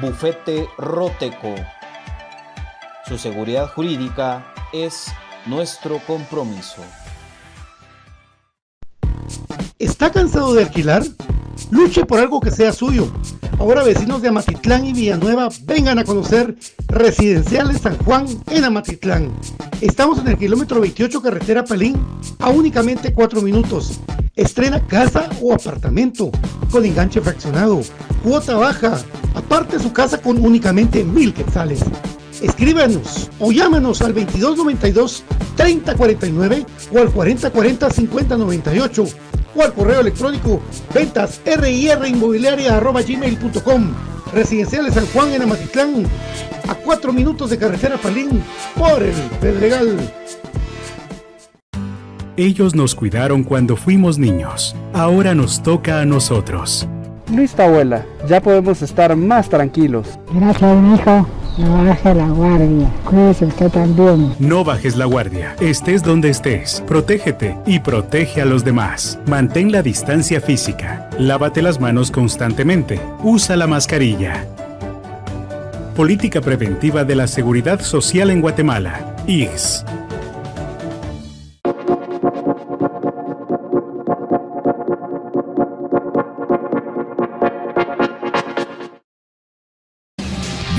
Bufete 0.00 0.68
Roteco. 0.76 1.54
Su 3.06 3.16
seguridad 3.16 3.72
jurídica 3.72 4.52
es 4.74 5.06
nuestro 5.46 6.00
compromiso. 6.06 6.82
¿Está 9.78 10.12
cansado 10.12 10.52
de 10.52 10.64
alquilar? 10.64 11.02
Luche 11.70 12.04
por 12.04 12.20
algo 12.20 12.40
que 12.40 12.50
sea 12.50 12.72
suyo. 12.72 13.10
Ahora 13.58 13.82
vecinos 13.82 14.20
de 14.20 14.28
Amatitlán 14.28 14.84
y 14.84 14.92
Villanueva 14.92 15.48
vengan 15.64 15.98
a 15.98 16.04
conocer 16.04 16.56
Residenciales 16.88 17.80
San 17.80 17.96
Juan 17.98 18.26
en 18.50 18.64
Amatitlán. 18.64 19.32
Estamos 19.80 20.18
en 20.18 20.28
el 20.28 20.36
kilómetro 20.36 20.80
28 20.80 21.22
carretera 21.22 21.64
Pelín 21.64 21.96
a 22.38 22.50
únicamente 22.50 23.14
4 23.14 23.40
minutos. 23.40 24.00
Estrena 24.36 24.86
casa 24.86 25.30
o 25.40 25.54
apartamento 25.54 26.30
con 26.70 26.84
enganche 26.84 27.22
fraccionado, 27.22 27.80
cuota 28.22 28.56
baja, 28.56 29.00
aparte 29.34 29.78
su 29.78 29.90
casa 29.90 30.18
con 30.20 30.44
únicamente 30.44 31.02
mil 31.02 31.32
quetzales. 31.32 31.80
Escríbanos 32.42 33.30
o 33.40 33.50
llámanos 33.50 34.02
al 34.02 34.12
2292 34.12 35.24
3049 35.56 36.66
o 36.92 36.98
al 36.98 37.10
4040 37.10 37.90
5098 37.90 39.06
o 39.56 39.62
al 39.62 39.72
correo 39.72 40.00
electrónico 40.00 40.60
ventas 40.94 41.40
gmail.com 43.06 43.94
Residenciales 44.32 44.94
San 44.94 45.06
Juan 45.06 45.32
en 45.32 45.42
Amatitlán, 45.42 46.04
a 46.68 46.74
cuatro 46.74 47.12
minutos 47.12 47.50
de 47.50 47.58
carretera 47.58 47.96
Palín, 47.96 48.42
por 48.76 49.02
el 49.02 49.14
Pedregal. 49.40 49.96
Ellos 52.36 52.74
nos 52.74 52.94
cuidaron 52.94 53.44
cuando 53.44 53.76
fuimos 53.76 54.18
niños. 54.18 54.76
Ahora 54.92 55.34
nos 55.34 55.62
toca 55.62 56.00
a 56.00 56.04
nosotros. 56.04 56.86
Listo, 57.32 57.62
abuela. 57.62 58.04
Ya 58.28 58.42
podemos 58.42 58.82
estar 58.82 59.16
más 59.16 59.48
tranquilos. 59.48 60.18
Gracias, 60.34 60.76
hijo. 60.94 61.26
No 61.56 61.84
bajes 61.84 62.16
la 62.16 62.28
guardia. 62.28 62.90
Cuídese 63.04 63.46
usted 63.46 63.70
también. 63.70 64.34
No 64.38 64.62
bajes 64.62 64.94
la 64.94 65.06
guardia. 65.06 65.56
Estés 65.60 66.02
donde 66.02 66.28
estés. 66.28 66.82
Protégete 66.86 67.56
y 67.66 67.80
protege 67.80 68.42
a 68.42 68.44
los 68.44 68.62
demás. 68.62 69.18
Mantén 69.26 69.72
la 69.72 69.82
distancia 69.82 70.40
física. 70.40 71.08
Lávate 71.18 71.62
las 71.62 71.80
manos 71.80 72.10
constantemente. 72.10 73.00
Usa 73.22 73.56
la 73.56 73.66
mascarilla. 73.66 74.44
Política 75.96 76.42
Preventiva 76.42 77.04
de 77.04 77.16
la 77.16 77.26
Seguridad 77.26 77.80
Social 77.80 78.28
en 78.28 78.42
Guatemala. 78.42 79.16
IGS. 79.26 79.84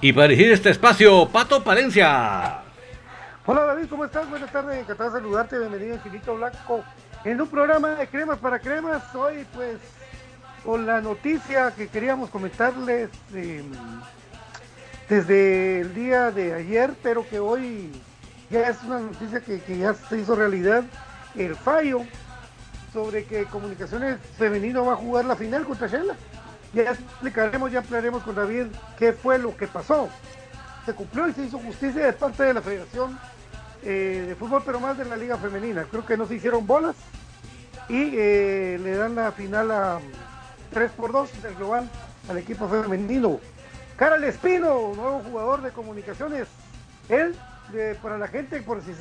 Y 0.00 0.12
para 0.12 0.28
dirigir 0.28 0.52
este 0.52 0.70
espacio, 0.70 1.28
Pato 1.28 1.64
Palencia. 1.64 2.60
Hola 3.44 3.64
David, 3.64 3.86
¿cómo 3.90 4.04
estás? 4.04 4.30
Buenas 4.30 4.52
tardes, 4.52 4.78
encantado 4.78 5.10
de 5.10 5.18
saludarte, 5.18 5.58
bienvenido 5.58 5.94
a 5.94 5.96
Infinito 5.96 6.36
Blanco. 6.36 6.84
En 7.24 7.40
un 7.40 7.48
programa 7.48 7.88
de 7.90 8.06
cremas 8.06 8.38
para 8.38 8.60
cremas, 8.60 9.02
hoy 9.12 9.44
pues 9.52 9.78
con 10.64 10.86
la 10.86 11.00
noticia 11.00 11.72
que 11.72 11.88
queríamos 11.88 12.30
comentarles 12.30 13.10
em, 13.34 13.64
desde 15.08 15.80
el 15.80 15.92
día 15.94 16.30
de 16.30 16.54
ayer, 16.54 16.92
pero 17.02 17.28
que 17.28 17.40
hoy 17.40 17.90
ya 18.50 18.68
es 18.68 18.80
una 18.84 19.00
noticia 19.00 19.40
que, 19.40 19.60
que 19.60 19.78
ya 19.78 19.94
se 19.94 20.18
hizo 20.18 20.36
realidad, 20.36 20.84
el 21.34 21.56
fallo 21.56 22.02
sobre 22.92 23.24
que 23.24 23.46
Comunicaciones 23.46 24.18
Femenino 24.38 24.86
va 24.86 24.92
a 24.92 24.96
jugar 24.96 25.24
la 25.24 25.34
final 25.34 25.64
contra 25.64 25.88
Shela. 25.88 26.14
Ya 26.74 26.90
explicaremos, 26.90 27.72
ya 27.72 27.80
hablaremos 27.80 28.22
con 28.22 28.34
David 28.34 28.66
qué 28.98 29.12
fue 29.12 29.38
lo 29.38 29.56
que 29.56 29.66
pasó. 29.66 30.08
Se 30.84 30.94
cumplió 30.94 31.28
y 31.28 31.32
se 31.32 31.44
hizo 31.44 31.58
justicia 31.58 32.06
de 32.06 32.12
parte 32.12 32.42
de 32.44 32.54
la 32.54 32.62
Federación 32.62 33.18
eh, 33.82 34.24
de 34.28 34.34
Fútbol, 34.34 34.62
pero 34.64 34.80
más 34.80 34.98
de 34.98 35.04
la 35.04 35.16
Liga 35.16 35.36
Femenina. 35.36 35.84
Creo 35.90 36.04
que 36.04 36.16
no 36.16 36.26
se 36.26 36.34
hicieron 36.34 36.66
bolas 36.66 36.96
y 37.88 38.10
eh, 38.14 38.78
le 38.82 38.96
dan 38.96 39.14
la 39.14 39.32
final 39.32 39.70
a 39.70 40.00
3 40.72 40.90
por 40.92 41.12
2 41.12 41.42
del 41.42 41.54
global 41.54 41.88
al 42.28 42.38
equipo 42.38 42.68
femenino. 42.68 43.40
Carl 43.96 44.22
Espino, 44.24 44.92
nuevo 44.94 45.22
jugador 45.28 45.62
de 45.62 45.70
comunicaciones. 45.70 46.46
Él, 47.08 47.34
para 48.02 48.18
la 48.18 48.28
gente, 48.28 48.60
por 48.62 48.82
si, 48.82 48.94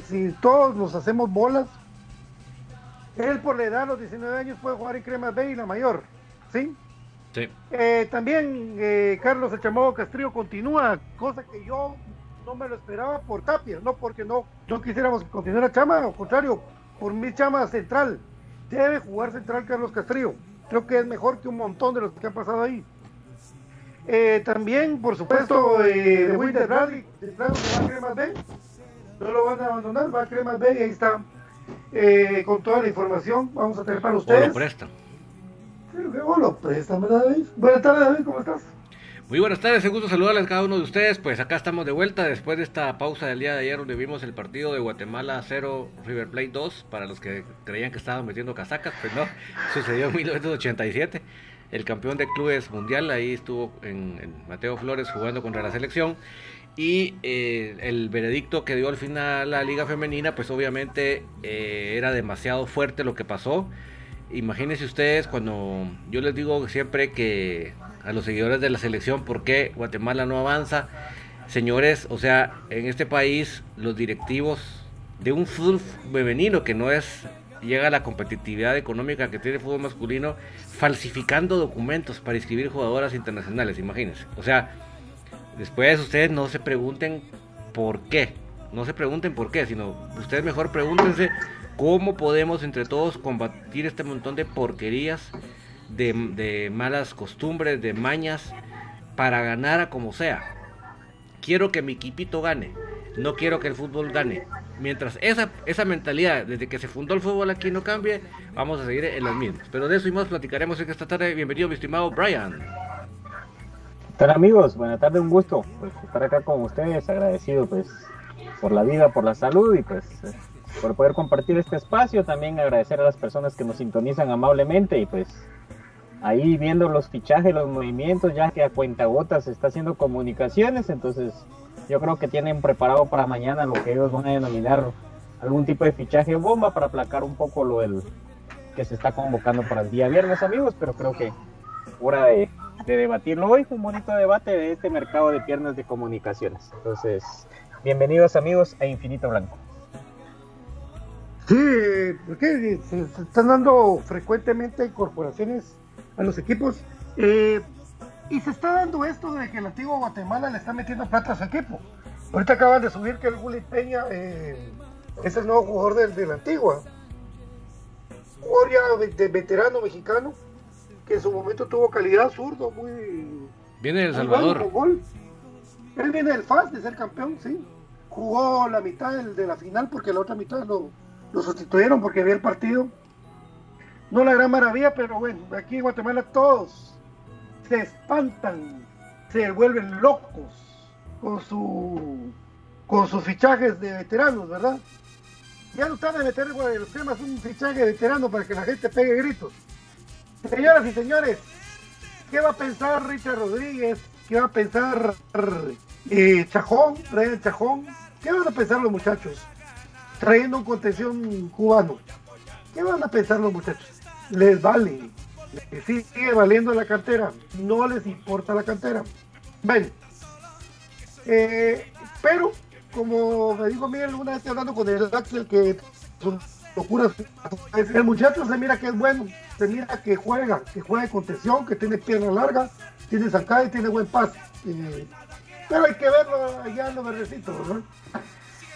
si, 0.00 0.32
todos 0.40 0.76
nos 0.76 0.94
hacemos 0.94 1.30
bolas, 1.30 1.66
él 3.16 3.40
por 3.40 3.56
la 3.56 3.64
edad, 3.64 3.86
los 3.86 3.98
19 3.98 4.38
años, 4.38 4.58
puede 4.60 4.76
jugar 4.76 4.96
en 4.96 5.02
Cremas 5.02 5.34
B 5.34 5.50
y 5.50 5.54
la 5.54 5.66
mayor. 5.66 6.04
¿Sí? 6.52 6.74
Sí. 7.34 7.48
Eh, 7.72 8.06
también 8.10 8.76
eh, 8.78 9.18
Carlos 9.20 9.52
Echamado 9.52 9.92
Castrillo 9.92 10.32
continúa, 10.32 10.98
cosa 11.16 11.42
que 11.42 11.64
yo 11.64 11.96
no 12.46 12.54
me 12.54 12.68
lo 12.68 12.76
esperaba 12.76 13.20
por 13.20 13.42
Tapia, 13.42 13.80
no 13.82 13.96
porque 13.96 14.24
no, 14.24 14.46
no 14.68 14.80
quisiéramos 14.80 15.24
continuar 15.24 15.64
a 15.64 15.72
Chama, 15.72 15.98
al 15.98 16.14
contrario, 16.14 16.62
por 17.00 17.12
mi 17.12 17.34
Chama 17.34 17.66
central. 17.66 18.20
Debe 18.70 19.00
jugar 19.00 19.32
central 19.32 19.66
Carlos 19.66 19.90
Castrillo. 19.90 20.34
Creo 20.68 20.86
que 20.86 20.98
es 20.98 21.06
mejor 21.06 21.40
que 21.40 21.48
un 21.48 21.56
montón 21.56 21.94
de 21.94 22.02
los 22.02 22.12
que 22.12 22.26
han 22.26 22.32
pasado 22.32 22.62
ahí. 22.62 22.84
Eh, 24.06 24.42
también, 24.44 25.00
por 25.00 25.16
supuesto, 25.16 25.82
eh, 25.84 26.28
de 26.28 26.36
Winter 26.36 26.68
Rally, 26.68 27.04
va 27.40 27.46
a 27.46 27.86
Cremas 27.88 28.14
B. 28.14 28.34
No 29.20 29.30
lo 29.30 29.44
van 29.46 29.60
a 29.60 29.66
abandonar, 29.66 30.14
va 30.14 30.22
a 30.22 30.26
Cremas 30.26 30.58
B 30.58 30.74
y 30.78 30.82
ahí 30.82 30.90
está 30.90 31.22
eh, 31.92 32.42
con 32.46 32.62
toda 32.62 32.82
la 32.82 32.88
información. 32.88 33.50
Vamos 33.54 33.78
a 33.78 33.84
tener 33.84 34.00
para 34.00 34.16
ustedes. 34.16 34.44
O 34.44 34.48
lo 34.48 34.54
presta. 34.54 34.88
O 36.26 36.38
lo 36.38 36.56
presta, 36.58 36.98
¿verdad, 36.98 37.24
David? 37.24 37.44
Buenas 37.56 37.82
tardes, 37.82 38.00
David, 38.00 38.24
¿cómo 38.24 38.40
estás? 38.40 38.62
Muy 39.28 39.38
buenas 39.38 39.60
tardes, 39.60 39.84
un 39.84 39.90
gusto 39.92 40.08
saludarles 40.08 40.44
a 40.44 40.48
cada 40.48 40.64
uno 40.64 40.76
de 40.76 40.82
ustedes. 40.82 41.18
Pues 41.18 41.38
acá 41.38 41.54
estamos 41.54 41.86
de 41.86 41.92
vuelta 41.92 42.24
después 42.24 42.58
de 42.58 42.64
esta 42.64 42.98
pausa 42.98 43.26
del 43.26 43.38
día 43.38 43.54
de 43.54 43.60
ayer 43.60 43.78
donde 43.78 43.94
vimos 43.94 44.22
el 44.22 44.34
partido 44.34 44.72
de 44.72 44.80
Guatemala 44.80 45.40
0, 45.46 45.88
River 46.04 46.28
Plate 46.28 46.48
2. 46.48 46.86
Para 46.90 47.06
los 47.06 47.20
que 47.20 47.44
creían 47.64 47.92
que 47.92 47.98
estaban 47.98 48.26
metiendo 48.26 48.54
casacas, 48.54 48.92
pues 49.00 49.14
no, 49.14 49.22
sucedió 49.72 50.08
en 50.08 50.16
1987 50.16 51.22
el 51.70 51.84
campeón 51.84 52.16
de 52.16 52.26
clubes 52.26 52.70
mundial, 52.70 53.10
ahí 53.10 53.32
estuvo 53.32 53.72
en, 53.82 54.34
Mateo 54.48 54.76
Flores 54.76 55.10
jugando 55.10 55.42
contra 55.42 55.62
la 55.62 55.70
selección. 55.70 56.16
Y 56.76 57.14
eh, 57.22 57.76
el 57.80 58.08
veredicto 58.08 58.64
que 58.64 58.74
dio 58.74 58.88
al 58.88 58.96
final 58.96 59.52
la 59.52 59.62
liga 59.62 59.86
femenina, 59.86 60.34
pues 60.34 60.50
obviamente 60.50 61.24
eh, 61.44 61.94
era 61.96 62.10
demasiado 62.10 62.66
fuerte 62.66 63.04
lo 63.04 63.14
que 63.14 63.24
pasó. 63.24 63.68
Imagínense 64.34 64.84
ustedes 64.84 65.28
cuando 65.28 65.86
yo 66.10 66.20
les 66.20 66.34
digo 66.34 66.68
siempre 66.68 67.12
que 67.12 67.72
a 68.02 68.12
los 68.12 68.24
seguidores 68.24 68.60
de 68.60 68.68
la 68.68 68.78
selección 68.78 69.24
por 69.24 69.44
qué 69.44 69.72
Guatemala 69.76 70.26
no 70.26 70.38
avanza. 70.38 70.88
Señores, 71.46 72.08
o 72.10 72.18
sea, 72.18 72.54
en 72.68 72.86
este 72.86 73.06
país 73.06 73.62
los 73.76 73.96
directivos 73.96 74.60
de 75.20 75.30
un 75.30 75.46
fútbol 75.46 75.80
femenino 76.12 76.64
que 76.64 76.74
no 76.74 76.90
es 76.90 77.26
llega 77.62 77.86
a 77.86 77.90
la 77.90 78.02
competitividad 78.02 78.76
económica 78.76 79.30
que 79.30 79.38
tiene 79.38 79.56
el 79.56 79.62
fútbol 79.62 79.80
masculino 79.80 80.34
falsificando 80.78 81.56
documentos 81.56 82.20
para 82.20 82.36
inscribir 82.36 82.68
jugadoras 82.68 83.14
internacionales, 83.14 83.78
imagínense. 83.78 84.26
O 84.36 84.42
sea, 84.42 84.72
después 85.56 86.00
ustedes 86.00 86.30
no 86.30 86.48
se 86.48 86.58
pregunten 86.58 87.22
por 87.72 88.00
qué, 88.08 88.34
no 88.72 88.84
se 88.84 88.94
pregunten 88.94 89.34
por 89.34 89.52
qué, 89.52 89.64
sino 89.64 90.08
ustedes 90.18 90.42
mejor 90.42 90.72
pregúntense 90.72 91.30
cómo 91.76 92.16
podemos 92.16 92.62
entre 92.62 92.84
todos 92.84 93.18
combatir 93.18 93.86
este 93.86 94.04
montón 94.04 94.36
de 94.36 94.44
porquerías, 94.44 95.30
de, 95.88 96.70
malas 96.72 97.14
costumbres, 97.14 97.80
de 97.80 97.94
mañas, 97.94 98.52
para 99.16 99.42
ganar 99.42 99.80
a 99.80 99.90
como 99.90 100.12
sea. 100.12 100.42
Quiero 101.40 101.70
que 101.70 101.82
mi 101.82 101.92
equipito 101.92 102.40
gane, 102.42 102.72
no 103.16 103.34
quiero 103.34 103.60
que 103.60 103.68
el 103.68 103.74
fútbol 103.74 104.12
gane. 104.12 104.46
Mientras 104.80 105.18
esa, 105.20 105.50
esa 105.66 105.84
mentalidad, 105.84 106.46
desde 106.46 106.68
que 106.68 106.78
se 106.78 106.88
fundó 106.88 107.14
el 107.14 107.20
fútbol 107.20 107.50
aquí 107.50 107.70
no 107.70 107.84
cambie, 107.84 108.22
vamos 108.54 108.80
a 108.80 108.86
seguir 108.86 109.04
en 109.04 109.24
las 109.24 109.34
mismas. 109.34 109.68
Pero 109.70 109.88
de 109.88 109.96
eso 109.96 110.08
y 110.08 110.12
más 110.12 110.26
platicaremos 110.26 110.80
en 110.80 110.90
esta 110.90 111.06
tarde. 111.06 111.34
Bienvenido, 111.34 111.68
mi 111.68 111.74
estimado 111.74 112.10
Brian. 112.10 112.60
¿Qué 114.18 114.24
amigos? 114.24 114.76
Buenas 114.76 115.00
tardes, 115.00 115.20
un 115.20 115.28
gusto 115.28 115.64
pues, 115.80 115.92
estar 116.04 116.22
acá 116.22 116.40
con 116.40 116.62
ustedes, 116.62 117.08
agradecido 117.08 117.66
pues 117.66 117.88
por 118.60 118.72
la 118.72 118.82
vida, 118.82 119.08
por 119.10 119.24
la 119.24 119.34
salud 119.34 119.74
y 119.74 119.82
pues 119.82 120.04
por 120.80 120.94
poder 120.94 121.12
compartir 121.12 121.56
este 121.58 121.76
espacio, 121.76 122.24
también 122.24 122.58
agradecer 122.60 123.00
a 123.00 123.04
las 123.04 123.16
personas 123.16 123.56
que 123.56 123.64
nos 123.64 123.76
sintonizan 123.76 124.30
amablemente 124.30 124.98
y 124.98 125.06
pues 125.06 125.28
ahí 126.22 126.56
viendo 126.56 126.88
los 126.88 127.08
fichajes, 127.08 127.54
los 127.54 127.68
movimientos, 127.68 128.34
ya 128.34 128.50
que 128.50 128.64
a 128.64 128.70
cuenta 128.70 129.06
gotas 129.06 129.44
se 129.44 129.52
está 129.52 129.68
haciendo 129.68 129.94
comunicaciones, 129.94 130.88
entonces 130.90 131.32
yo 131.88 132.00
creo 132.00 132.16
que 132.16 132.28
tienen 132.28 132.62
preparado 132.62 133.06
para 133.06 133.26
mañana 133.26 133.66
lo 133.66 133.74
que 133.74 133.92
ellos 133.92 134.10
van 134.10 134.26
a 134.26 134.30
denominar 134.30 134.84
algún 135.40 135.66
tipo 135.66 135.84
de 135.84 135.92
fichaje 135.92 136.34
bomba 136.34 136.72
para 136.72 136.86
aplacar 136.86 137.24
un 137.24 137.34
poco 137.34 137.64
lo 137.64 137.80
del 137.80 138.02
que 138.74 138.84
se 138.84 138.94
está 138.94 139.12
convocando 139.12 139.62
para 139.62 139.82
el 139.82 139.90
día 139.90 140.08
viernes, 140.08 140.42
amigos, 140.42 140.74
pero 140.78 140.94
creo 140.94 141.12
que 141.12 141.32
hora 142.00 142.26
de, 142.26 142.48
debatirlo 142.86 143.48
hoy, 143.48 143.66
un 143.70 143.82
bonito 143.82 144.12
debate 144.14 144.50
de 144.50 144.72
este 144.72 144.90
mercado 144.90 145.30
de 145.30 145.40
piernas 145.40 145.76
de 145.76 145.84
comunicaciones. 145.84 146.70
Entonces, 146.78 147.22
bienvenidos 147.84 148.36
amigos 148.36 148.76
a 148.80 148.86
Infinito 148.86 149.28
Blanco. 149.28 149.56
Sí, 151.46 152.18
porque 152.26 152.80
se, 152.88 153.00
están 153.02 153.48
dando 153.48 154.00
frecuentemente 154.04 154.86
incorporaciones 154.86 155.76
a 156.16 156.22
los 156.22 156.38
equipos. 156.38 156.80
Eh, 157.16 157.60
y 158.30 158.40
se 158.40 158.50
está 158.50 158.72
dando 158.72 159.04
esto 159.04 159.32
de 159.34 159.50
que 159.50 159.58
el 159.58 159.66
antiguo 159.66 159.98
Guatemala 159.98 160.48
le 160.48 160.58
está 160.58 160.72
metiendo 160.72 161.06
plata 161.06 161.32
a 161.32 161.36
su 161.36 161.44
equipo. 161.44 161.78
Ahorita 162.32 162.54
acaban 162.54 162.80
de 162.82 162.90
subir 162.90 163.16
que 163.18 163.28
el 163.28 163.36
Gulli 163.36 163.60
Peña 163.60 164.04
eh, 164.10 164.72
es 165.22 165.36
el 165.36 165.46
nuevo 165.46 165.62
jugador 165.64 165.94
del, 165.94 166.14
del 166.14 166.32
Antigua. 166.32 166.82
Jugador 168.40 168.70
ya 168.70 169.06
de, 169.06 169.28
veterano 169.28 169.82
mexicano, 169.82 170.32
que 171.06 171.14
en 171.14 171.20
su 171.20 171.30
momento 171.30 171.66
tuvo 171.66 171.90
calidad 171.90 172.30
zurdo, 172.30 172.70
muy. 172.70 173.48
Viene 173.82 174.00
de 174.00 174.06
El 174.06 174.14
Salvador. 174.14 174.70
Él 175.96 176.10
viene 176.10 176.32
del 176.32 176.42
FAS 176.42 176.72
de 176.72 176.80
ser 176.80 176.96
campeón, 176.96 177.36
sí. 177.40 177.64
Jugó 178.08 178.68
la 178.68 178.80
mitad 178.80 179.12
de 179.12 179.46
la 179.46 179.56
final 179.56 179.88
porque 179.90 180.12
la 180.12 180.20
otra 180.20 180.34
mitad 180.34 180.64
lo, 180.64 180.90
lo 181.34 181.42
sustituyeron 181.42 182.00
porque 182.00 182.20
había 182.20 182.34
el 182.34 182.40
partido. 182.40 182.88
No 184.10 184.24
la 184.24 184.34
gran 184.34 184.50
maravilla, 184.50 184.94
pero 184.94 185.18
bueno, 185.18 185.40
aquí 185.56 185.76
en 185.76 185.82
Guatemala 185.82 186.22
todos 186.22 186.94
se 187.68 187.80
espantan, 187.80 188.86
se 189.32 189.50
vuelven 189.50 190.00
locos 190.00 190.52
con 191.20 191.40
su 191.42 192.32
con 192.86 193.08
sus 193.08 193.24
fichajes 193.24 193.80
de 193.80 193.92
veteranos, 193.92 194.48
¿verdad? 194.48 194.78
Ya 195.74 195.88
no 195.88 195.94
están 195.94 196.16
de 196.16 196.24
meter 196.24 196.46
los 196.48 196.88
temas 196.88 197.18
un 197.18 197.38
fichaje 197.38 197.80
de 197.80 197.86
veterano 197.86 198.30
para 198.30 198.44
que 198.44 198.54
la 198.54 198.62
gente 198.62 198.88
pegue 198.88 199.16
gritos. 199.16 199.52
Señoras 200.48 200.86
y 200.86 200.92
señores, 200.92 201.38
¿qué 202.30 202.40
va 202.40 202.50
a 202.50 202.56
pensar 202.56 203.08
Richard 203.08 203.38
Rodríguez? 203.38 203.98
¿Qué 204.28 204.38
va 204.38 204.46
a 204.46 204.52
pensar 204.52 205.14
eh, 206.10 206.46
Chajón? 206.52 206.94
¿Qué 208.22 208.32
van 208.32 208.46
a 208.46 208.50
pensar 208.52 208.80
los 208.80 208.92
muchachos? 208.92 209.42
Trayendo 210.18 210.58
un 210.58 210.64
contención 210.64 211.48
cubano. 211.50 211.98
¿Qué 212.72 212.82
van 212.82 213.02
a 213.02 213.08
pensar 213.08 213.40
los 213.40 213.52
muchachos? 213.52 213.86
Les 214.30 214.60
vale 214.60 215.10
sigue 215.86 216.32
valiendo 216.34 216.72
la 216.74 216.84
cantera, 216.84 217.32
no 217.58 217.86
les 217.86 218.06
importa 218.06 218.54
la 218.54 218.62
cantera. 218.62 219.02
Ven, 219.62 219.90
eh, 221.26 221.92
pero 222.22 222.52
como 222.92 223.54
me 223.54 223.68
dijo 223.68 223.88
Miguel 223.88 224.14
una 224.14 224.32
vez 224.32 224.46
hablando 224.46 224.74
con 224.74 224.88
el 224.88 225.08
Axel 225.12 225.46
que 225.46 225.76
son 226.20 226.38
locuras, 226.76 227.12
el 227.94 228.04
muchacho 228.04 228.46
se 228.46 228.58
mira 228.58 228.78
que 228.78 228.88
es 228.88 228.98
bueno, 228.98 229.26
se 229.58 229.68
mira 229.68 229.86
que 230.02 230.16
juega, 230.16 230.62
que 230.72 230.80
juega 230.80 231.04
de 231.04 231.10
contención, 231.10 231.66
que 231.66 231.76
tiene 231.76 231.98
pierna 231.98 232.30
larga, 232.30 232.70
tiene 233.08 233.30
sacada 233.30 233.64
y 233.64 233.70
tiene 233.70 233.88
buen 233.88 234.06
pase. 234.06 234.38
Eh, 234.66 235.06
pero 235.68 235.86
hay 235.86 235.94
que 235.94 236.10
verlo 236.10 236.62
allá 236.62 236.88
en 236.88 236.94
los 236.94 237.04
verdecitos, 237.04 237.54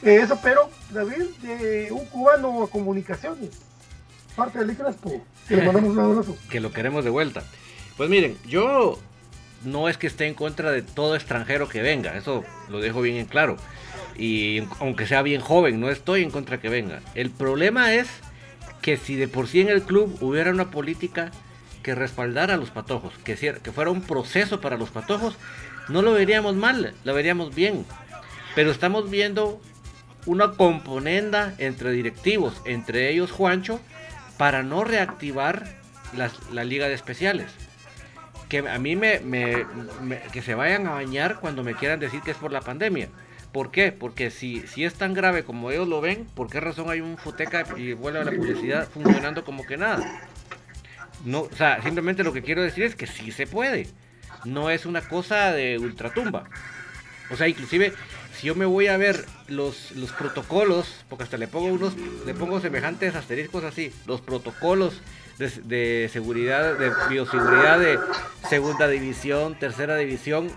eso, 0.03 0.39
pero 0.43 0.71
David, 0.91 1.25
de 1.43 1.89
un 1.91 2.07
cubano 2.07 2.63
a 2.63 2.71
comunicaciones, 2.71 3.51
parte 4.37 4.65
del 4.65 4.77
Crespo. 4.77 5.25
que 6.51 6.61
lo 6.61 6.73
queremos 6.73 7.05
de 7.05 7.11
vuelta. 7.11 7.43
Pues 7.97 8.09
miren, 8.11 8.37
yo 8.47 8.99
no 9.65 9.89
es 9.89 9.97
que 9.97 10.07
esté 10.07 10.27
en 10.27 10.35
contra 10.35 10.71
de 10.71 10.83
todo 10.83 11.17
extranjero 11.17 11.69
que 11.69 11.83
venga, 11.83 12.17
eso 12.17 12.45
lo 12.69 12.81
dejo 12.81 13.01
bien 13.01 13.17
en 13.17 13.27
claro. 13.27 13.57
Y 14.17 14.63
aunque 14.81 15.07
sea 15.07 15.23
bien 15.23 15.41
joven, 15.41 15.81
no 15.81 15.91
estoy 15.91 16.23
en 16.23 16.31
contra 16.31 16.61
que 16.61 16.69
venga. 16.69 17.01
El 17.15 17.31
problema 17.31 17.95
es 17.95 18.09
que 18.83 18.97
si 18.97 19.17
de 19.17 19.29
por 19.29 19.49
sí 19.49 19.61
en 19.61 19.69
el 19.69 19.83
club 19.83 20.17
hubiera 20.21 20.51
una 20.51 20.71
política 20.71 21.31
que 21.83 21.95
respaldara 21.95 22.55
a 22.55 22.57
los 22.57 22.71
patojos, 22.71 23.13
que, 23.25 23.35
que 23.37 23.73
fuera 23.73 23.91
un 23.91 24.03
proceso 24.03 24.61
para 24.61 24.77
los 24.77 24.91
patojos, 24.91 25.37
no 25.89 26.03
lo 26.03 26.13
veríamos 26.13 26.55
mal, 26.55 26.95
lo 27.05 27.15
veríamos 27.15 27.55
bien. 27.55 27.85
Pero 28.55 28.71
estamos 28.71 29.09
viendo 29.11 29.61
una 30.29 30.53
componenda 30.53 31.55
entre 31.57 31.91
directivos, 31.91 32.61
entre 32.67 33.11
ellos 33.11 33.33
Juancho, 33.33 33.81
para 34.37 34.63
no 34.63 34.85
reactivar 34.85 35.65
la 36.53 36.65
liga 36.65 36.87
de 36.87 36.95
especiales. 36.95 37.47
Que 38.51 38.59
a 38.59 38.79
mí 38.79 38.95
me, 38.95 39.21
que 40.33 40.43
se 40.43 40.55
vayan 40.55 40.87
a 40.87 40.93
bañar 40.93 41.41
cuando 41.41 41.65
me 41.65 41.75
quieran 41.75 41.99
decir 41.99 42.21
que 42.21 42.31
es 42.31 42.37
por 42.37 42.53
la 42.53 42.61
pandemia. 42.61 43.09
¿Por 43.53 43.71
qué? 43.71 43.91
Porque 43.91 44.31
si, 44.31 44.67
si 44.67 44.85
es 44.85 44.95
tan 44.95 45.15
grave 45.15 45.45
como 45.45 45.71
ellos 45.71 45.89
lo 45.89 46.03
ven, 46.03 46.27
¿por 46.35 46.51
qué 46.51 46.61
razón 46.61 46.91
hay 46.91 47.01
un 47.01 47.17
futeca 47.17 47.65
y 47.77 47.95
vuelve 47.95 48.21
a 48.21 48.25
la 48.25 48.31
publicidad 48.31 48.89
funcionando 48.89 49.45
como 49.45 49.65
que 49.65 49.79
nada? 49.79 50.23
No, 51.25 51.41
o 51.41 51.57
sea, 51.57 51.83
simplemente 51.83 52.23
lo 52.23 52.35
que 52.35 52.43
quiero 52.43 52.63
decir 52.63 52.85
es 52.85 52.95
que 52.95 53.07
sí 53.07 53.33
se 53.33 53.47
puede. 53.47 53.89
no 54.45 54.69
es 54.71 54.85
una 54.85 55.01
cosa 55.01 55.53
de 55.53 55.79
ultratumba. 55.79 56.45
O 57.31 57.37
sea, 57.37 57.49
inclusive 57.49 57.95
si 58.39 58.47
yo 58.47 58.55
me 58.55 58.67
voy 58.67 58.87
a 58.87 58.97
ver 58.97 59.25
los, 59.49 59.91
los 59.93 60.13
protocolos, 60.13 61.05
porque 61.09 61.25
hasta 61.25 61.37
le 61.37 61.49
pongo 61.49 61.67
unos, 61.67 61.95
le 62.25 62.35
pongo 62.35 62.61
semejantes 62.61 63.17
asteriscos 63.17 63.65
así, 63.65 63.93
los 64.07 64.21
protocolos 64.21 65.03
de, 65.39 66.09
seguridad, 66.13 66.79
de 66.79 66.93
bioseguridad 67.11 67.81
de 67.81 67.99
segunda 68.49 68.87
división, 68.87 69.59
tercera 69.59 69.97
división, 69.97 70.53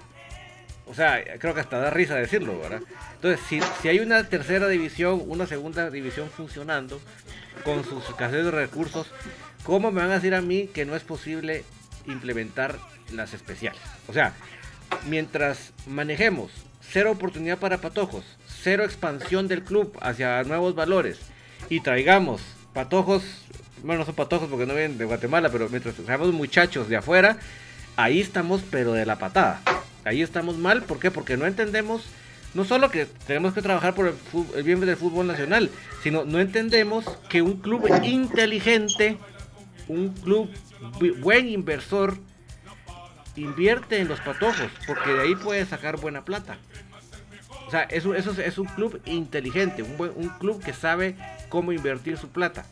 o 0.86 0.94
sea, 0.94 1.24
creo 1.40 1.56
que 1.56 1.62
hasta 1.62 1.80
da 1.80 1.90
risa 1.90 2.16
decirlo, 2.16 2.60
¿verdad? 2.60 2.82
Entonces, 3.16 3.40
si, 3.48 3.60
si 3.82 3.88
hay 3.88 4.00
una 4.00 4.30
tercera 4.30 4.68
división, 4.68 5.24
una 5.26 5.48
segunda 5.48 5.90
división 5.90 6.30
funcionando, 6.30 7.02
con 7.64 7.84
sus 7.84 8.08
escasez 8.10 8.46
de 8.46 8.52
recursos, 8.52 9.08
¿cómo 9.64 9.92
me 9.92 10.02
van 10.02 10.12
a 10.12 10.16
decir 10.16 10.36
a 10.36 10.42
mí 10.42 10.68
que 10.68 10.86
no 10.86 10.96
es 10.96 11.04
posible 11.04 11.64
implementar 12.06 12.78
las 13.12 13.34
especiales? 13.34 13.82
O 14.08 14.14
sea, 14.14 14.34
mientras 15.08 15.74
manejemos 15.88 16.52
cero 16.92 17.12
oportunidad 17.12 17.58
para 17.58 17.80
patojos, 17.80 18.26
cero 18.48 18.84
expansión 18.84 19.48
del 19.48 19.64
club 19.64 19.98
hacia 20.02 20.44
nuevos 20.44 20.76
valores 20.76 21.20
y 21.70 21.80
traigamos 21.80 22.42
patojos, 22.74 23.24
bueno, 23.84 24.00
no 24.00 24.06
son 24.06 24.16
patojos 24.16 24.50
porque 24.50 24.66
no 24.66 24.74
vienen 24.74 24.98
de 24.98 25.06
Guatemala, 25.06 25.50
pero 25.50 25.70
mientras 25.70 25.96
traigamos 25.96 26.34
muchachos 26.34 26.90
de 26.90 26.98
afuera, 26.98 27.38
ahí 27.96 28.20
estamos 28.20 28.62
pero 28.70 28.94
de 28.94 29.06
la 29.06 29.18
patada. 29.18 29.62
Ahí 30.04 30.22
estamos 30.22 30.58
mal, 30.58 30.84
¿por 30.84 31.00
qué? 31.00 31.12
Porque 31.12 31.38
no 31.38 31.46
entendemos 31.46 32.04
no 32.54 32.66
solo 32.66 32.92
que 32.92 33.06
tenemos 33.28 33.54
que 33.54 33.62
trabajar 33.62 33.96
por 33.96 34.14
el, 34.56 34.64
bien 34.64 34.80
del 34.82 34.98
fútbol 34.98 35.28
nacional, 35.28 35.70
sino 36.04 36.26
no 36.26 36.40
entendemos 36.40 37.06
que 37.30 37.42
un 37.42 37.58
club 37.62 37.88
inteligente, 38.04 39.18
un 39.88 40.10
club 40.10 40.50
buen 41.22 41.48
inversor, 41.48 42.18
invierte 43.36 44.00
en 44.00 44.08
los 44.08 44.20
patojos, 44.20 44.70
porque 44.88 45.12
de 45.14 45.22
ahí 45.22 45.36
puede 45.36 45.66
sacar 45.66 45.98
buena 45.98 46.24
plata. 46.24 46.58
O 47.68 47.72
sea, 47.72 47.84
eso, 47.84 48.14
eso 48.16 48.32
es 48.42 48.58
un 48.58 48.68
club 48.68 49.00
inteligente, 49.06 49.84
un, 49.84 49.96
un 50.16 50.30
club 50.40 50.62
que 50.62 50.74
sabe 50.74 51.16
cómo 51.50 51.72
invertir 51.72 52.18
su 52.18 52.30
plata. 52.30 52.66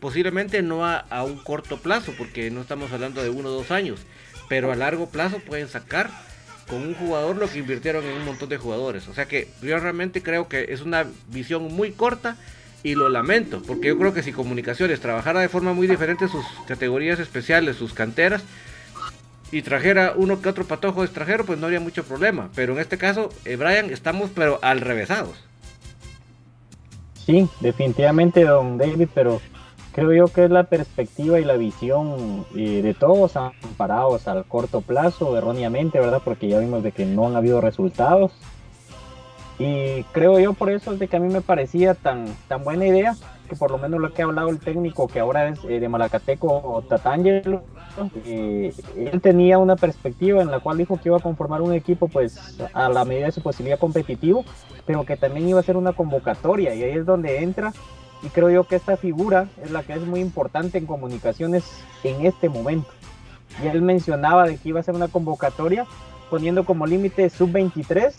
Posiblemente 0.00 0.62
no 0.62 0.86
a, 0.86 0.98
a, 0.98 1.24
un 1.24 1.38
corto 1.38 1.78
plazo, 1.78 2.14
porque 2.16 2.50
no 2.50 2.62
estamos 2.62 2.92
hablando 2.92 3.22
de 3.22 3.30
uno 3.30 3.50
o 3.50 3.52
dos 3.52 3.70
años, 3.70 4.00
pero 4.48 4.72
a 4.72 4.76
largo 4.76 5.10
plazo 5.10 5.38
pueden 5.40 5.68
sacar 5.68 6.10
con 6.68 6.82
un 6.82 6.94
jugador 6.94 7.36
lo 7.36 7.48
que 7.48 7.58
invirtieron 7.58 8.04
en 8.04 8.16
un 8.16 8.24
montón 8.24 8.48
de 8.48 8.58
jugadores. 8.58 9.08
O 9.08 9.14
sea 9.14 9.26
que 9.26 9.48
yo 9.60 9.78
realmente 9.78 10.22
creo 10.22 10.48
que 10.48 10.66
es 10.70 10.82
una 10.82 11.06
visión 11.28 11.64
muy 11.64 11.92
corta 11.92 12.36
y 12.82 12.94
lo 12.94 13.08
lamento, 13.08 13.62
porque 13.66 13.88
yo 13.88 13.98
creo 13.98 14.14
que 14.14 14.22
si 14.22 14.32
Comunicaciones 14.32 15.00
trabajara 15.00 15.40
de 15.40 15.48
forma 15.48 15.72
muy 15.72 15.86
diferente 15.86 16.28
sus 16.28 16.44
categorías 16.66 17.18
especiales, 17.18 17.76
sus 17.76 17.92
canteras, 17.92 18.42
y 19.50 19.62
trajera 19.62 20.12
uno 20.16 20.40
que 20.40 20.48
otro 20.48 20.64
patojo 20.64 21.04
extranjero, 21.04 21.44
pues 21.44 21.58
no 21.58 21.66
habría 21.66 21.80
mucho 21.80 22.04
problema. 22.04 22.50
Pero 22.54 22.74
en 22.74 22.80
este 22.80 22.98
caso, 22.98 23.30
eh, 23.44 23.56
Brian, 23.56 23.90
estamos 23.90 24.30
pero 24.34 24.58
al 24.62 24.80
revésados. 24.80 25.44
Sí, 27.24 27.48
definitivamente, 27.60 28.44
don 28.44 28.78
David, 28.78 29.08
pero 29.14 29.40
creo 29.92 30.12
yo 30.12 30.32
que 30.32 30.44
es 30.44 30.50
la 30.50 30.64
perspectiva 30.64 31.40
y 31.40 31.44
la 31.44 31.56
visión 31.56 32.46
eh, 32.56 32.82
de 32.82 32.94
todos 32.94 33.36
amparados 33.36 34.28
al 34.28 34.44
corto 34.44 34.80
plazo, 34.80 35.36
erróneamente, 35.36 35.98
¿verdad? 35.98 36.22
Porque 36.24 36.48
ya 36.48 36.58
vimos 36.58 36.82
de 36.82 36.92
que 36.92 37.04
no 37.04 37.26
han 37.26 37.36
habido 37.36 37.60
resultados. 37.60 38.32
Y 39.58 40.04
creo 40.12 40.38
yo 40.38 40.52
por 40.52 40.70
eso 40.70 40.92
es 40.92 41.00
de 41.00 41.08
que 41.08 41.16
a 41.16 41.20
mí 41.20 41.32
me 41.32 41.40
parecía 41.40 41.94
tan, 41.94 42.26
tan 42.46 42.62
buena 42.62 42.86
idea, 42.86 43.16
que 43.48 43.56
por 43.56 43.70
lo 43.70 43.78
menos 43.78 44.00
lo 44.00 44.12
que 44.12 44.22
ha 44.22 44.26
hablado 44.26 44.50
el 44.50 44.60
técnico, 44.60 45.08
que 45.08 45.18
ahora 45.18 45.48
es 45.48 45.58
eh, 45.64 45.80
de 45.80 45.88
Malacateco, 45.88 46.84
Tatangelo, 46.88 47.64
eh, 48.24 48.72
él 48.96 49.20
tenía 49.20 49.58
una 49.58 49.76
perspectiva 49.76 50.42
en 50.42 50.50
la 50.50 50.60
cual 50.60 50.78
dijo 50.78 50.96
que 50.96 51.08
iba 51.08 51.16
a 51.16 51.20
conformar 51.20 51.62
un 51.62 51.72
equipo 51.72 52.08
pues 52.08 52.58
a 52.72 52.88
la 52.88 53.04
medida 53.04 53.26
de 53.26 53.32
su 53.32 53.42
posibilidad 53.42 53.78
competitivo, 53.78 54.44
pero 54.86 55.04
que 55.04 55.16
también 55.16 55.48
iba 55.48 55.60
a 55.60 55.62
ser 55.62 55.76
una 55.76 55.92
convocatoria, 55.92 56.74
y 56.74 56.82
ahí 56.82 56.98
es 56.98 57.06
donde 57.06 57.42
entra 57.42 57.72
y 58.22 58.28
creo 58.28 58.50
yo 58.50 58.64
que 58.64 58.76
esta 58.76 58.96
figura 58.96 59.48
es 59.62 59.70
la 59.70 59.82
que 59.82 59.92
es 59.92 60.00
muy 60.00 60.20
importante 60.20 60.78
en 60.78 60.86
comunicaciones 60.86 61.64
en 62.02 62.26
este 62.26 62.48
momento. 62.48 62.88
Y 63.62 63.68
él 63.68 63.82
mencionaba 63.82 64.46
de 64.46 64.56
que 64.56 64.70
iba 64.70 64.80
a 64.80 64.82
ser 64.82 64.94
una 64.94 65.08
convocatoria 65.08 65.86
poniendo 66.30 66.64
como 66.64 66.86
límite 66.86 67.30
sub-23 67.30 68.12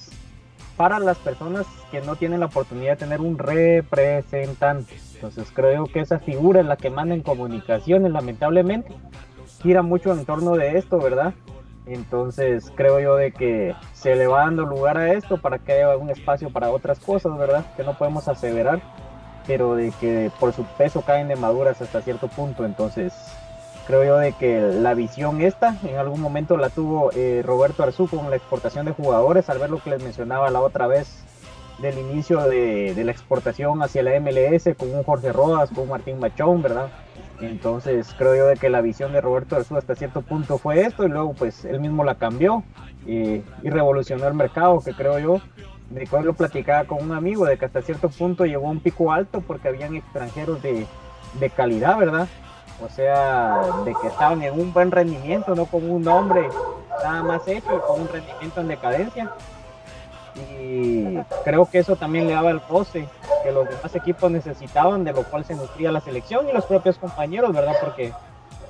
para 0.77 1.00
las 1.00 1.17
personas 1.17 1.67
que 1.91 2.01
no 2.01 2.15
tienen 2.15 2.39
la 2.39 2.45
oportunidad 2.45 2.91
de 2.91 2.98
tener 2.98 3.19
un 3.19 3.38
representante. 3.38 4.98
Entonces 5.15 5.51
creo 5.53 5.86
que 5.86 6.00
esa 6.00 6.19
figura 6.19 6.62
es 6.62 6.65
la 6.65 6.77
que 6.77 6.89
manda 6.89 7.13
en 7.13 7.21
comunicaciones, 7.21 8.12
lamentablemente. 8.12 8.93
Gira 9.61 9.81
mucho 9.81 10.13
en 10.13 10.25
torno 10.25 10.55
de 10.55 10.77
esto, 10.77 10.99
¿verdad? 10.99 11.33
Entonces 11.85 12.71
creo 12.75 12.99
yo 12.99 13.15
de 13.15 13.31
que 13.31 13.75
se 13.93 14.15
le 14.15 14.27
va 14.27 14.41
dando 14.41 14.65
lugar 14.65 14.97
a 14.97 15.13
esto 15.13 15.37
para 15.37 15.57
que 15.59 15.73
haya 15.73 15.97
un 15.97 16.09
espacio 16.09 16.49
para 16.51 16.69
otras 16.69 16.99
cosas, 16.99 17.37
¿verdad? 17.37 17.65
Que 17.75 17.83
no 17.83 17.97
podemos 17.97 18.27
aseverar 18.27 18.81
pero 19.49 19.73
de 19.73 19.91
que 19.99 20.31
por 20.39 20.53
su 20.53 20.63
peso 20.63 21.01
caen 21.01 21.27
de 21.27 21.35
maduras 21.35 21.81
hasta 21.81 22.03
cierto 22.03 22.27
punto. 22.27 22.65
Entonces, 22.65 23.13
creo 23.87 24.03
yo 24.03 24.17
de 24.17 24.33
que 24.33 24.61
la 24.61 24.93
visión 24.93 25.41
esta, 25.41 25.75
en 25.83 25.95
algún 25.95 26.21
momento 26.21 26.55
la 26.55 26.69
tuvo 26.69 27.11
eh, 27.15 27.41
Roberto 27.43 27.81
Arzú 27.81 28.07
con 28.07 28.29
la 28.29 28.35
exportación 28.35 28.85
de 28.85 28.91
jugadores, 28.91 29.49
al 29.49 29.57
ver 29.57 29.71
lo 29.71 29.81
que 29.81 29.89
les 29.89 30.03
mencionaba 30.03 30.51
la 30.51 30.61
otra 30.61 30.85
vez 30.85 31.23
del 31.79 31.97
inicio 31.97 32.41
de, 32.41 32.93
la 33.03 33.11
exportación 33.11 33.81
hacia 33.81 34.03
la 34.03 34.19
MLS 34.19 34.69
con 34.77 34.93
un 34.93 35.03
Jorge 35.03 35.33
Rodas, 35.33 35.71
con 35.71 35.85
un 35.85 35.89
Martín 35.89 36.19
Machón, 36.19 36.61
¿verdad? 36.61 36.89
Entonces 37.41 38.13
creo 38.17 38.36
yo 38.36 38.48
de 38.48 38.58
que 38.58 38.69
la 38.69 38.81
visión 38.81 39.13
de 39.13 39.22
Roberto 39.22 39.55
Arzú 39.55 39.77
hasta 39.77 39.96
cierto 39.96 40.22
punto 40.22 40.58
fue 40.58 40.81
esto 40.81 41.05
y 41.05 41.10
luego 41.10 41.34
pues 41.34 41.65
él 41.65 41.79
mismo 41.79 42.03
la 42.03 42.15
cambió 42.15 42.63
y 43.05 43.41
revolucionó 43.63 44.27
el 44.27 44.34
mercado, 44.34 44.81
que 44.81 44.93
creo 44.93 45.19
yo 45.19 45.41
de 45.89 46.05
cual 46.05 46.25
lo 46.25 46.34
platicaba 46.34 46.86
con 46.86 47.03
un 47.03 47.12
amigo 47.12 47.46
de 47.46 47.58
que 47.58 47.65
hasta 47.65 47.81
cierto 47.81 48.10
punto 48.10 48.46
llegó 48.46 48.67
a 48.67 48.72
un 48.72 48.79
pico 48.79 49.12
alto 49.12 49.41
porque 49.41 49.69
habían 49.69 49.96
extranjeros 49.96 50.62
de, 50.62 50.86
de 51.39 51.50
calidad, 51.50 51.98
¿verdad? 51.98 52.27
O 52.84 52.89
sea, 52.89 53.62
de 53.84 53.93
que 54.00 54.08
estaban 54.08 54.41
en 54.43 54.60
un 54.60 54.72
buen 54.72 54.91
rendimiento, 54.91 55.55
no 55.55 55.65
con 55.65 55.89
un 55.89 56.03
nombre 56.03 56.48
nada 57.03 57.24
más 57.24 57.48
hecho, 57.48 57.81
con 57.88 58.01
un 58.01 58.08
rendimiento 58.08 58.62
en 58.62 58.67
decadencia. 58.67 59.31
Y 60.36 61.17
creo 61.43 61.65
que 61.65 61.79
eso 61.79 61.95
también 61.95 62.27
le 62.27 62.33
daba 62.33 62.51
el 62.51 62.62
roce 62.69 63.07
que 63.43 63.51
los 63.51 63.67
demás 63.67 63.95
equipos 63.95 64.29
necesitaban, 64.31 65.03
de 65.03 65.13
lo 65.13 65.24
cual 65.24 65.45
se 65.45 65.55
nutría 65.55 65.91
la 65.91 66.01
selección 66.01 66.48
y 66.48 66.51
los 66.51 66.65
propios 66.65 66.98
compañeros, 66.98 67.53
¿verdad? 67.53 67.75
Porque 67.81 68.13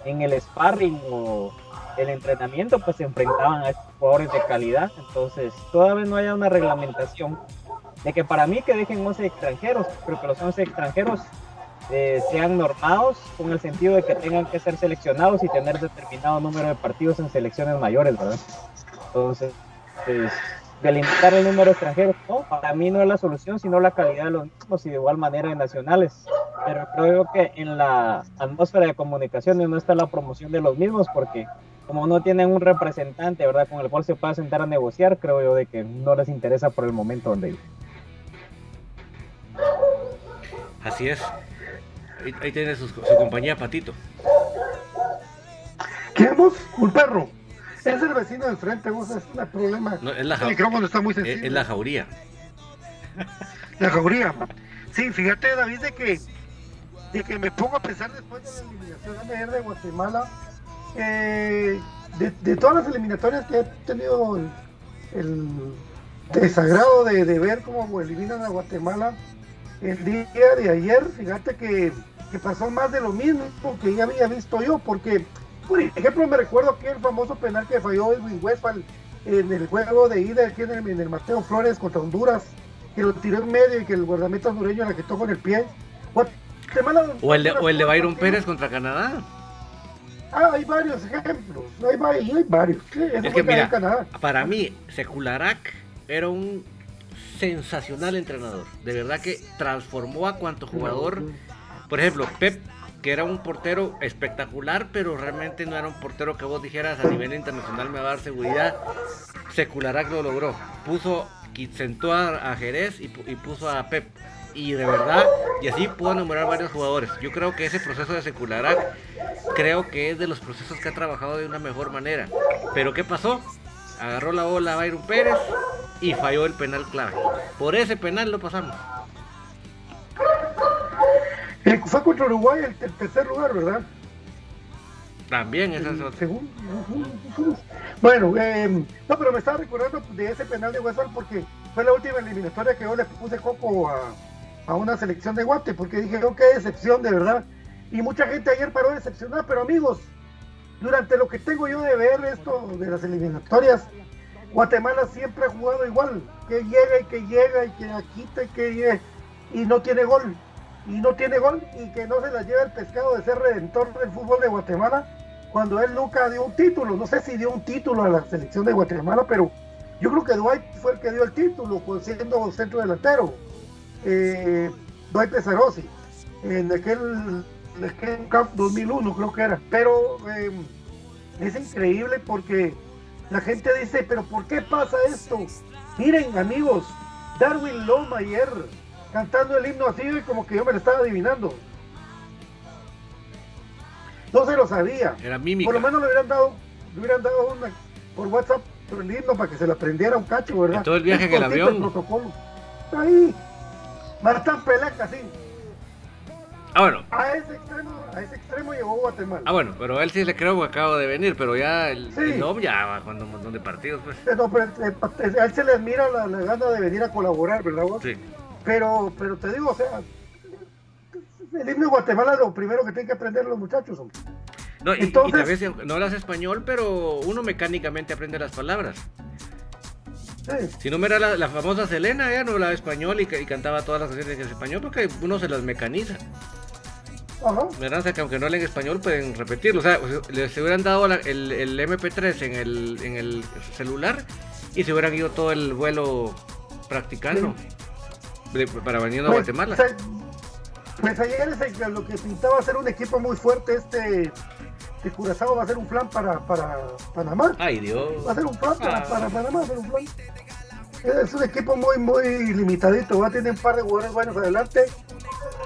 en 0.06 0.22
el 0.22 0.40
sparring 0.40 1.00
o 1.12 1.52
el 1.98 2.10
entrenamiento, 2.10 2.80
pues 2.80 2.98
se 2.98 3.04
enfrentaban 3.04 3.64
a 3.64 3.74
jugadores 4.00 4.32
de 4.32 4.42
calidad. 4.48 4.92
Entonces, 4.98 5.54
todavía 5.72 6.06
no 6.06 6.16
haya 6.16 6.34
una 6.34 6.50
reglamentación 6.50 7.38
de 8.04 8.14
que 8.14 8.24
para 8.24 8.48
mí 8.48 8.62
que 8.62 8.76
dejen 8.76 9.06
11 9.06 9.26
extranjeros, 9.26 9.86
pero 10.06 10.22
que 10.22 10.28
los 10.28 10.42
11 10.42 10.64
extranjeros 10.64 11.20
eh, 11.92 12.22
sean 12.32 12.58
normados 12.58 13.18
con 13.38 13.52
el 13.52 13.60
sentido 13.60 13.96
de 13.96 14.04
que 14.04 14.16
tengan 14.16 14.46
que 14.46 14.60
ser 14.60 14.78
seleccionados 14.78 15.44
y 15.44 15.50
tener 15.50 15.80
determinado 15.80 16.40
número 16.40 16.68
de 16.68 16.76
partidos 16.76 17.20
en 17.20 17.30
selecciones 17.30 17.80
mayores, 17.80 18.18
¿verdad? 18.18 18.40
Entonces, 19.08 19.52
pues, 20.06 20.32
delimitar 20.82 21.34
el 21.34 21.44
número 21.44 21.66
de 21.66 21.72
extranjeros, 21.72 22.16
no, 22.28 22.44
para 22.50 22.74
mí 22.74 22.90
no 22.92 23.02
es 23.02 23.08
la 23.08 23.18
solución, 23.18 23.60
sino 23.60 23.80
la 23.80 23.92
calidad 23.92 24.26
de 24.26 24.32
los 24.32 24.46
mismos 24.46 24.86
y 24.86 24.90
de 24.90 24.96
igual 24.96 25.18
manera 25.18 25.50
de 25.50 25.56
nacionales. 25.56 26.26
Pero 26.66 26.88
creo 26.96 27.28
que 27.34 27.52
en 27.56 27.78
la 27.78 28.24
atmósfera 28.38 28.88
de 28.88 28.94
comunicaciones 28.94 29.68
no 29.70 29.78
está 29.78 29.96
la 29.96 30.08
promoción 30.08 30.52
de 30.52 30.62
los 30.62 30.78
mismos 30.78 31.08
porque 31.14 31.48
como 31.88 32.06
no 32.06 32.22
tienen 32.22 32.52
un 32.52 32.62
representante, 32.62 33.48
¿verdad? 33.48 33.68
Con 33.68 33.80
el 33.80 33.90
cual 33.90 34.04
se 34.04 34.14
pueda 34.14 34.36
sentar 34.36 34.62
a 34.62 34.68
negociar, 34.68 35.18
creo 35.18 35.42
yo 35.42 35.56
de 35.56 35.66
que 35.66 35.84
no 35.84 36.14
les 36.14 36.30
interesa 36.30 36.70
por 36.70 36.86
el 36.86 36.94
momento 36.94 37.32
donde 37.32 37.56
Así 40.84 41.10
es. 41.10 41.20
Ahí, 42.24 42.52
tiene 42.52 42.76
su, 42.76 42.94
compañía 43.18 43.56
Patito. 43.56 43.94
¿Qué 46.14 46.26
hemos? 46.26 46.54
Un 46.78 46.92
perro. 46.92 47.30
Es 47.80 48.02
el 48.02 48.14
vecino 48.14 48.46
del 48.46 48.58
frente, 48.58 48.90
vos 48.90 49.10
es 49.12 49.24
el 49.38 49.48
problema. 49.48 49.98
No, 50.02 50.12
es 50.12 50.26
la 50.26 50.36
el 50.36 50.50
micrófono 50.50 50.86
está 50.86 51.02
muy 51.02 51.14
sencillo. 51.14 51.46
Es, 51.46 51.52
la 51.52 51.66
jauría. 51.66 52.08
La 53.80 53.90
jauría. 53.90 54.34
Sí, 54.92 55.10
fíjate, 55.12 55.56
David, 55.56 55.80
de 55.80 55.92
que, 55.94 56.20
de 57.14 57.24
que 57.24 57.40
me 57.40 57.52
pongo 57.52 57.78
a 57.78 57.82
pensar 57.82 58.12
después 58.12 58.44
de 58.44 58.50
la 58.52 58.70
eliminación 58.70 59.52
de 59.52 59.62
Guatemala 59.62 60.30
eh, 60.96 61.80
de, 62.18 62.56
todas 62.56 62.84
las 62.84 62.88
eliminatorias 62.88 63.46
que 63.46 63.60
he 63.60 63.64
tenido 63.86 64.38
el, 65.14 65.48
desagrado 66.34 67.04
de, 67.06 67.40
ver 67.40 67.62
cómo 67.62 68.02
eliminan 68.02 68.44
a 68.44 68.50
Guatemala, 68.50 69.14
el 69.82 70.04
día 70.04 70.56
de 70.58 70.70
ayer, 70.70 71.06
fíjate 71.18 71.56
que, 71.56 71.94
pasó 72.44 72.70
más 72.70 72.92
de 72.92 73.02
lo 73.02 73.12
mismo 73.12 73.50
que 73.82 73.96
ya 73.96 74.04
había 74.04 74.28
visto 74.28 74.62
yo, 74.62 74.80
porque, 74.80 75.26
por 75.70 75.80
ejemplo, 75.80 76.28
me 76.28 76.36
recuerdo 76.36 76.78
que 76.80 76.90
el 76.90 76.98
famoso 76.98 77.36
penal 77.36 77.68
que 77.68 77.80
falló 77.80 78.12
Edwin 78.14 78.40
Westphal 78.42 78.84
en 79.26 79.54
el 79.54 79.68
juego 79.68 80.10
de 80.10 80.22
ida 80.22 80.48
aquí 80.48 80.64
en 80.64 80.72
el, 80.72 81.10
Mateo 81.10 81.44
Flores 81.44 81.78
contra 81.78 82.02
Honduras, 82.02 82.48
que 82.96 83.04
lo 83.04 83.14
tiró 83.14 83.38
en 83.38 83.52
medio 83.52 83.80
y 83.80 83.86
que 83.86 83.94
el 83.94 84.04
guardameta 84.04 84.50
hondureño 84.50 84.86
la 84.86 84.96
quitó 84.96 85.18
con 85.18 85.30
el 85.30 85.38
pie. 85.38 85.64
o 87.22 87.36
el 87.36 87.44
de, 87.44 87.52
o 87.52 87.70
el 87.70 87.78
de 87.78 87.86
Byron 87.86 88.16
Pérez 88.16 88.46
contra 88.46 88.68
Canadá. 88.68 89.22
Ah, 90.32 90.50
hay 90.54 90.66
varios 90.66 91.06
ejemplos, 91.06 91.66
hay, 91.88 91.98
varios, 91.98 92.36
hay 92.36 92.44
varios. 92.48 92.84
es 92.96 93.34
que 93.34 93.44
mira, 93.44 93.70
para 94.20 94.46
mí, 94.46 94.76
Secularac 94.90 95.74
era 96.08 96.30
un 96.30 96.66
sensacional 97.40 98.16
entrenador. 98.16 98.66
De 98.84 98.94
verdad 98.94 99.20
que 99.22 99.40
transformó 99.60 100.28
a 100.28 100.38
cuanto 100.38 100.66
jugador. 100.66 101.24
Por 101.88 102.00
ejemplo, 102.00 102.28
Pep, 102.40 102.60
que 103.02 103.12
era 103.12 103.24
un 103.24 103.40
portero 103.40 103.96
espectacular, 104.02 104.88
pero 104.92 105.16
realmente 105.16 105.66
no 105.66 105.76
era 105.76 105.88
un 105.88 106.00
portero 106.00 106.38
que 106.38 106.46
vos 106.46 106.62
dijeras 106.62 107.00
a 107.00 107.08
nivel 107.08 107.34
internacional 107.34 107.90
me 107.90 108.00
va 108.00 108.08
a 108.08 108.10
dar 108.16 108.20
seguridad. 108.20 108.76
Secularac 109.54 110.10
lo 110.12 110.22
logró. 110.22 110.56
Puso, 110.86 111.28
sentó 111.74 112.14
a, 112.14 112.56
Jerez 112.56 113.00
y, 113.00 113.08
puso 113.08 113.70
a 113.70 113.90
Pep. 113.90 114.10
Y 114.54 114.74
de 114.74 114.86
verdad, 114.86 115.26
y 115.62 115.68
así 115.68 115.88
pudo 115.88 116.16
nombrar 116.16 116.48
varios 116.48 116.72
jugadores. 116.72 117.10
Yo 117.22 117.32
creo 117.32 117.56
que 117.56 117.66
ese 117.66 117.80
proceso 117.80 118.14
de 118.14 118.22
Secularac, 118.22 118.80
creo 119.56 119.88
que 119.88 120.12
es 120.12 120.18
de 120.18 120.28
los 120.28 120.40
procesos 120.40 120.80
que 120.80 120.90
ha 120.90 120.94
trabajado 120.94 121.38
de 121.38 121.46
una 121.46 121.60
mejor 121.60 121.92
manera. 121.92 122.28
Pero 122.74 122.94
¿qué 122.94 123.04
pasó? 123.04 123.42
Agarró 124.00 124.32
la 124.32 124.44
bola 124.44 124.74
a 124.74 124.78
Byron 124.78 125.06
Pérez 125.06 125.38
y 126.02 126.14
falló 126.14 126.46
el 126.46 126.54
penal 126.54 126.86
clave. 126.90 127.14
Por 127.58 127.76
ese 127.76 127.96
penal 127.96 128.32
lo 128.32 128.40
pasamos. 128.40 128.76
Eh, 131.66 131.82
fue 131.86 132.04
contra 132.04 132.26
Uruguay 132.26 132.62
el, 132.64 132.94
tercer 132.94 133.28
lugar, 133.28 133.54
¿verdad? 133.54 133.82
También, 135.30 135.74
esa 135.74 135.92
es 135.92 136.02
otra. 136.02 136.28
Bueno, 138.02 138.36
em, 138.38 138.86
no, 139.08 139.20
pero 139.20 139.32
me 139.32 139.40
estaba 139.40 139.58
recordando 139.58 140.02
de 140.12 140.32
ese 140.32 140.46
penal 140.46 140.72
de 140.72 140.80
Westphal 140.80 141.12
porque 141.14 141.44
fue 141.76 141.84
la 141.84 141.94
última 141.94 142.18
eliminatoria 142.20 142.76
que 142.76 142.86
yo 142.86 142.96
le 142.96 143.06
puse 143.06 143.38
coco 143.38 143.90
a, 143.90 144.12
a 144.66 144.76
una 144.76 144.98
selección 144.98 145.36
de 145.36 145.44
Guate, 145.44 145.74
porque 145.74 146.02
dije, 146.02 146.24
oh, 146.24 146.36
qué 146.36 146.46
decepción, 146.56 147.02
de 147.02 147.12
verdad. 147.12 147.44
Y 147.92 148.02
mucha 148.02 148.28
gente 148.28 148.52
ayer 148.52 148.72
paró 148.72 148.92
decepcionada, 148.92 149.44
pero 149.44 149.62
amigos, 149.62 150.00
durante 150.82 151.18
lo 151.18 151.28
que 151.28 151.40
tengo 151.40 151.68
yo 151.68 151.82
de 151.82 151.96
ver 151.96 152.24
esto 152.26 152.68
de 152.80 152.88
las 152.88 153.04
eliminatorias, 153.04 153.84
Guatemala 154.54 155.08
siempre 155.08 155.46
ha 155.46 155.50
jugado 155.50 155.86
igual, 155.86 156.22
que 156.48 156.62
llega 156.64 157.00
y 157.02 157.04
que 157.06 157.22
llega 157.22 157.66
y 157.66 157.72
que 157.72 157.90
quita 158.16 158.44
y 158.44 158.48
que 158.48 159.00
y 159.54 159.66
no 159.66 159.82
tiene 159.82 160.04
gol, 160.04 160.36
y 160.90 161.00
no 161.00 161.14
tiene 161.14 161.38
gol 161.38 161.62
y 161.80 161.90
que 161.90 162.08
no 162.08 162.20
se 162.22 162.32
la 162.32 162.42
lleva 162.42 162.64
el 162.64 162.72
pescado 162.72 163.16
de 163.16 163.24
ser 163.24 163.38
redentor 163.38 163.94
del 164.00 164.12
fútbol 164.12 164.40
de 164.42 164.48
Guatemala 164.48 165.06
cuando 165.52 165.82
él 165.82 165.94
nunca 165.94 166.30
dio 166.30 166.46
un 166.46 166.56
título, 166.56 166.96
no 166.96 167.08
sé 167.08 167.22
si 167.22 167.38
dio 167.38 167.52
un 167.52 167.62
título 167.62 168.04
a 168.04 168.10
la 168.10 168.24
selección 168.26 168.66
de 168.66 168.74
Guatemala, 168.74 169.26
pero 169.28 169.52
yo 170.00 170.10
creo 170.12 170.24
que 170.24 170.34
Dwight 170.36 170.62
fue 170.82 170.94
el 170.94 171.00
que 171.00 171.12
dio 171.12 171.24
el 171.24 171.32
título, 171.32 171.82
siendo 172.02 172.52
centro 172.52 172.80
delantero, 172.80 173.34
eh, 174.06 174.70
Dwight 175.12 175.32
Pesarosi, 175.32 175.84
en 176.44 176.72
aquel, 176.72 177.44
en 177.78 177.84
aquel 177.84 178.18
Cup 178.30 178.50
2001 178.56 179.16
creo 179.16 179.34
que 179.34 179.42
era, 179.42 179.60
pero 179.72 180.18
eh, 180.30 180.52
es 181.40 181.56
increíble 181.56 182.20
porque 182.20 182.74
la 183.32 183.42
gente 183.42 183.70
dice, 183.80 184.06
pero 184.08 184.24
¿por 184.24 184.46
qué 184.46 184.62
pasa 184.62 184.98
esto? 185.08 185.40
Miren 185.98 186.38
amigos, 186.38 186.86
Darwin 187.40 187.88
Loma 187.88 188.18
ayer 188.18 188.50
cantando 189.12 189.58
el 189.58 189.66
himno 189.66 189.88
así 189.88 190.04
como 190.26 190.46
que 190.46 190.56
yo 190.56 190.66
me 190.66 190.72
lo 190.72 190.78
estaba 190.78 191.00
adivinando. 191.00 191.54
No 194.32 194.46
se 194.46 194.56
lo 194.56 194.68
sabía. 194.68 195.16
Era 195.24 195.38
mímica. 195.38 195.68
Por 195.68 195.76
lo 195.76 195.82
menos 195.82 196.02
le 196.02 196.08
hubieran 196.08 196.28
dado, 196.28 196.54
le 196.94 197.00
hubieran 197.00 197.24
dado 197.24 197.54
una 197.54 197.72
por 198.16 198.28
WhatsApp 198.28 198.62
el 198.92 199.12
himno 199.12 199.36
para 199.36 199.50
que 199.50 199.58
se 199.58 199.68
la 199.68 199.74
aprendiera 199.74 200.18
un 200.18 200.24
cacho, 200.24 200.60
¿verdad? 200.60 200.84
todo 200.84 200.96
el 200.96 201.04
viaje 201.04 201.26
en 201.26 201.34
el 201.34 201.44
avión. 201.44 201.76
El 201.76 201.82
protocolo. 201.82 202.32
Ahí. 202.98 203.36
Martán 204.22 204.64
Peleca, 204.66 205.08
sí. 205.08 205.18
Ah, 206.74 206.82
bueno. 206.82 207.04
A 207.12 207.34
ese 207.34 207.56
extremo, 207.56 207.92
a 208.14 208.22
ese 208.22 208.36
extremo 208.36 208.74
llegó 208.74 208.96
Guatemala. 208.98 209.42
Ah, 209.46 209.52
bueno, 209.52 209.74
pero 209.78 210.00
él 210.02 210.12
sí 210.12 210.24
le 210.24 210.36
creo 210.36 210.60
que 210.60 210.66
acaba 210.66 210.98
de 210.98 211.08
venir, 211.08 211.36
pero 211.36 211.56
ya 211.56 211.90
el, 211.90 212.12
no 212.40 212.60
ya 212.60 212.86
va 212.86 213.02
jugando 213.02 213.26
un 213.26 213.32
montón 213.32 213.54
de 213.54 213.60
partidos, 213.60 214.02
pues. 214.04 214.18
No, 214.38 214.50
pero 214.52 214.66
eh, 214.66 215.40
a 215.40 215.46
él 215.46 215.54
se 215.54 215.64
le 215.64 215.74
admira 215.74 216.10
la, 216.10 216.28
gana 216.28 216.66
de 216.68 216.82
venir 216.82 217.04
a 217.04 217.12
colaborar, 217.12 217.64
¿verdad 217.64 217.84
vos? 217.84 218.04
Sí. 218.04 218.14
Pero, 218.70 219.12
pero 219.18 219.36
te 219.36 219.52
digo, 219.52 219.72
o 219.72 219.76
sea, 219.76 220.00
el 221.60 221.70
himno 221.70 221.86
de 221.86 221.90
Guatemala 221.90 222.34
es 222.34 222.40
lo 222.40 222.54
primero 222.54 222.86
que 222.86 222.92
tienen 222.92 223.08
que 223.08 223.14
aprender 223.14 223.44
los 223.46 223.58
muchachos, 223.58 224.00
No, 224.84 224.94
y, 224.96 225.00
Entonces, 225.00 225.64
y 225.64 225.86
no 225.86 225.96
hablas 225.96 226.14
español, 226.14 226.62
pero 226.64 227.20
uno 227.22 227.42
mecánicamente 227.42 228.14
aprende 228.14 228.38
las 228.38 228.52
palabras. 228.52 228.96
Sí. 230.46 230.70
Si 230.82 230.90
no 230.92 231.00
me 231.00 231.08
era 231.08 231.36
la, 231.36 231.50
famosa 231.50 231.88
Selena, 231.88 232.32
ella 232.32 232.44
no 232.44 232.52
hablaba 232.52 232.72
español 232.72 233.20
y, 233.20 233.24
y, 233.24 233.46
cantaba 233.48 233.82
todas 233.82 234.02
las 234.02 234.12
canciones 234.12 234.40
en 234.40 234.48
español 234.48 234.82
porque 234.84 235.10
uno 235.24 235.40
se 235.40 235.50
las 235.50 235.64
mecaniza. 235.64 236.16
¿Verdad? 237.80 238.00
O 238.00 238.02
sea, 238.04 238.14
que 238.14 238.22
aunque 238.22 238.38
no 238.38 238.46
hablen 238.46 238.62
español 238.62 239.02
pueden 239.02 239.34
repetirlo. 239.34 239.80
O 239.80 239.84
sea, 239.84 240.00
les 240.30 240.56
hubieran 240.58 240.84
dado 240.84 241.08
el, 241.08 241.52
el, 241.52 241.80
MP3 241.80 242.40
en 242.44 242.54
el, 242.54 243.00
en 243.02 243.16
el 243.16 243.44
celular 243.76 244.24
y 244.76 244.84
se 244.84 244.94
hubieran 244.94 245.16
ido 245.16 245.32
todo 245.32 245.52
el 245.52 245.74
vuelo 245.74 246.36
practicando 246.88 247.56
para 248.84 249.00
venir 249.00 249.22
a 249.22 249.28
pues, 249.28 249.40
Guatemala. 249.40 249.78
Pues 251.02 251.20
ayer 251.20 251.58
lo 251.90 252.06
que 252.06 252.18
pintaba 252.18 252.62
ser 252.62 252.76
un 252.76 252.88
equipo 252.88 253.20
muy 253.20 253.38
fuerte 253.38 253.76
este 253.76 254.32
de 255.04 255.12
Curazao 255.12 255.56
va 255.56 255.64
a 255.64 255.68
ser 255.68 255.78
un 255.78 255.86
plan 255.86 256.10
para, 256.10 256.40
para 256.40 256.88
Panamá. 257.14 257.56
Ay 257.58 257.80
Dios. 257.80 258.26
Va 258.28 258.34
a 258.34 258.36
ser 258.36 258.46
un 258.46 258.56
plan 258.58 258.78
para, 258.78 258.98
ah. 258.98 259.30
Panamá, 259.30 259.62
un 259.62 259.90
plan. 259.90 260.06
Es 261.04 261.34
un 261.34 261.44
equipo 261.44 261.78
muy, 261.78 261.98
muy 261.98 262.54
limitadito, 262.54 263.20
va 263.20 263.28
a 263.28 263.32
tener 263.32 263.54
un 263.54 263.58
par 263.58 263.78
de 263.78 263.84
jugadores 263.84 264.12
buenos 264.12 264.36
adelante. 264.36 264.86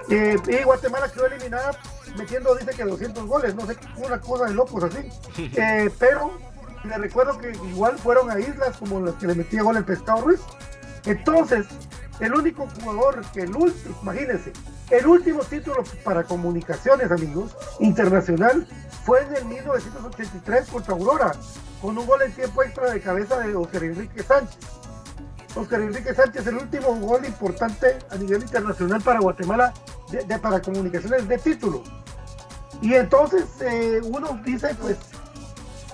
Eh, 0.10 0.38
y 0.48 0.64
Guatemala 0.64 1.12
quedó 1.12 1.26
eliminada 1.26 1.72
metiendo, 2.18 2.54
dice 2.56 2.72
que 2.76 2.84
200 2.84 3.26
goles, 3.26 3.56
no 3.56 3.66
sé, 3.66 3.76
una 3.98 4.20
cosa 4.20 4.46
de 4.46 4.54
locos 4.54 4.84
así. 4.84 5.10
Eh, 5.56 5.90
pero 5.98 6.32
le 6.84 6.98
recuerdo 6.98 7.38
que 7.40 7.52
igual 7.70 7.98
fueron 7.98 8.30
a 8.30 8.40
islas 8.40 8.78
como 8.78 9.00
las 9.00 9.16
que 9.16 9.28
le 9.28 9.36
metía 9.36 9.64
gol 9.64 9.78
el 9.78 9.86
Pescado 9.86 10.22
Ruiz. 10.22 10.42
Entonces, 11.06 11.66
el 12.24 12.34
único 12.34 12.68
jugador 12.80 13.22
que 13.34 13.42
el 13.42 13.56
último, 13.56 13.96
imagínense, 14.02 14.54
el 14.90 15.08
último 15.08 15.44
título 15.44 15.84
para 16.04 16.24
comunicaciones, 16.24 17.12
amigos, 17.12 17.56
internacional, 17.80 18.68
fue 19.04 19.24
en 19.24 19.36
el 19.36 19.46
1983 19.46 20.70
contra 20.70 20.94
Aurora, 20.94 21.32
con 21.82 21.98
un 21.98 22.06
gol 22.06 22.22
en 22.22 22.32
tiempo 22.32 22.64
extra 22.64 22.92
de 22.92 23.02
cabeza 23.02 23.40
de 23.40 23.56
Oscar 23.56 23.84
Enrique 23.84 24.24
Sánchez. 24.24 24.58
Oscar 25.56 25.82
Enrique 25.82 26.14
Sánchez, 26.14 26.48
el 26.48 26.56
último 26.56 26.96
gol 26.96 27.26
importante 27.26 28.00
a 28.10 28.16
nivel 28.16 28.42
internacional 28.42 29.02
para 29.02 29.20
Guatemala 29.20 29.74
de, 30.10 30.40
para 30.40 30.62
comunicaciones 30.62 31.28
de 31.28 31.38
título. 31.38 31.84
Y 32.82 32.94
entonces 32.94 33.46
eh, 33.62 34.00
uno 34.04 34.40
dice, 34.46 34.76
pues, 34.82 34.98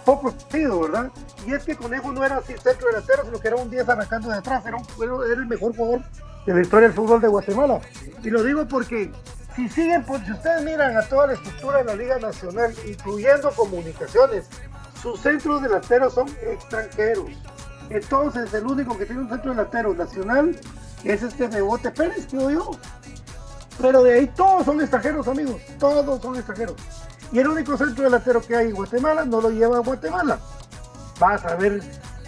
poco 0.06 0.32
sentido, 0.32 0.82
¿verdad? 0.82 1.12
Y 1.46 1.54
es 1.54 1.64
que 1.64 1.76
Conejo 1.76 2.12
no 2.12 2.24
era 2.24 2.38
así 2.38 2.54
centro 2.54 2.88
delantero, 2.88 3.24
sino 3.26 3.40
que 3.40 3.48
era 3.48 3.58
un 3.58 3.70
10 3.70 3.88
arrancando 3.88 4.30
de 4.30 4.38
atrás, 4.38 4.64
era, 4.66 4.78
el 4.78 5.46
mejor 5.46 5.76
jugador 5.76 6.02
de 6.46 6.54
la 6.54 6.62
historia 6.62 6.88
del 6.88 6.96
fútbol 6.96 7.22
de 7.22 7.28
Guatemala. 7.28 7.80
Y 8.24 8.30
lo 8.30 8.44
digo 8.44 8.68
porque 8.68 9.12
si 9.56 9.70
siguen, 9.70 10.04
pues, 10.04 10.24
si 10.26 10.32
ustedes 10.32 10.64
miran 10.64 10.96
a 10.98 11.02
toda 11.04 11.28
la 11.28 11.34
estructura 11.34 11.80
de 11.80 11.84
la 11.86 11.96
Liga 11.96 12.20
Nacional, 12.20 12.74
incluyendo 12.88 13.52
comunicaciones, 13.52 14.46
sus 15.02 15.20
centros 15.20 15.62
delanteros 15.62 16.14
son 16.14 16.28
extranjeros. 16.42 17.30
Entonces, 17.90 18.54
el 18.54 18.66
único 18.66 18.98
que 18.98 19.06
tiene 19.06 19.22
un 19.22 19.30
centro 19.30 19.52
delantero 19.52 19.94
nacional 19.94 20.60
es 21.04 21.24
este 21.24 21.48
Bebote 21.48 21.92
Pérez, 21.92 22.28
creo 22.30 22.50
yo. 22.52 22.72
Pero 23.82 24.04
de 24.04 24.14
ahí 24.14 24.28
todos 24.28 24.66
son 24.66 24.82
extranjeros, 24.82 25.28
amigos. 25.28 25.62
Todos 25.80 26.22
son 26.22 26.36
extranjeros. 26.36 26.76
Y 27.32 27.40
el 27.40 27.48
único 27.48 27.78
centro 27.78 28.04
delantero 28.04 28.42
que 28.42 28.56
hay 28.56 28.68
en 28.68 28.76
Guatemala 28.76 29.26
no 29.26 29.40
lo 29.42 29.50
lleva 29.50 29.78
a 29.78 29.82
Guatemala. 29.82 30.40
Vas 31.20 31.46
a 31.46 31.56
ver 31.56 31.82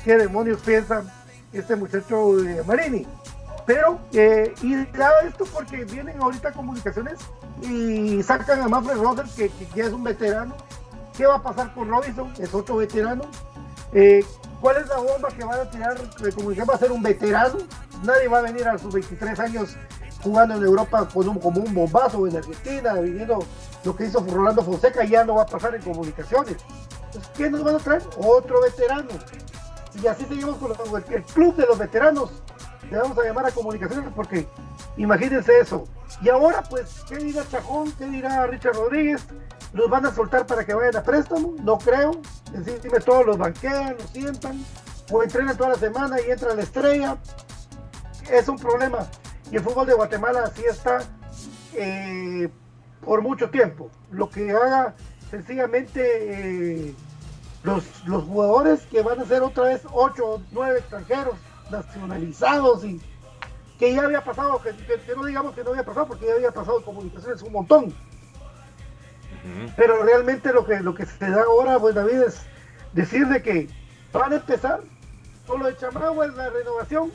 qué 0.04 0.17
demonios 0.17 0.60
piensa 0.62 1.04
este 1.54 1.75
muchacho 1.75 2.38
de 2.38 2.63
Marini. 2.63 3.08
Pero, 3.65 3.99
eh, 4.13 4.54
y 4.62 4.75
da 4.97 5.12
esto 5.25 5.45
porque 5.54 5.86
vienen 5.86 6.19
ahorita 6.19 6.51
comunicaciones 6.51 7.19
y 7.62 8.21
sacan 8.23 8.62
a 8.62 8.67
Manfred 8.67 8.97
Roder, 8.97 9.25
que, 9.36 9.49
que, 9.49 9.82
es 9.82 9.93
un 9.93 10.04
veterano. 10.04 10.56
¿Qué 11.15 11.25
va 11.25 11.36
a 11.36 11.43
pasar 11.43 11.73
con 11.73 11.88
Robinson? 11.88 12.34
Es 12.39 12.54
otro 12.54 12.77
veterano. 12.77 13.23
Eh, 13.93 14.25
¿Cuál 14.60 14.77
es 14.77 14.88
la 14.88 14.97
bomba 14.97 15.30
que 15.30 15.43
van 15.43 15.60
a 15.60 15.69
tirar 15.69 15.97
de 15.97 16.32
comunicación? 16.32 16.69
Va 16.69 16.75
a 16.75 16.80
ser 16.80 16.91
un 16.91 17.04
veterano. 17.04 17.60
Nadie 18.04 18.27
va 18.27 18.39
a 18.39 18.41
venir 18.41 18.67
a 18.67 18.77
sus 18.77 18.93
23 18.93 19.39
años 19.39 19.77
jugando 20.23 20.56
en 20.56 20.63
Europa 20.63 21.08
con 21.12 21.27
un, 21.27 21.39
como 21.39 21.62
un 21.62 21.73
bombazo 21.73 22.27
en 22.27 22.38
Argentina, 22.38 22.93
viviendo 22.93 23.45
lo 23.84 23.95
que 23.95 24.06
hizo 24.06 24.19
Rolando 24.19 24.63
Fonseca, 24.63 25.04
ya 25.04 25.23
no 25.23 25.36
va 25.36 25.43
a 25.43 25.45
pasar 25.47 25.75
en 25.75 25.82
comunicaciones. 25.82 26.58
Entonces, 27.13 27.32
¿Qué 27.36 27.50
nos 27.50 27.63
van 27.63 27.76
a 27.76 27.80
traer? 27.80 28.04
Otro 28.17 28.62
veterano. 28.62 29.10
Y 30.02 30.08
así 30.08 30.26
seguimos 30.26 30.56
con 30.58 30.71
el 30.71 31.24
club 31.24 31.56
de 31.58 31.65
los 31.65 31.78
veteranos. 31.78 32.32
Le 32.89 32.97
vamos 32.97 33.17
a 33.17 33.24
llamar 33.24 33.45
a 33.45 33.52
comunicaciones 33.52 34.12
porque 34.15 34.47
imagínense 34.95 35.60
eso. 35.60 35.86
Y 36.21 36.30
ahora, 36.30 36.63
pues, 36.69 37.04
¿qué 37.08 37.17
dirá 37.17 37.43
Chajón? 37.50 37.91
¿Qué 37.97 38.06
dirá 38.06 38.47
Richard 38.47 38.76
Rodríguez? 38.76 39.26
¿Los 39.74 39.89
van 39.89 40.06
a 40.06 40.13
soltar 40.13 40.45
para 40.45 40.65
que 40.65 40.74
vayan 40.74 40.95
a 40.95 41.04
préstamo? 41.04 41.56
No 41.63 41.78
creo. 41.78 42.21
Encima 42.54 43.00
todos 43.00 43.26
los 43.26 43.38
banquean, 43.38 43.95
los 43.97 44.10
sientan, 44.10 44.65
o 45.12 45.24
entrenan 45.24 45.58
toda 45.58 45.71
la 45.71 45.76
semana 45.76 46.17
y 46.21 46.32
entra 46.32 46.56
la 46.56 46.62
estrella. 46.62 47.17
Es 48.30 48.47
un 48.47 48.58
problema. 48.58 49.08
Y 49.52 49.58
el 49.58 49.63
fútbol 49.63 49.88
de 49.88 49.93
Guatemala 49.93 50.43
así 50.45 50.63
está 50.63 51.00
eh, 51.74 52.50
por 53.04 53.21
mucho 53.21 53.50
tiempo. 53.50 53.89
Lo 54.12 54.30
que 54.30 54.52
haga 54.52 54.95
sencillamente 55.31 56.01
eh, 56.03 56.95
los, 57.63 57.83
los 58.05 58.25
jugadores 58.25 58.81
que 58.87 59.01
van 59.01 59.19
a 59.19 59.25
ser 59.25 59.41
otra 59.41 59.63
vez 59.63 59.81
8 59.91 60.25
o 60.25 60.41
9 60.51 60.79
extranjeros 60.79 61.35
nacionalizados 61.71 62.83
y 62.83 63.01
que 63.79 63.95
ya 63.95 64.03
había 64.03 64.23
pasado, 64.23 64.61
que, 64.61 64.75
no 65.15 65.25
digamos 65.25 65.55
que 65.55 65.63
no 65.63 65.71
había 65.71 65.83
pasado, 65.83 66.05
porque 66.07 66.27
ya 66.27 66.33
había 66.33 66.51
pasado 66.51 66.77
en 66.77 66.83
comunicaciones 66.83 67.41
un 67.41 67.53
montón. 67.53 67.95
Pero 69.75 70.03
realmente 70.03 70.53
lo 70.53 70.63
que, 70.65 70.79
lo 70.81 70.93
que 70.93 71.07
se 71.07 71.27
da 71.27 71.41
ahora, 71.41 71.79
pues 71.79 71.95
David, 71.95 72.21
es 72.27 72.41
decir 72.93 73.27
de 73.27 73.41
que 73.41 73.67
van 74.13 74.33
a 74.33 74.35
empezar 74.35 74.81
con 75.47 75.61
lo 75.61 75.65
de 75.65 75.77
Chamagua, 75.77 76.27
la 76.27 76.49
renovación 76.51 77.11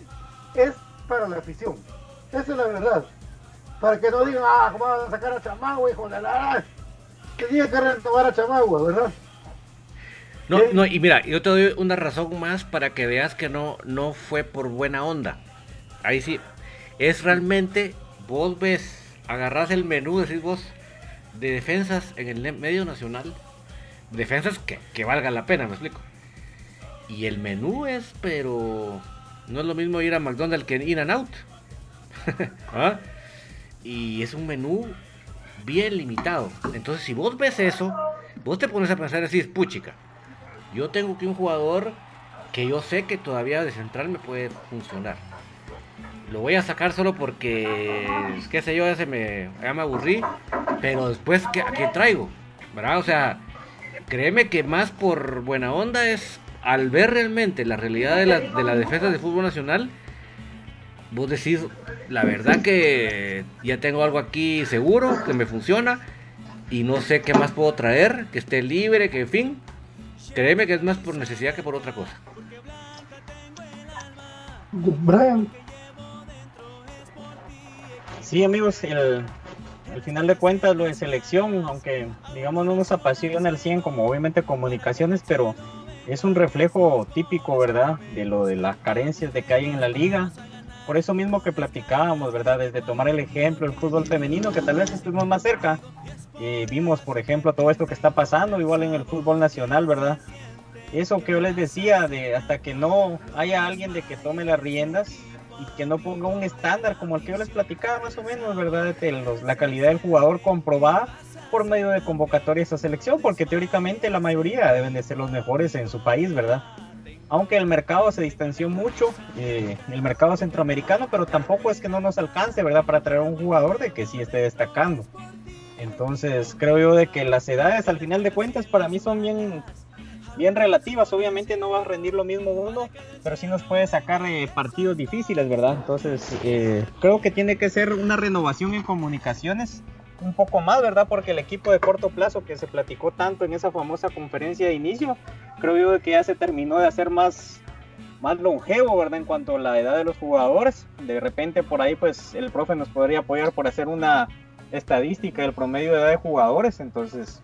es 0.55 0.73
para 1.07 1.29
la 1.29 1.37
afición. 1.37 1.77
Esa 2.33 2.41
es 2.41 2.49
la 2.49 2.67
verdad. 2.67 3.05
Para 3.81 4.01
que 4.01 4.11
no 4.11 4.25
digan, 4.25 4.43
ah, 4.45 4.71
¿cómo 4.73 4.87
van 4.87 5.07
a 5.07 5.11
sacar 5.11 5.33
a 5.35 5.43
Chamagua, 5.43 5.91
hijo 5.91 6.09
de 6.09 6.21
la... 6.21 6.65
Que 7.37 7.45
tiene 7.47 7.69
que 7.69 7.81
renovar 7.81 8.27
a 8.27 8.33
Chamagua, 8.33 8.83
¿verdad? 8.83 9.13
No, 10.49 10.61
no, 10.73 10.87
y 10.87 11.01
mira, 11.01 11.23
yo 11.23 11.43
te 11.43 11.51
doy 11.51 11.75
una 11.77 11.97
razón 11.97 12.39
más 12.39 12.65
para 12.65 12.91
que 12.91 13.07
veas 13.07 13.35
que 13.35 13.49
no, 13.49 13.79
no 13.85 14.13
fue 14.13 14.45
por 14.45 14.69
buena 14.69 15.05
onda. 15.05 15.39
Ahí 16.05 16.23
sí, 16.23 16.39
es 17.01 17.25
realmente, 17.25 17.95
vos 18.29 18.59
ves, 18.59 18.97
agarrás 19.27 19.73
el 19.73 19.85
menú, 19.85 20.21
decís 20.21 20.41
vos, 20.41 20.61
de 21.35 21.51
defensas 21.51 22.15
en 22.17 22.29
el 22.29 22.53
medio 22.53 22.85
nacional, 22.85 23.35
defensas 24.13 24.61
que, 24.61 24.79
que 24.95 25.05
valgan 25.05 25.35
la 25.35 25.47
pena, 25.47 25.65
me 25.67 25.73
explico. 25.73 26.01
Y 27.09 27.27
el 27.27 27.39
menú 27.39 27.87
es, 27.87 28.13
pero 28.21 29.01
no 29.49 29.61
es 29.61 29.67
lo 29.67 29.75
mismo 29.75 30.01
ir 30.01 30.15
a 30.15 30.21
McDonald's 30.21 30.65
que 30.65 30.77
ir 30.77 31.01
and 31.01 31.11
out. 31.11 31.29
¿Ah? 32.73 33.01
Y 33.83 34.23
es 34.23 34.35
un 34.35 34.47
menú 34.47 34.87
bien 35.67 35.99
limitado. 35.99 36.51
Entonces, 36.73 37.05
si 37.05 37.13
vos 37.13 37.37
ves 37.37 37.61
eso, 37.61 37.95
vos 38.43 38.59
te 38.59 38.69
pones 38.69 38.91
a 38.91 38.97
pensar 38.97 39.19
y 39.19 39.23
decís, 39.23 39.47
puchica, 39.47 39.93
yo 40.75 40.89
tengo 40.89 41.19
que 41.19 41.27
un 41.27 41.35
jugador 41.35 41.93
que 42.53 42.67
yo 42.67 42.81
sé 42.81 43.05
que 43.05 43.19
todavía 43.19 43.63
de 43.63 43.73
central 43.73 44.09
me 44.09 44.19
puede 44.19 44.49
funcionar 44.71 45.17
lo 46.33 46.41
voy 46.41 46.55
a 46.55 46.63
sacar 46.63 46.93
solo 46.93 47.15
porque, 47.15 48.07
qué 48.51 48.63
sé 48.63 48.75
yo, 48.75 48.87
ese 48.87 49.07
me, 49.07 49.51
ya 49.63 49.75
me 49.75 49.83
aburrí, 49.83 50.23
pero 50.81 51.09
después, 51.09 51.45
¿qué, 51.53 51.63
¿a 51.63 51.73
qué 51.73 51.89
traigo? 51.93 52.29
¿Verdad? 52.75 52.99
O 52.99 53.03
sea, 53.03 53.39
créeme 54.09 54.49
que 54.49 54.63
más 54.63 54.91
por 54.91 55.43
buena 55.43 55.73
onda 55.73 56.09
es 56.09 56.41
al 56.63 56.91
ver 56.91 57.13
realmente 57.13 57.65
la 57.65 57.77
realidad 57.77 58.17
de 58.17 58.27
la, 58.27 58.41
de 58.41 58.65
la 58.65 58.75
defensa 58.75 59.09
de 59.09 59.19
fútbol 59.19 59.45
nacional, 59.45 59.89
vos 61.17 61.31
decís, 61.31 61.61
la 62.09 62.25
verdad 62.25 62.61
que 62.61 63.45
ya 63.65 63.81
tengo 63.81 64.05
algo 64.05 64.19
aquí 64.19 64.65
seguro, 64.67 65.25
que 65.25 65.33
me 65.33 65.47
funciona, 65.47 66.01
y 66.71 66.85
no 66.85 67.01
sé 67.01 67.23
qué 67.23 67.33
más 67.33 67.53
puedo 67.53 67.73
traer, 67.75 68.27
que 68.33 68.39
esté 68.39 68.63
libre, 68.63 69.09
que 69.09 69.21
en 69.21 69.29
fin, 69.29 69.61
créeme 70.35 70.67
que 70.67 70.75
es 70.75 70.83
más 70.83 70.99
por 70.99 71.17
necesidad 71.17 71.55
que 71.55 71.63
por 71.63 71.75
otra 71.75 71.93
cosa. 71.93 72.21
Brian, 74.73 75.49
Sí, 78.21 78.45
amigos, 78.45 78.85
el, 78.85 79.25
al 79.95 80.03
final 80.03 80.27
de 80.27 80.37
cuentas 80.37 80.77
lo 80.77 80.85
de 80.85 80.93
selección, 80.95 81.65
aunque 81.67 82.09
digamos 82.35 82.67
no 82.67 82.77
nos 82.77 82.93
apasiona 82.93 83.49
el 83.49 83.57
100 83.57 83.81
como 83.81 84.05
obviamente 84.05 84.43
comunicaciones, 84.43 85.23
pero 85.27 85.55
es 86.07 86.25
un 86.25 86.35
reflejo 86.35 87.07
típico, 87.15 87.57
¿verdad? 87.57 87.99
De 88.15 88.25
lo 88.25 88.45
de 88.45 88.57
las 88.57 88.77
carencias 88.77 89.33
de 89.33 89.43
que 89.43 89.55
hay 89.55 89.67
en 89.67 89.81
la 89.81 89.89
liga. 89.89 90.33
Por 90.87 90.97
eso 90.97 91.15
mismo 91.15 91.43
que 91.43 91.53
platicábamos, 91.53 92.33
¿verdad? 92.33 92.59
Desde 92.59 92.83
tomar 92.83 93.09
el 93.09 93.19
ejemplo 93.19 93.67
el 93.67 93.73
fútbol 93.73 94.07
femenino, 94.07 94.53
que 94.53 94.63
tal 94.63 94.77
vez 94.77 94.91
estuvimos 94.91 95.27
más 95.27 95.43
cerca. 95.43 95.79
y 96.39 96.67
vimos, 96.67 97.01
por 97.01 97.19
ejemplo, 97.19 97.53
todo 97.55 97.71
esto 97.71 97.87
que 97.87 97.95
está 97.95 98.11
pasando, 98.11 98.61
igual 98.61 98.83
en 98.83 98.95
el 98.95 99.05
fútbol 99.05 99.39
nacional, 99.39 99.87
¿verdad? 99.87 100.19
Eso 100.93 101.25
que 101.25 101.33
yo 101.33 101.41
les 101.41 101.57
decía, 101.57 102.07
de 102.07 102.37
hasta 102.37 102.59
que 102.59 102.75
no 102.75 103.19
haya 103.35 103.67
alguien 103.67 103.93
de 103.93 104.03
que 104.03 104.17
tome 104.17 104.45
las 104.45 104.61
riendas, 104.61 105.19
y 105.61 105.65
que 105.77 105.87
no 105.87 105.99
ponga 105.99 106.29
un 106.29 106.43
estándar 106.43 106.97
como 106.97 107.17
el 107.17 107.23
que 107.23 107.33
yo 107.33 107.39
les 107.39 107.49
platicaba 107.49 108.01
más 108.01 108.19
o 108.19 108.23
menos, 108.23 108.57
¿verdad? 108.57 108.95
De 108.95 109.13
los, 109.13 109.43
la 109.43 109.57
calidad 109.57 109.89
del 109.89 109.99
jugador 109.99 110.41
comprobada 110.41 111.09
por 111.51 111.65
medio 111.65 111.89
de 111.91 112.03
convocatorias 112.03 112.73
a 112.73 112.79
selección, 112.79 113.21
porque 113.21 113.47
teóricamente 113.47 114.11
la 114.11 114.21
mayoría 114.21 114.73
deben 114.73 114.95
de 114.95 115.03
ser 115.03 115.17
los 115.17 115.31
mejores 115.31 115.75
en 115.75 115.89
su 115.89 116.03
país, 116.03 116.35
¿verdad? 116.35 116.63
Aunque 117.29 117.57
el 117.57 117.67
mercado 117.67 118.13
se 118.13 118.23
distanció 118.23 118.69
mucho, 118.69 119.13
eh, 119.37 119.77
el 119.91 120.03
mercado 120.03 120.37
centroamericano, 120.37 121.09
pero 121.11 121.27
tampoco 121.27 121.71
es 121.71 121.81
que 121.81 121.89
no 121.89 122.01
nos 122.01 122.19
alcance, 122.19 122.63
¿verdad? 122.63 122.85
Para 122.85 123.03
traer 123.03 123.21
un 123.21 123.37
jugador 123.37 123.79
de 123.79 123.91
que 123.91 124.07
sí 124.07 124.21
esté 124.21 124.39
destacando. 124.39 125.05
Entonces 125.79 126.55
creo 126.59 126.79
yo 126.79 126.95
de 126.95 127.09
que 127.09 127.25
las 127.25 127.49
edades 127.49 127.89
al 127.89 127.99
final 127.99 128.23
de 128.23 128.31
cuentas 128.31 128.67
para 128.67 128.89
mí 128.89 128.99
son 128.99 129.21
bien 129.21 129.63
bien 130.37 130.55
relativas. 130.55 131.13
Obviamente 131.13 131.57
no 131.57 131.71
va 131.71 131.81
a 131.81 131.85
rendir 131.85 132.15
lo 132.15 132.25
mismo 132.25 132.53
uno, 132.53 132.89
pero 133.23 133.37
sí 133.37 133.47
nos 133.47 133.63
puede 133.63 133.87
sacar 133.87 134.25
eh, 134.27 134.49
partidos 134.55 134.97
difíciles, 134.97 135.49
¿verdad? 135.49 135.75
Entonces, 135.75 136.37
eh, 136.45 136.85
creo 137.01 137.21
que 137.21 137.31
tiene 137.31 137.57
que 137.57 137.71
ser 137.71 137.93
una 137.93 138.17
renovación 138.17 138.75
en 138.75 138.83
comunicaciones 138.83 139.83
un 140.21 140.33
poco 140.33 140.61
más, 140.61 140.81
¿verdad? 140.83 141.07
Porque 141.09 141.33
el 141.33 141.39
equipo 141.39 141.71
de 141.71 141.81
corto 141.81 142.11
plazo 142.11 142.45
que 142.45 142.57
se 142.57 142.67
platicó 142.67 143.11
tanto 143.11 143.45
en 143.45 143.53
esa 143.53 143.71
famosa 143.71 144.09
conferencia 144.09 144.67
de 144.67 144.75
inicio, 144.75 145.17
creo 145.61 145.77
yo 145.77 146.03
que 146.03 146.13
ya 146.13 146.25
se 146.25 146.35
terminó 146.35 146.79
de 146.79 146.87
hacer 146.87 147.11
más 147.11 147.61
más 148.21 148.41
longevo, 148.41 148.97
¿verdad? 148.97 149.19
En 149.19 149.25
cuanto 149.27 149.57
a 149.57 149.59
la 149.59 149.79
edad 149.79 149.97
de 149.97 150.05
los 150.05 150.17
jugadores. 150.17 150.87
De 151.03 151.21
repente 151.21 151.63
por 151.63 151.83
ahí 151.83 151.95
pues 151.97 152.35
el 152.35 152.51
profe 152.51 152.75
nos 152.75 152.89
podría 152.89 153.21
apoyar 153.21 153.53
por 153.53 153.67
hacer 153.67 153.89
una 153.89 154.29
estadística 154.73 155.43
del 155.43 155.53
promedio 155.53 155.93
de 155.93 155.99
edad 155.99 156.11
de 156.11 156.17
jugadores. 156.17 156.81
Entonces 156.81 157.43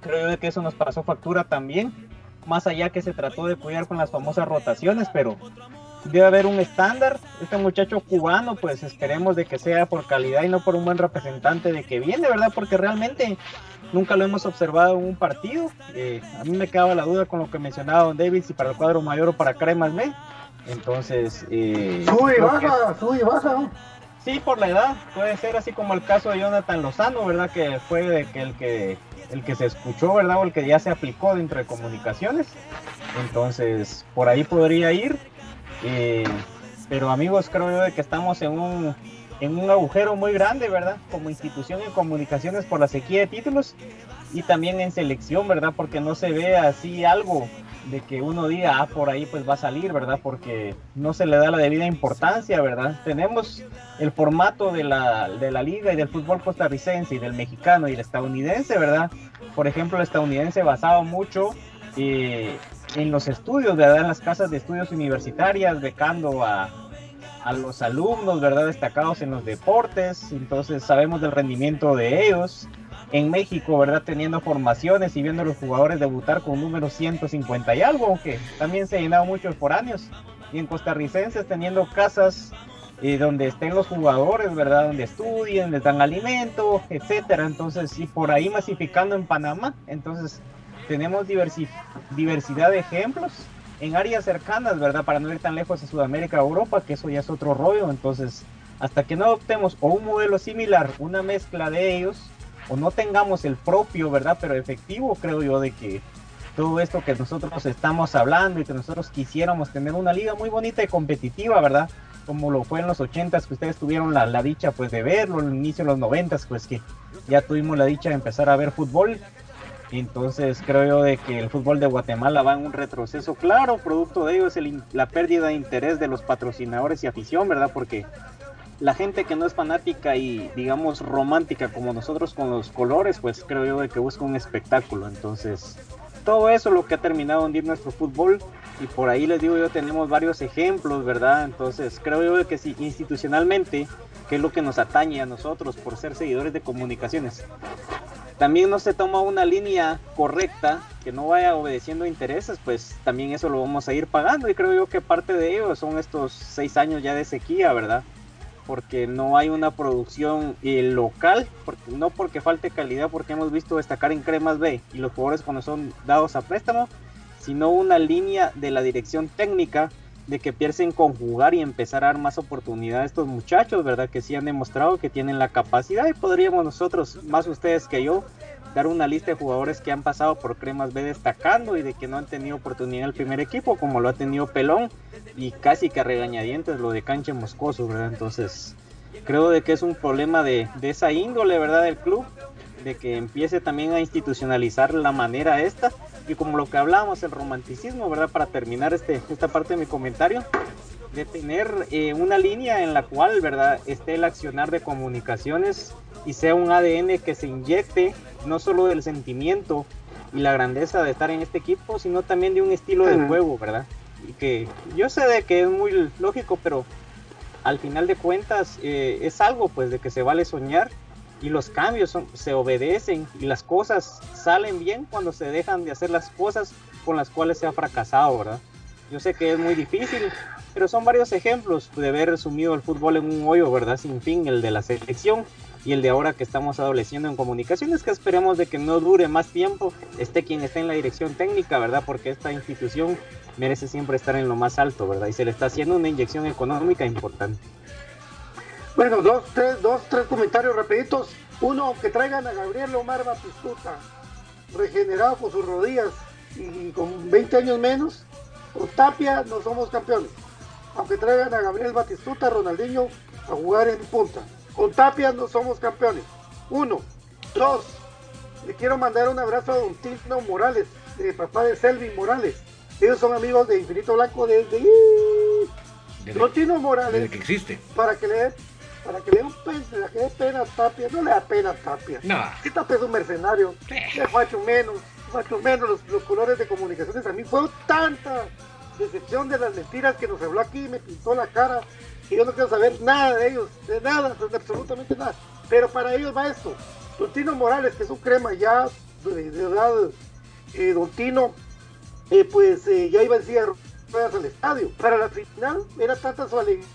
creo 0.00 0.30
yo 0.30 0.38
que 0.38 0.48
eso 0.48 0.62
nos 0.62 0.74
pasó 0.74 1.02
factura 1.02 1.44
también 1.44 2.08
más 2.46 2.66
allá 2.66 2.90
que 2.90 3.02
se 3.02 3.12
trató 3.12 3.46
de 3.46 3.56
cuidar 3.56 3.86
con 3.86 3.98
las 3.98 4.10
famosas 4.10 4.48
rotaciones, 4.48 5.08
pero 5.12 5.36
debe 6.04 6.26
haber 6.26 6.46
un 6.46 6.60
estándar. 6.60 7.18
Este 7.42 7.56
muchacho 7.56 8.00
cubano, 8.00 8.54
pues 8.54 8.82
esperemos 8.82 9.36
de 9.36 9.44
que 9.44 9.58
sea 9.58 9.86
por 9.86 10.06
calidad 10.06 10.42
y 10.42 10.48
no 10.48 10.60
por 10.60 10.76
un 10.76 10.84
buen 10.84 10.98
representante 10.98 11.72
de 11.72 11.84
que 11.84 12.00
viene, 12.00 12.28
¿verdad? 12.28 12.52
Porque 12.54 12.76
realmente 12.76 13.36
nunca 13.92 14.16
lo 14.16 14.24
hemos 14.24 14.46
observado 14.46 14.98
en 14.98 15.04
un 15.04 15.16
partido. 15.16 15.70
Eh, 15.94 16.20
a 16.38 16.44
mí 16.44 16.56
me 16.56 16.68
quedaba 16.68 16.94
la 16.94 17.04
duda 17.04 17.26
con 17.26 17.40
lo 17.40 17.50
que 17.50 17.58
mencionaba 17.58 18.04
Don 18.04 18.16
David, 18.16 18.44
si 18.44 18.52
para 18.52 18.70
el 18.70 18.76
cuadro 18.76 19.02
mayor 19.02 19.28
o 19.28 19.32
para 19.32 19.54
Cremas 19.54 19.92
me. 19.92 20.12
Entonces, 20.66 21.46
eh, 21.50 22.04
sube 22.06 22.34
y 22.36 22.40
baja, 22.40 22.94
sube 22.98 23.18
y 23.18 23.22
baja. 23.22 23.70
Sí, 24.24 24.38
por 24.38 24.58
la 24.58 24.68
edad, 24.68 24.96
puede 25.14 25.36
ser 25.38 25.56
así 25.56 25.72
como 25.72 25.94
el 25.94 26.04
caso 26.04 26.30
de 26.30 26.40
Jonathan 26.40 26.82
Lozano, 26.82 27.24
¿verdad? 27.24 27.50
Que 27.50 27.80
fue 27.88 28.02
de 28.02 28.26
que 28.26 28.42
el 28.42 28.54
que 28.54 28.98
el 29.30 29.42
que 29.44 29.54
se 29.54 29.66
escuchó, 29.66 30.14
¿verdad? 30.14 30.38
O 30.38 30.44
el 30.44 30.52
que 30.52 30.66
ya 30.66 30.78
se 30.78 30.90
aplicó 30.90 31.34
dentro 31.34 31.58
de 31.58 31.64
comunicaciones. 31.64 32.48
Entonces, 33.20 34.04
por 34.14 34.28
ahí 34.28 34.44
podría 34.44 34.92
ir. 34.92 35.18
Eh, 35.84 36.24
pero 36.88 37.10
amigos, 37.10 37.48
creo 37.50 37.70
yo 37.70 37.82
de 37.82 37.92
que 37.92 38.00
estamos 38.00 38.42
en 38.42 38.58
un, 38.58 38.94
en 39.40 39.56
un 39.56 39.70
agujero 39.70 40.16
muy 40.16 40.32
grande, 40.32 40.68
¿verdad? 40.68 40.96
Como 41.10 41.30
institución 41.30 41.80
en 41.82 41.92
comunicaciones 41.92 42.64
por 42.64 42.80
la 42.80 42.88
sequía 42.88 43.20
de 43.20 43.26
títulos 43.26 43.74
y 44.32 44.42
también 44.42 44.80
en 44.80 44.92
selección, 44.92 45.48
¿verdad? 45.48 45.72
Porque 45.76 46.00
no 46.00 46.14
se 46.14 46.32
ve 46.32 46.56
así 46.56 47.04
algo 47.04 47.48
de 47.90 48.00
que 48.00 48.22
uno 48.22 48.46
diga, 48.46 48.78
ah, 48.78 48.86
por 48.86 49.08
ahí 49.08 49.26
pues 49.26 49.48
va 49.48 49.54
a 49.54 49.56
salir, 49.56 49.92
¿verdad? 49.92 50.20
Porque 50.22 50.74
no 50.94 51.12
se 51.14 51.26
le 51.26 51.36
da 51.36 51.50
la 51.50 51.58
debida 51.58 51.86
importancia, 51.86 52.60
¿verdad? 52.60 53.00
Tenemos 53.04 53.64
el 53.98 54.12
formato 54.12 54.72
de 54.72 54.84
la, 54.84 55.28
de 55.28 55.50
la 55.50 55.62
liga 55.62 55.92
y 55.92 55.96
del 55.96 56.08
fútbol 56.08 56.42
costarricense 56.42 57.14
y 57.14 57.18
del 57.18 57.32
mexicano 57.32 57.88
y 57.88 57.94
el 57.94 58.00
estadounidense, 58.00 58.78
¿verdad? 58.78 59.10
Por 59.54 59.66
ejemplo, 59.66 59.96
el 59.96 60.02
estadounidense 60.02 60.62
basado 60.62 61.04
mucho 61.04 61.50
eh, 61.96 62.56
en 62.96 63.10
los 63.10 63.28
estudios, 63.28 63.76
¿verdad? 63.76 63.98
En 63.98 64.08
las 64.08 64.20
casas 64.20 64.50
de 64.50 64.56
estudios 64.56 64.90
universitarias, 64.90 65.80
becando 65.80 66.44
a, 66.44 66.70
a 67.44 67.52
los 67.52 67.82
alumnos, 67.82 68.40
¿verdad? 68.40 68.66
Destacados 68.66 69.22
en 69.22 69.30
los 69.30 69.44
deportes, 69.44 70.32
entonces 70.32 70.82
sabemos 70.82 71.20
del 71.20 71.32
rendimiento 71.32 71.94
de 71.96 72.26
ellos 72.26 72.68
en 73.12 73.30
México, 73.30 73.78
¿verdad? 73.78 74.02
Teniendo 74.04 74.40
formaciones 74.40 75.16
y 75.16 75.22
viendo 75.22 75.42
a 75.42 75.44
los 75.44 75.56
jugadores 75.56 76.00
debutar 76.00 76.42
con 76.42 76.60
número 76.60 76.90
150 76.90 77.74
y 77.74 77.82
algo, 77.82 78.06
aunque 78.06 78.38
también 78.58 78.86
se 78.86 79.00
llenado 79.00 79.24
mucho 79.24 79.50
por 79.54 79.72
años. 79.72 80.08
Y 80.52 80.58
en 80.58 80.66
costarricenses 80.66 81.46
teniendo 81.46 81.88
casas 81.88 82.52
eh, 83.02 83.18
donde 83.18 83.46
estén 83.46 83.74
los 83.74 83.86
jugadores, 83.86 84.54
¿verdad? 84.54 84.88
Donde 84.88 85.04
estudien, 85.04 85.70
les 85.70 85.82
dan 85.82 86.00
alimento, 86.02 86.82
etcétera. 86.90 87.46
Entonces, 87.46 87.98
y 87.98 88.06
por 88.06 88.30
ahí 88.30 88.48
masificando 88.48 89.14
en 89.14 89.26
Panamá. 89.26 89.74
Entonces, 89.86 90.40
tenemos 90.90 91.28
diversidad 91.28 92.70
de 92.70 92.80
ejemplos 92.80 93.30
en 93.78 93.94
áreas 93.94 94.24
cercanas, 94.24 94.80
¿verdad? 94.80 95.04
Para 95.04 95.20
no 95.20 95.32
ir 95.32 95.38
tan 95.38 95.54
lejos 95.54 95.80
a 95.80 95.86
Sudamérica 95.86 96.42
o 96.42 96.48
Europa, 96.48 96.82
que 96.84 96.94
eso 96.94 97.08
ya 97.08 97.20
es 97.20 97.30
otro 97.30 97.54
rollo. 97.54 97.88
Entonces, 97.90 98.42
hasta 98.80 99.04
que 99.04 99.14
no 99.14 99.26
adoptemos 99.26 99.76
o 99.78 99.86
un 99.86 100.04
modelo 100.04 100.36
similar, 100.40 100.90
una 100.98 101.22
mezcla 101.22 101.70
de 101.70 101.96
ellos, 101.96 102.20
o 102.68 102.74
no 102.74 102.90
tengamos 102.90 103.44
el 103.44 103.54
propio, 103.54 104.10
¿verdad? 104.10 104.36
Pero 104.40 104.54
efectivo, 104.54 105.14
creo 105.14 105.44
yo, 105.44 105.60
de 105.60 105.70
que 105.70 106.00
todo 106.56 106.80
esto 106.80 107.04
que 107.04 107.14
nosotros 107.14 107.64
estamos 107.66 108.16
hablando 108.16 108.58
y 108.58 108.64
que 108.64 108.74
nosotros 108.74 109.10
quisiéramos 109.10 109.70
tener 109.70 109.92
una 109.92 110.12
liga 110.12 110.34
muy 110.34 110.50
bonita 110.50 110.82
y 110.82 110.88
competitiva, 110.88 111.60
¿verdad? 111.60 111.88
Como 112.26 112.50
lo 112.50 112.64
fue 112.64 112.80
en 112.80 112.88
los 112.88 113.00
ochentas 113.00 113.46
que 113.46 113.54
ustedes 113.54 113.76
tuvieron 113.76 114.12
la, 114.12 114.42
dicha 114.42 114.72
pues 114.72 114.90
de 114.90 115.04
verlo, 115.04 115.38
en 115.38 115.50
el 115.50 115.54
inicio 115.54 115.84
de 115.84 115.92
los 115.92 115.98
noventas 116.00 116.46
pues 116.46 116.66
que 116.66 116.82
ya 117.28 117.42
tuvimos 117.42 117.78
la 117.78 117.84
dicha 117.84 118.08
de 118.08 118.16
empezar 118.16 118.50
a 118.50 118.56
ver 118.56 118.72
fútbol. 118.72 119.20
Entonces 119.92 120.62
creo 120.64 120.86
yo 120.86 121.02
de 121.02 121.16
que 121.16 121.40
el 121.40 121.50
fútbol 121.50 121.80
de 121.80 121.86
Guatemala 121.86 122.42
va 122.42 122.54
en 122.54 122.64
un 122.66 122.72
retroceso 122.72 123.34
claro, 123.34 123.78
producto 123.78 124.24
de 124.24 124.36
ello 124.36 124.46
es 124.46 124.58
la 124.92 125.06
pérdida 125.06 125.48
de 125.48 125.54
interés 125.54 125.98
de 125.98 126.06
los 126.06 126.22
patrocinadores 126.22 127.02
y 127.02 127.08
afición, 127.08 127.48
¿verdad? 127.48 127.72
Porque 127.74 128.06
la 128.78 128.94
gente 128.94 129.24
que 129.24 129.36
no 129.36 129.46
es 129.46 129.54
fanática 129.54 130.16
y 130.16 130.50
digamos 130.54 131.00
romántica 131.00 131.68
como 131.68 131.92
nosotros 131.92 132.34
con 132.34 132.50
los 132.50 132.70
colores, 132.70 133.18
pues 133.18 133.44
creo 133.46 133.66
yo 133.66 133.80
de 133.80 133.88
que 133.88 133.98
busca 133.98 134.24
un 134.24 134.36
espectáculo. 134.36 135.08
Entonces 135.08 135.76
todo 136.24 136.48
eso 136.50 136.68
es 136.68 136.74
lo 136.74 136.86
que 136.86 136.94
ha 136.94 136.98
terminado 136.98 137.40
de 137.40 137.46
hundir 137.46 137.64
nuestro 137.64 137.90
fútbol 137.90 138.38
y 138.80 138.86
por 138.86 139.08
ahí 139.08 139.26
les 139.26 139.40
digo 139.40 139.58
yo 139.58 139.70
tenemos 139.70 140.08
varios 140.08 140.40
ejemplos, 140.40 141.04
¿verdad? 141.04 141.44
Entonces 141.44 142.00
creo 142.02 142.22
yo 142.22 142.36
de 142.36 142.44
que 142.44 142.58
si 142.58 142.76
institucionalmente, 142.78 143.88
que 144.28 144.36
es 144.36 144.40
lo 144.40 144.52
que 144.52 144.62
nos 144.62 144.78
atañe 144.78 145.20
a 145.20 145.26
nosotros 145.26 145.76
por 145.76 145.96
ser 145.96 146.14
seguidores 146.14 146.52
de 146.52 146.60
comunicaciones, 146.60 147.44
también 148.40 148.70
no 148.70 148.78
se 148.78 148.94
toma 148.94 149.20
una 149.20 149.44
línea 149.44 150.00
correcta 150.16 150.80
que 151.04 151.12
no 151.12 151.28
vaya 151.28 151.54
obedeciendo 151.54 152.06
intereses, 152.06 152.58
pues 152.64 152.96
también 153.04 153.32
eso 153.32 153.50
lo 153.50 153.60
vamos 153.60 153.86
a 153.86 153.92
ir 153.92 154.06
pagando 154.06 154.48
y 154.48 154.54
creo 154.54 154.72
yo 154.72 154.86
que 154.86 155.02
parte 155.02 155.34
de 155.34 155.52
ello 155.52 155.76
son 155.76 155.98
estos 155.98 156.32
seis 156.32 156.78
años 156.78 157.02
ya 157.02 157.14
de 157.14 157.26
sequía, 157.26 157.70
¿verdad? 157.74 158.02
Porque 158.66 159.06
no 159.06 159.36
hay 159.36 159.50
una 159.50 159.72
producción 159.72 160.56
eh, 160.62 160.82
local, 160.82 161.46
no 161.88 162.08
porque 162.08 162.40
falte 162.40 162.70
calidad, 162.70 163.10
porque 163.10 163.34
hemos 163.34 163.52
visto 163.52 163.76
destacar 163.76 164.10
en 164.10 164.22
Cremas 164.22 164.58
B 164.58 164.80
y 164.94 164.96
los 164.96 165.12
jugadores 165.12 165.42
cuando 165.42 165.60
son 165.60 165.92
dados 166.06 166.34
a 166.34 166.40
préstamo, 166.40 166.88
sino 167.40 167.68
una 167.68 167.98
línea 167.98 168.52
de 168.54 168.70
la 168.70 168.80
dirección 168.80 169.28
técnica 169.28 169.90
de 170.30 170.38
que 170.38 170.52
piensen 170.52 170.92
conjugar 170.92 171.54
y 171.54 171.60
empezar 171.60 172.04
a 172.04 172.06
dar 172.06 172.18
más 172.18 172.38
oportunidad 172.38 173.00
a 173.00 173.04
estos 173.04 173.26
muchachos, 173.26 173.84
¿verdad? 173.84 174.08
Que 174.08 174.22
sí 174.22 174.36
han 174.36 174.44
demostrado 174.44 174.96
que 174.96 175.10
tienen 175.10 175.40
la 175.40 175.48
capacidad 175.48 176.06
y 176.06 176.12
podríamos 176.12 176.64
nosotros, 176.64 177.18
más 177.24 177.48
ustedes 177.48 177.88
que 177.88 178.04
yo, 178.04 178.24
dar 178.72 178.86
una 178.86 179.08
lista 179.08 179.32
de 179.32 179.36
jugadores 179.36 179.80
que 179.80 179.90
han 179.90 180.04
pasado 180.04 180.38
por 180.38 180.56
Cremas 180.56 180.92
B 180.92 181.02
destacando 181.02 181.76
y 181.76 181.82
de 181.82 181.94
que 181.94 182.06
no 182.06 182.16
han 182.16 182.26
tenido 182.26 182.56
oportunidad 182.56 183.02
en 183.02 183.08
el 183.08 183.14
primer 183.14 183.40
equipo, 183.40 183.76
como 183.76 183.98
lo 183.98 184.08
ha 184.08 184.12
tenido 184.12 184.46
Pelón 184.46 184.88
y 185.36 185.50
casi 185.50 185.90
que 185.90 185.98
a 185.98 186.04
regañadientes 186.04 186.78
lo 186.78 186.92
de 186.92 187.02
Canche 187.02 187.32
Moscoso, 187.32 187.88
¿verdad? 187.88 188.12
Entonces, 188.12 188.76
creo 189.24 189.50
de 189.50 189.62
que 189.62 189.72
es 189.72 189.82
un 189.82 189.96
problema 189.96 190.44
de, 190.44 190.68
de 190.80 190.90
esa 190.90 191.10
índole, 191.10 191.58
¿verdad? 191.58 191.82
Del 191.82 191.96
club, 191.96 192.24
de 192.84 192.96
que 192.96 193.16
empiece 193.16 193.60
también 193.60 193.92
a 193.92 194.00
institucionalizar 194.00 194.94
la 194.94 195.12
manera 195.12 195.60
esta 195.62 195.92
y 196.28 196.34
como 196.34 196.56
lo 196.56 196.66
que 196.66 196.78
hablábamos, 196.78 197.22
el 197.22 197.30
romanticismo, 197.30 198.08
¿verdad? 198.08 198.28
Para 198.30 198.46
terminar 198.46 198.94
este, 198.94 199.20
esta 199.30 199.48
parte 199.48 199.74
de 199.74 199.80
mi 199.80 199.86
comentario, 199.86 200.44
de 201.14 201.24
tener 201.24 201.86
eh, 201.90 202.14
una 202.14 202.38
línea 202.38 202.82
en 202.82 202.94
la 202.94 203.02
cual, 203.02 203.40
¿verdad? 203.40 203.80
Esté 203.86 204.14
el 204.14 204.24
accionar 204.24 204.70
de 204.70 204.80
comunicaciones 204.80 205.92
y 206.24 206.34
sea 206.34 206.54
un 206.54 206.70
ADN 206.70 207.18
que 207.18 207.34
se 207.34 207.46
inyecte 207.46 208.14
no 208.46 208.58
solo 208.58 208.86
del 208.86 209.02
sentimiento 209.02 209.86
y 210.32 210.38
la 210.40 210.52
grandeza 210.52 211.02
de 211.02 211.10
estar 211.10 211.30
en 211.30 211.42
este 211.42 211.58
equipo, 211.58 211.98
sino 211.98 212.22
también 212.22 212.54
de 212.54 212.62
un 212.62 212.70
estilo 212.70 213.06
de 213.06 213.26
juego, 213.26 213.58
¿verdad? 213.58 213.86
Y 214.28 214.32
que 214.34 214.68
yo 214.96 215.08
sé 215.08 215.26
de 215.26 215.42
que 215.42 215.62
es 215.62 215.68
muy 215.68 216.10
lógico, 216.20 216.58
pero 216.62 216.84
al 217.64 217.78
final 217.78 218.06
de 218.06 218.16
cuentas 218.16 218.78
eh, 218.82 219.18
es 219.22 219.40
algo 219.40 219.68
pues 219.68 219.90
de 219.90 219.98
que 219.98 220.10
se 220.10 220.22
vale 220.22 220.44
soñar 220.44 220.90
y 221.42 221.48
los 221.48 221.70
cambios 221.70 222.16
se 222.34 222.54
obedecen 222.54 223.26
y 223.38 223.46
las 223.46 223.62
cosas 223.62 224.20
salen 224.34 224.78
bien 224.78 225.06
cuando 225.10 225.32
se 225.32 225.46
dejan 225.46 225.84
de 225.84 225.92
hacer 225.92 226.10
las 226.10 226.30
cosas 226.30 226.72
con 227.04 227.16
las 227.16 227.30
cuales 227.30 227.58
se 227.58 227.66
ha 227.66 227.72
fracasado, 227.72 228.38
¿verdad? 228.38 228.60
Yo 229.10 229.18
sé 229.18 229.34
que 229.34 229.52
es 229.52 229.58
muy 229.58 229.74
difícil, 229.74 230.22
pero 230.72 230.86
son 230.86 231.04
varios 231.04 231.32
ejemplos 231.32 231.90
de 231.96 232.08
haber 232.08 232.30
resumido 232.30 232.74
el 232.74 232.82
fútbol 232.82 233.16
en 233.16 233.24
un 233.24 233.48
hoyo, 233.48 233.70
¿verdad? 233.70 233.96
Sin 233.96 234.20
fin, 234.20 234.46
el 234.46 234.62
de 234.62 234.70
la 234.70 234.82
selección 234.82 235.44
y 235.84 235.92
el 235.92 236.02
de 236.02 236.10
ahora 236.10 236.34
que 236.34 236.44
estamos 236.44 236.78
adoleciendo 236.78 237.28
en 237.28 237.36
comunicaciones, 237.36 238.02
que 238.02 238.10
esperemos 238.10 238.58
de 238.58 238.66
que 238.66 238.78
no 238.78 239.00
dure 239.00 239.26
más 239.28 239.48
tiempo, 239.48 239.92
esté 240.18 240.44
quien 240.44 240.60
esté 240.60 240.80
en 240.80 240.88
la 240.88 240.94
dirección 240.94 241.34
técnica, 241.34 241.78
¿verdad? 241.78 242.04
Porque 242.06 242.30
esta 242.30 242.52
institución 242.52 243.18
merece 243.56 243.88
siempre 243.88 244.16
estar 244.16 244.36
en 244.36 244.48
lo 244.48 244.56
más 244.56 244.78
alto, 244.78 245.08
¿verdad? 245.08 245.26
Y 245.26 245.32
se 245.32 245.44
le 245.44 245.50
está 245.50 245.66
haciendo 245.66 245.96
una 245.96 246.08
inyección 246.08 246.46
económica 246.46 247.04
importante. 247.04 247.58
Bueno, 248.96 249.22
dos, 249.22 249.44
tres, 249.54 249.80
dos, 249.82 250.02
tres 250.08 250.26
comentarios 250.26 250.74
rapiditos. 250.74 251.28
Uno, 251.60 251.94
que 252.00 252.08
traigan 252.08 252.46
a 252.46 252.52
Gabriel 252.52 252.94
Omar 252.94 253.24
Batistuta, 253.24 253.96
regenerado 254.74 255.36
por 255.36 255.52
sus 255.52 255.64
rodillas 255.64 256.08
y 256.56 256.90
con 256.90 257.30
20 257.30 257.56
años 257.58 257.78
menos. 257.78 258.24
Con 258.72 258.88
Tapia 258.88 259.44
no 259.46 259.60
somos 259.62 259.90
campeones. 259.90 260.30
Aunque 260.96 261.16
traigan 261.18 261.52
a 261.52 261.60
Gabriel 261.60 261.92
Batistuta, 261.92 262.50
Ronaldinho 262.50 263.08
a 263.44 263.52
jugar 263.52 263.88
en 263.88 263.98
punta. 263.98 264.40
Con 264.74 264.92
Tapia 264.92 265.32
no 265.32 265.48
somos 265.48 265.78
campeones. 265.78 266.24
Uno. 266.70 267.00
Dos. 267.54 267.84
Le 268.66 268.74
quiero 268.74 268.98
mandar 268.98 269.28
un 269.28 269.38
abrazo 269.38 269.72
a 269.72 269.78
Don 269.78 269.94
Tino 269.94 270.40
Morales, 270.42 270.86
de 271.16 271.32
papá 271.32 271.64
de 271.64 271.76
Selvin 271.76 272.14
Morales. 272.14 272.56
Ellos 273.00 273.18
son 273.18 273.34
amigos 273.34 273.66
de 273.68 273.80
Infinito 273.80 274.14
Blanco 274.14 274.46
desde... 274.46 274.84
Don 276.34 276.52
Tino 276.52 276.78
Morales. 276.78 277.12
Desde 277.12 277.30
que 277.30 277.38
existe. 277.38 277.78
Para 277.96 278.16
que 278.16 278.28
le 278.28 278.54
para 279.04 279.20
que 279.20 279.30
le 279.30 279.42
dé 279.42 280.30
pena 280.36 280.60
a 280.60 280.64
Tapia, 280.64 281.08
no 281.10 281.22
le 281.22 281.30
da 281.30 281.40
pena 281.40 281.70
a 281.70 281.74
Tapia. 281.74 282.20
No. 282.22 282.42
Si 282.62 282.70
Tapia 282.70 282.96
es 282.96 283.02
un 283.02 283.10
mercenario, 283.10 283.74
le 283.88 284.28
facho 284.28 284.60
menos, 284.60 284.96
facho 285.32 285.58
menos 285.58 285.88
los, 285.88 286.08
los, 286.08 286.22
colores 286.24 286.58
de 286.58 286.66
comunicaciones. 286.66 287.26
A 287.26 287.32
mí 287.32 287.44
fue 287.44 287.68
tanta 287.86 288.44
decepción 288.98 289.48
de 289.48 289.58
las 289.58 289.74
mentiras 289.74 290.16
que 290.16 290.28
nos 290.28 290.40
habló 290.42 290.60
aquí, 290.60 290.88
me 290.88 290.98
pintó 290.98 291.34
la 291.34 291.46
cara, 291.46 291.80
y 292.28 292.36
yo 292.36 292.44
no 292.44 292.52
quiero 292.52 292.68
saber 292.68 293.00
nada 293.00 293.36
de 293.36 293.48
ellos, 293.48 293.68
de 293.86 294.00
nada, 294.00 294.34
de 294.34 294.56
absolutamente 294.56 295.16
nada. 295.16 295.34
Pero 295.68 295.88
para 295.88 296.14
ellos 296.14 296.36
va 296.36 296.48
esto. 296.48 296.74
Don 297.18 297.32
Tino 297.32 297.54
Morales, 297.54 297.94
que 297.94 298.04
es 298.04 298.10
un 298.10 298.18
crema 298.18 298.52
ya 298.54 298.88
de, 299.24 299.48
edad, 299.48 299.92
eh, 300.74 300.92
Don 300.92 301.10
Tino, 301.10 301.54
eh, 302.30 302.44
pues 302.44 302.86
eh, 302.86 303.10
ya 303.10 303.22
iba 303.22 303.36
en 303.36 303.42
silla 303.42 303.66
ruedas 304.12 304.34
al 304.34 304.44
estadio. 304.44 304.90
Para 304.98 305.16
la 305.16 305.28
final 305.28 305.84
era 305.98 306.16
tanta 306.16 306.48
su 306.48 306.58
alegría 306.58 306.86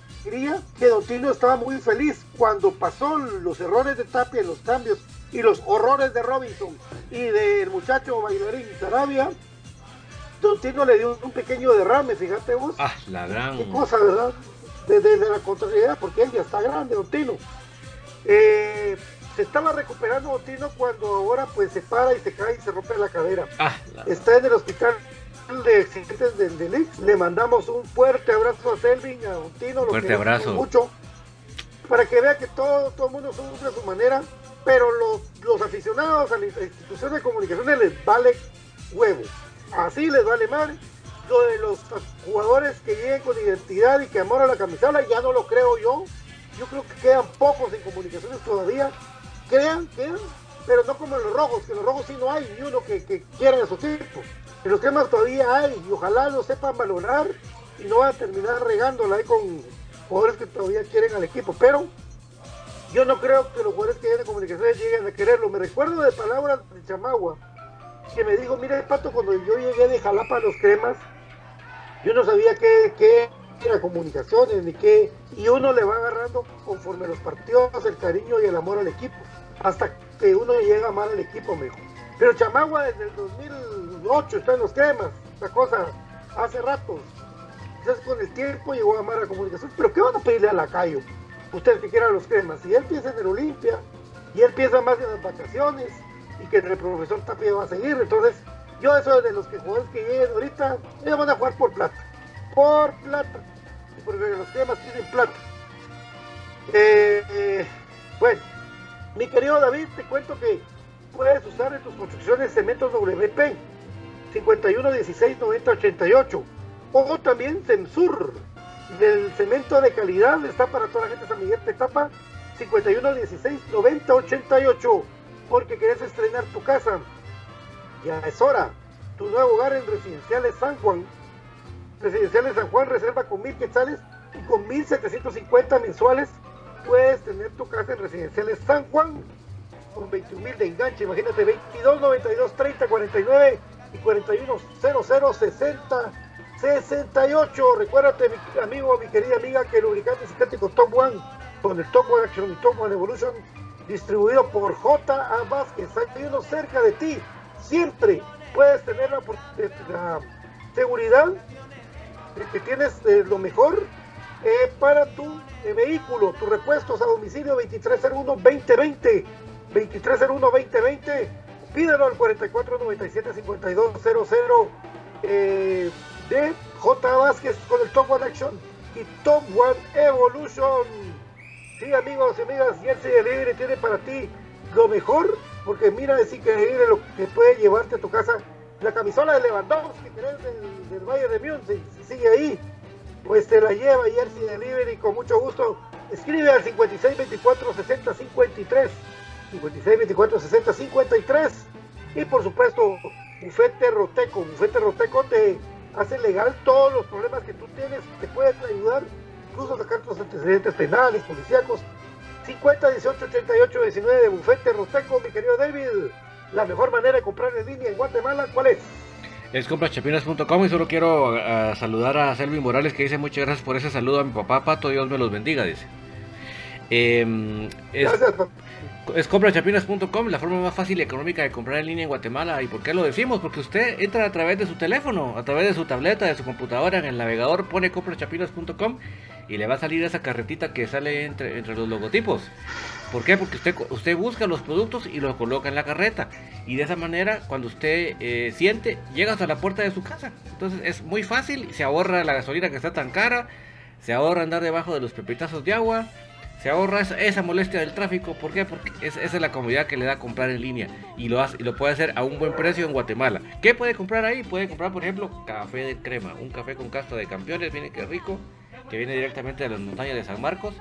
que 0.79 0.87
Don 0.87 1.05
Tino 1.05 1.31
estaba 1.31 1.55
muy 1.55 1.79
feliz 1.79 2.25
cuando 2.37 2.71
pasó 2.71 3.17
los 3.17 3.59
errores 3.59 3.95
de 3.97 4.05
Tapia 4.05 4.41
en 4.41 4.47
los 4.47 4.57
cambios 4.59 4.97
y 5.31 5.41
los 5.41 5.61
horrores 5.65 6.13
de 6.13 6.23
Robinson 6.23 6.75
y 7.11 7.21
del 7.21 7.69
muchacho 7.69 8.21
bailarín 8.21 8.65
Sarabia. 8.79 9.29
Don 10.41 10.59
Tino 10.59 10.83
le 10.83 10.97
dio 10.97 11.17
un 11.21 11.31
pequeño 11.31 11.73
derrame, 11.73 12.15
fíjate 12.15 12.55
vos. 12.55 12.75
Ah, 12.79 12.93
la 13.07 13.27
gran. 13.27 13.57
Qué 13.57 13.69
cosa, 13.69 13.97
¿verdad? 13.97 14.33
Desde, 14.87 15.17
la 15.29 15.39
contrariedad, 15.39 15.97
porque 15.99 16.23
él 16.23 16.31
ya 16.31 16.41
está 16.41 16.61
grande, 16.61 16.95
Don 16.95 17.05
Tino. 17.05 17.33
Eh, 18.25 18.97
se 19.35 19.43
estaba 19.43 19.73
recuperando 19.73 20.31
Don 20.31 20.41
Tino 20.41 20.69
cuando 20.75 21.07
ahora 21.07 21.45
pues 21.45 21.71
se 21.71 21.81
para 21.81 22.15
y 22.15 22.19
se 22.19 22.33
cae 22.33 22.57
y 22.57 22.61
se 22.61 22.71
rompe 22.71 22.97
la 22.97 23.09
cadera. 23.09 23.47
Ah, 23.59 23.75
Está 24.07 24.37
en 24.37 24.45
el 24.45 24.53
hospital 24.53 24.95
de 25.47 25.81
accidentes 25.81 26.37
del 26.37 26.57
Delix. 26.57 26.99
Le 26.99 27.15
mandamos 27.15 27.69
un 27.69 27.85
fuerte 27.85 28.31
abrazo 28.31 28.73
a 28.73 28.77
Selvin, 28.77 29.19
a 29.25 29.37
Tino, 29.59 29.85
fuerte 29.85 30.13
abrazo. 30.13 30.53
mucho, 30.53 30.89
para 31.87 32.05
que 32.05 32.19
vea 32.19 32.37
que 32.37 32.47
todo, 32.47 32.91
todo 32.91 33.07
el 33.07 33.13
mundo 33.13 33.31
sufre 33.31 33.69
a 33.69 33.71
su 33.71 33.83
manera, 33.83 34.23
pero 34.63 34.87
los, 34.91 35.21
los 35.41 35.61
aficionados 35.61 36.31
a 36.31 36.37
la 36.37 36.47
institución 36.47 37.13
de 37.13 37.21
comunicaciones 37.21 37.77
les 37.77 38.05
vale 38.05 38.35
huevo. 38.91 39.21
Así 39.77 40.09
les 40.09 40.23
vale 40.25 40.47
mal. 40.47 40.79
Lo 41.29 41.41
de 41.47 41.57
los 41.57 41.79
jugadores 42.23 42.79
que 42.81 42.95
lleguen 42.95 43.21
con 43.21 43.35
identidad 43.35 43.99
y 43.99 44.07
que 44.07 44.19
amor 44.19 44.41
a 44.41 44.47
la 44.47 44.55
camisola, 44.55 45.07
ya 45.07 45.21
no 45.21 45.31
lo 45.31 45.47
creo 45.47 45.77
yo. 45.79 46.05
Yo 46.59 46.65
creo 46.67 46.83
que 46.83 47.01
quedan 47.01 47.25
pocos 47.39 47.73
en 47.73 47.81
comunicaciones 47.81 48.39
todavía. 48.41 48.91
Crean, 49.49 49.87
quedan, 49.87 50.17
pero 50.67 50.83
no 50.83 50.97
como 50.97 51.17
los 51.17 51.33
rojos, 51.33 51.63
que 51.65 51.73
los 51.73 51.83
rojos 51.83 52.05
sí 52.07 52.15
no 52.19 52.31
hay 52.31 52.47
ni 52.57 52.67
uno 52.67 52.83
que, 52.83 53.03
que 53.03 53.23
quieran 53.37 53.61
a 53.61 53.65
su. 53.65 53.77
En 54.65 54.71
los 54.71 54.81
temas 54.81 55.07
todavía 55.11 55.57
hay 55.57 55.79
y 55.87 55.91
ojalá 55.91 56.27
lo 56.29 56.41
sepan 56.41 56.75
valorar 56.75 57.27
y 57.77 57.83
no 57.83 57.99
van 57.99 58.09
a 58.09 58.17
terminar 58.17 58.63
regándola 58.63 59.17
ahí 59.17 59.23
con 59.23 59.61
jugadores 60.09 60.37
que 60.37 60.47
todavía 60.47 60.81
quieren 60.81 61.13
al 61.13 61.23
equipo. 61.23 61.55
Pero 61.59 61.85
yo 62.91 63.05
no 63.05 63.21
creo 63.21 63.53
que 63.53 63.61
los 63.61 63.75
jugadores 63.75 63.97
que 63.97 64.07
vienen 64.07 64.21
de 64.21 64.25
comunicaciones 64.25 64.79
lleguen 64.79 65.05
a 65.05 65.11
quererlo. 65.11 65.49
Me 65.49 65.59
recuerdo 65.59 66.01
de 66.01 66.11
palabras 66.11 66.61
de 66.73 66.83
Chamagua 66.83 67.37
que 68.15 68.23
me 68.23 68.37
dijo, 68.37 68.57
mira 68.57 68.87
Pato, 68.87 69.11
cuando 69.11 69.33
yo 69.33 69.55
llegué 69.55 69.87
de 69.87 69.99
Jalapa 69.99 70.37
a 70.37 70.39
los 70.39 70.55
cremas, 70.59 70.97
yo 72.03 72.15
no 72.15 72.25
sabía 72.25 72.55
qué, 72.55 72.91
qué 72.97 73.29
era 73.63 73.79
comunicaciones 73.79 74.63
ni 74.63 74.73
qué. 74.73 75.11
Y 75.37 75.47
uno 75.47 75.73
le 75.73 75.83
va 75.83 75.95
agarrando 75.95 76.43
conforme 76.65 77.07
los 77.07 77.19
partidos 77.19 77.85
el 77.85 77.97
cariño 77.97 78.41
y 78.41 78.45
el 78.45 78.55
amor 78.55 78.79
al 78.79 78.87
equipo. 78.87 79.15
Hasta 79.59 79.95
que 80.19 80.35
uno 80.35 80.59
llega 80.59 80.91
mal 80.91 81.09
al 81.09 81.19
equipo, 81.19 81.55
mejor. 81.55 81.77
Pero 82.17 82.33
Chamagua 82.33 82.85
desde 82.85 83.03
el 83.03 83.11
2008 84.05 84.37
está 84.37 84.53
en 84.53 84.59
los 84.59 84.73
temas, 84.73 85.09
esta 85.33 85.49
cosa, 85.49 85.87
hace 86.37 86.61
rato. 86.61 86.99
Quizás 87.81 87.99
con 88.01 88.19
el 88.19 88.31
tiempo 88.33 88.73
llegó 88.73 88.97
a 88.97 88.99
amar 88.99 89.17
la 89.17 89.27
comunicación. 89.27 89.71
Pero 89.75 89.93
¿qué 89.93 90.01
van 90.01 90.15
a 90.15 90.19
pedirle 90.19 90.49
a 90.49 90.53
la 90.53 90.63
Lacayo? 90.63 90.99
Ustedes 91.51 91.81
que 91.81 91.89
quieran 91.89 92.13
los 92.13 92.27
cremas. 92.27 92.59
Si 92.61 92.73
él 92.73 92.83
piensa 92.85 93.11
en 93.11 93.19
el 93.19 93.27
Olimpia 93.27 93.79
y 94.33 94.41
él 94.41 94.53
piensa 94.53 94.81
más 94.81 94.97
en 94.99 95.11
las 95.11 95.23
vacaciones 95.23 95.89
y 96.43 96.47
que 96.47 96.57
el 96.57 96.77
profesor 96.77 97.19
Tapia 97.21 97.53
va 97.53 97.63
a 97.63 97.67
seguir, 97.67 97.97
entonces 97.99 98.35
yo 98.81 98.95
eso 98.95 99.21
de 99.21 99.31
los 99.31 99.47
que 99.47 99.57
jugadores 99.57 99.89
que 99.91 100.01
lleguen 100.03 100.31
ahorita, 100.33 100.77
ellos 101.03 101.19
van 101.19 101.29
a 101.29 101.35
jugar 101.35 101.57
por 101.57 101.73
plata. 101.73 101.95
Por 102.53 102.93
plata. 103.01 103.39
Porque 104.03 104.19
los 104.19 104.47
cremas 104.49 104.77
tienen 104.79 105.11
plata. 105.11 105.33
Eh, 106.73 107.23
eh, 107.29 107.67
bueno, 108.19 108.41
mi 109.15 109.27
querido 109.27 109.59
David, 109.59 109.87
te 109.95 110.03
cuento 110.03 110.39
que 110.39 110.61
puedes 111.15 111.45
usar 111.45 111.73
en 111.73 111.81
tus 111.81 111.95
construcciones 111.95 112.51
cementos 112.51 112.91
WP 112.91 113.74
51 114.35 114.91
16 114.91 115.39
90 115.39 115.71
88 115.71 116.43
o 116.91 117.17
también 117.19 117.63
Censur. 117.65 118.33
Del 118.99 119.31
cemento 119.33 119.81
de 119.81 119.91
calidad 119.91 120.45
está 120.45 120.67
para 120.67 120.87
toda 120.87 121.05
la 121.05 121.11
gente 121.11 121.23
de 121.23 121.29
San 121.29 121.39
Miguel 121.39 121.59
Petapa 121.65 122.09
51 122.57 123.13
16 123.15 123.59
90 123.71 124.13
88 124.13 125.03
porque 125.49 125.77
querés 125.77 126.01
estrenar 126.01 126.43
tu 126.45 126.61
casa. 126.63 126.99
Ya 128.03 128.19
es 128.19 128.41
hora. 128.41 128.71
Tu 129.17 129.25
nuevo 129.29 129.55
hogar 129.55 129.73
en 129.73 129.87
Residenciales 129.87 130.53
San 130.55 130.75
Juan. 130.77 131.05
Residenciales 132.01 132.55
San 132.55 132.67
Juan 132.67 132.89
reserva 132.89 133.23
con 133.23 133.41
mil 133.41 133.55
quetzales 133.55 133.99
y 134.33 134.45
con 134.45 134.67
1750 134.67 135.79
mensuales. 135.79 136.29
Puedes 136.85 137.21
tener 137.21 137.51
tu 137.51 137.67
casa 137.69 137.93
en 137.93 137.99
Residenciales 137.99 138.59
San 138.67 138.83
Juan 138.91 139.23
con 139.93 140.11
21 140.11 140.43
mil 140.43 140.57
de 140.57 140.65
enganche. 140.67 141.05
Imagínate, 141.05 141.45
22, 141.45 142.01
92, 142.01 142.53
30, 142.53 142.87
49 142.87 143.59
y 143.95 143.97
41, 144.03 144.55
00, 144.81 145.33
60, 145.33 146.11
68. 146.59 147.75
Recuérdate, 147.77 148.29
mi 148.29 148.59
amigo, 148.61 148.97
mi 148.97 149.07
querida 149.07 149.37
amiga, 149.37 149.65
que 149.65 149.77
el 149.77 149.83
lubricante 149.83 150.27
sintético 150.27 150.69
Top 150.69 150.93
One 150.93 151.19
con 151.61 151.79
el 151.79 151.91
Top 151.91 152.05
One 152.09 152.25
Action 152.25 152.51
y 152.51 152.55
Top 152.55 152.79
One 152.79 152.93
Evolution 152.93 153.31
distribuido 153.87 154.47
por 154.49 154.73
J.A. 154.75 155.43
Vázquez. 155.49 155.89
Hay 156.15 156.23
uno 156.23 156.41
cerca 156.41 156.81
de 156.81 156.91
ti. 156.93 157.17
Siempre 157.61 158.21
puedes 158.53 158.83
tener 158.83 159.09
la, 159.11 159.21
la 159.89 160.19
seguridad 160.73 161.27
de 161.27 162.45
que 162.51 162.59
tienes 162.59 162.93
eh, 163.05 163.23
lo 163.25 163.37
mejor 163.37 163.83
eh, 164.43 164.71
para 164.79 165.05
tu 165.15 165.41
eh, 165.63 165.73
vehículo, 165.73 166.33
tus 166.33 166.49
repuestos 166.49 167.01
a 167.01 167.05
domicilio 167.05 167.57
2301-2020. 167.59 169.25
2301-2020. 169.73 171.44
Pídelo 171.75 172.05
al 172.05 172.17
4497-5200 172.17 174.67
eh, 175.23 175.91
de 176.29 176.53
J. 176.79 177.17
Vázquez 177.17 177.57
con 177.67 177.81
el 177.81 177.89
Top 177.89 178.09
One 178.09 178.25
Action 178.25 178.57
y 178.95 179.03
Top 179.25 179.43
One 179.53 179.75
Evolution. 179.93 180.87
Sí, 181.77 181.93
amigos 181.93 182.37
y 182.39 182.43
amigas, 182.43 182.77
Jersey 182.81 183.11
Delivery 183.11 183.55
tiene 183.55 183.75
para 183.75 183.97
ti 183.97 184.29
lo 184.73 184.87
mejor, 184.87 185.37
porque 185.65 185.91
mira, 185.91 186.17
es 186.21 186.31
increíble 186.31 186.87
lo 186.87 187.01
que 187.17 187.25
puede 187.25 187.57
llevarte 187.57 187.95
a 187.95 187.97
tu 187.97 188.09
casa. 188.09 188.37
La 188.79 188.93
camisola 188.93 189.33
de 189.33 189.41
Lewandowski, 189.41 190.09
que 190.15 190.21
del, 190.21 190.37
del 190.89 191.01
Valle 191.01 191.27
de 191.27 191.39
Múnich, 191.39 191.83
sigue 192.07 192.29
ahí, 192.29 192.57
pues 193.25 193.47
te 193.47 193.59
la 193.59 193.73
lleva 193.73 194.05
Jersey 194.05 194.43
Delivery 194.43 194.95
con 194.95 195.15
mucho 195.15 195.41
gusto. 195.41 195.77
Escribe 196.09 196.49
al 196.49 196.63
5624 196.63 197.73
6053 197.73 198.91
56 199.51 199.97
24 199.97 200.39
60 200.39 200.73
53 200.73 201.65
y 202.15 202.25
por 202.25 202.43
supuesto 202.43 202.97
Bufete 203.41 203.91
Roteco 203.91 204.43
Bufete 204.43 204.79
Roteco 204.79 205.23
te 205.25 205.57
hace 205.95 206.17
legal 206.19 206.55
todos 206.63 206.93
los 206.93 207.05
problemas 207.07 207.43
que 207.43 207.53
tú 207.53 207.67
tienes 207.75 207.99
te 208.19 208.27
pueden 208.27 208.55
ayudar 208.65 209.03
incluso 209.51 209.75
a 209.75 209.77
sacar 209.77 210.01
tus 210.01 210.19
antecedentes 210.19 210.73
penales, 210.73 211.21
policíacos 211.23 211.81
50 212.45 212.91
18 212.91 213.25
88 213.25 213.81
19 213.81 214.21
de 214.21 214.29
Bufete 214.29 214.73
Roteco 214.73 215.19
mi 215.19 215.31
querido 215.31 215.57
David 215.57 215.87
la 216.53 216.65
mejor 216.65 216.91
manera 216.91 217.17
de 217.17 217.21
comprar 217.21 217.51
en 217.57 217.65
línea 217.65 217.89
en 217.89 217.97
Guatemala 217.97 218.47
¿cuál 218.53 218.67
es? 218.67 218.77
Es 219.53 219.67
comprachapinas.com 219.67 220.65
y 220.65 220.69
solo 220.69 220.87
quiero 220.87 221.29
uh, 221.29 221.75
saludar 221.75 222.17
a 222.17 222.35
Selvin 222.35 222.61
Morales 222.61 222.93
que 222.93 223.03
dice 223.03 223.17
muchas 223.17 223.45
gracias 223.45 223.63
por 223.63 223.77
ese 223.77 223.89
saludo 223.89 224.19
a 224.19 224.23
mi 224.23 224.31
papá 224.31 224.65
Pato, 224.65 224.89
Dios 224.89 225.09
me 225.09 225.17
los 225.17 225.31
bendiga, 225.31 225.63
dice. 225.63 225.85
Eh, 226.89 227.69
es, 227.93 228.11
gracias, 228.11 228.33
es 229.13 229.27
comprachapinas.com, 229.27 230.27
la 230.27 230.39
forma 230.39 230.61
más 230.61 230.73
fácil 230.73 230.99
y 230.99 231.01
económica 231.01 231.43
de 231.43 231.51
comprar 231.51 231.79
en 231.79 231.85
línea 231.85 232.03
en 232.03 232.09
Guatemala. 232.09 232.61
¿Y 232.63 232.67
por 232.67 232.81
qué 232.81 232.93
lo 232.93 233.03
decimos? 233.03 233.39
Porque 233.39 233.59
usted 233.59 233.99
entra 233.99 234.25
a 234.25 234.31
través 234.31 234.57
de 234.57 234.65
su 234.65 234.75
teléfono, 234.75 235.37
a 235.37 235.45
través 235.45 235.67
de 235.67 235.73
su 235.73 235.85
tableta, 235.85 236.25
de 236.25 236.35
su 236.35 236.43
computadora, 236.43 236.97
en 236.97 237.05
el 237.05 237.17
navegador, 237.17 237.67
pone 237.69 237.91
comprachapinas.com 237.91 238.97
y 239.47 239.57
le 239.57 239.67
va 239.67 239.75
a 239.75 239.77
salir 239.77 240.03
esa 240.03 240.21
carretita 240.21 240.73
que 240.73 240.87
sale 240.87 241.25
entre, 241.25 241.57
entre 241.57 241.75
los 241.75 241.87
logotipos. 241.87 242.41
¿Por 243.11 243.23
qué? 243.23 243.37
Porque 243.37 243.57
usted, 243.57 243.75
usted 243.89 244.17
busca 244.17 244.47
los 244.47 244.61
productos 244.61 245.05
y 245.05 245.19
los 245.19 245.35
coloca 245.35 245.69
en 245.69 245.75
la 245.75 245.83
carreta. 245.83 246.29
Y 246.65 246.75
de 246.75 246.83
esa 246.83 246.95
manera, 246.95 247.41
cuando 247.47 247.67
usted 247.67 248.15
eh, 248.19 248.51
siente, 248.55 248.97
llega 249.13 249.33
hasta 249.33 249.45
la 249.45 249.57
puerta 249.57 249.83
de 249.83 249.91
su 249.91 250.01
casa. 250.03 250.31
Entonces 250.51 250.81
es 250.83 251.03
muy 251.03 251.23
fácil, 251.23 251.71
se 251.73 251.83
ahorra 251.83 252.23
la 252.23 252.33
gasolina 252.33 252.69
que 252.69 252.77
está 252.77 252.91
tan 252.93 253.11
cara, 253.11 253.47
se 254.01 254.13
ahorra 254.13 254.41
andar 254.41 254.63
debajo 254.63 254.93
de 254.93 254.99
los 254.99 255.11
pepitazos 255.11 255.63
de 255.63 255.73
agua 255.73 256.07
se 256.65 256.71
ahorra 256.71 257.01
esa, 257.01 257.43
molestia 257.43 257.79
del 257.79 257.93
tráfico. 257.93 258.33
¿Por 258.33 258.51
qué? 258.51 258.65
Porque 258.65 258.91
esa 259.05 259.21
es 259.21 259.31
la 259.39 259.51
comodidad 259.51 259.85
que 259.85 259.97
le 259.97 260.05
da 260.05 260.17
comprar 260.17 260.49
en 260.49 260.63
línea 260.63 260.87
y 261.15 261.29
lo, 261.29 261.39
hace, 261.39 261.57
y 261.59 261.63
lo 261.63 261.75
puede 261.75 261.93
hacer 261.93 262.13
a 262.15 262.23
un 262.23 262.39
buen 262.39 262.55
precio 262.55 262.87
en 262.87 262.91
Guatemala. 262.91 263.39
¿Qué 263.61 263.75
puede 263.75 263.93
comprar 263.93 264.25
ahí? 264.25 264.41
Puede 264.41 264.67
comprar, 264.67 264.91
por 264.91 265.03
ejemplo, 265.03 265.45
café 265.45 265.83
de 265.83 265.97
crema, 265.97 266.33
un 266.33 266.49
café 266.49 266.73
con 266.73 266.89
casta 266.89 267.15
de 267.15 267.27
campeones, 267.27 267.71
viene 267.71 267.91
que 267.91 268.03
rico, 268.07 268.39
que 268.89 268.97
viene 268.97 269.13
directamente 269.13 269.61
de 269.61 269.69
las 269.69 269.79
montañas 269.79 270.15
de 270.15 270.23
San 270.23 270.41
Marcos. 270.41 270.73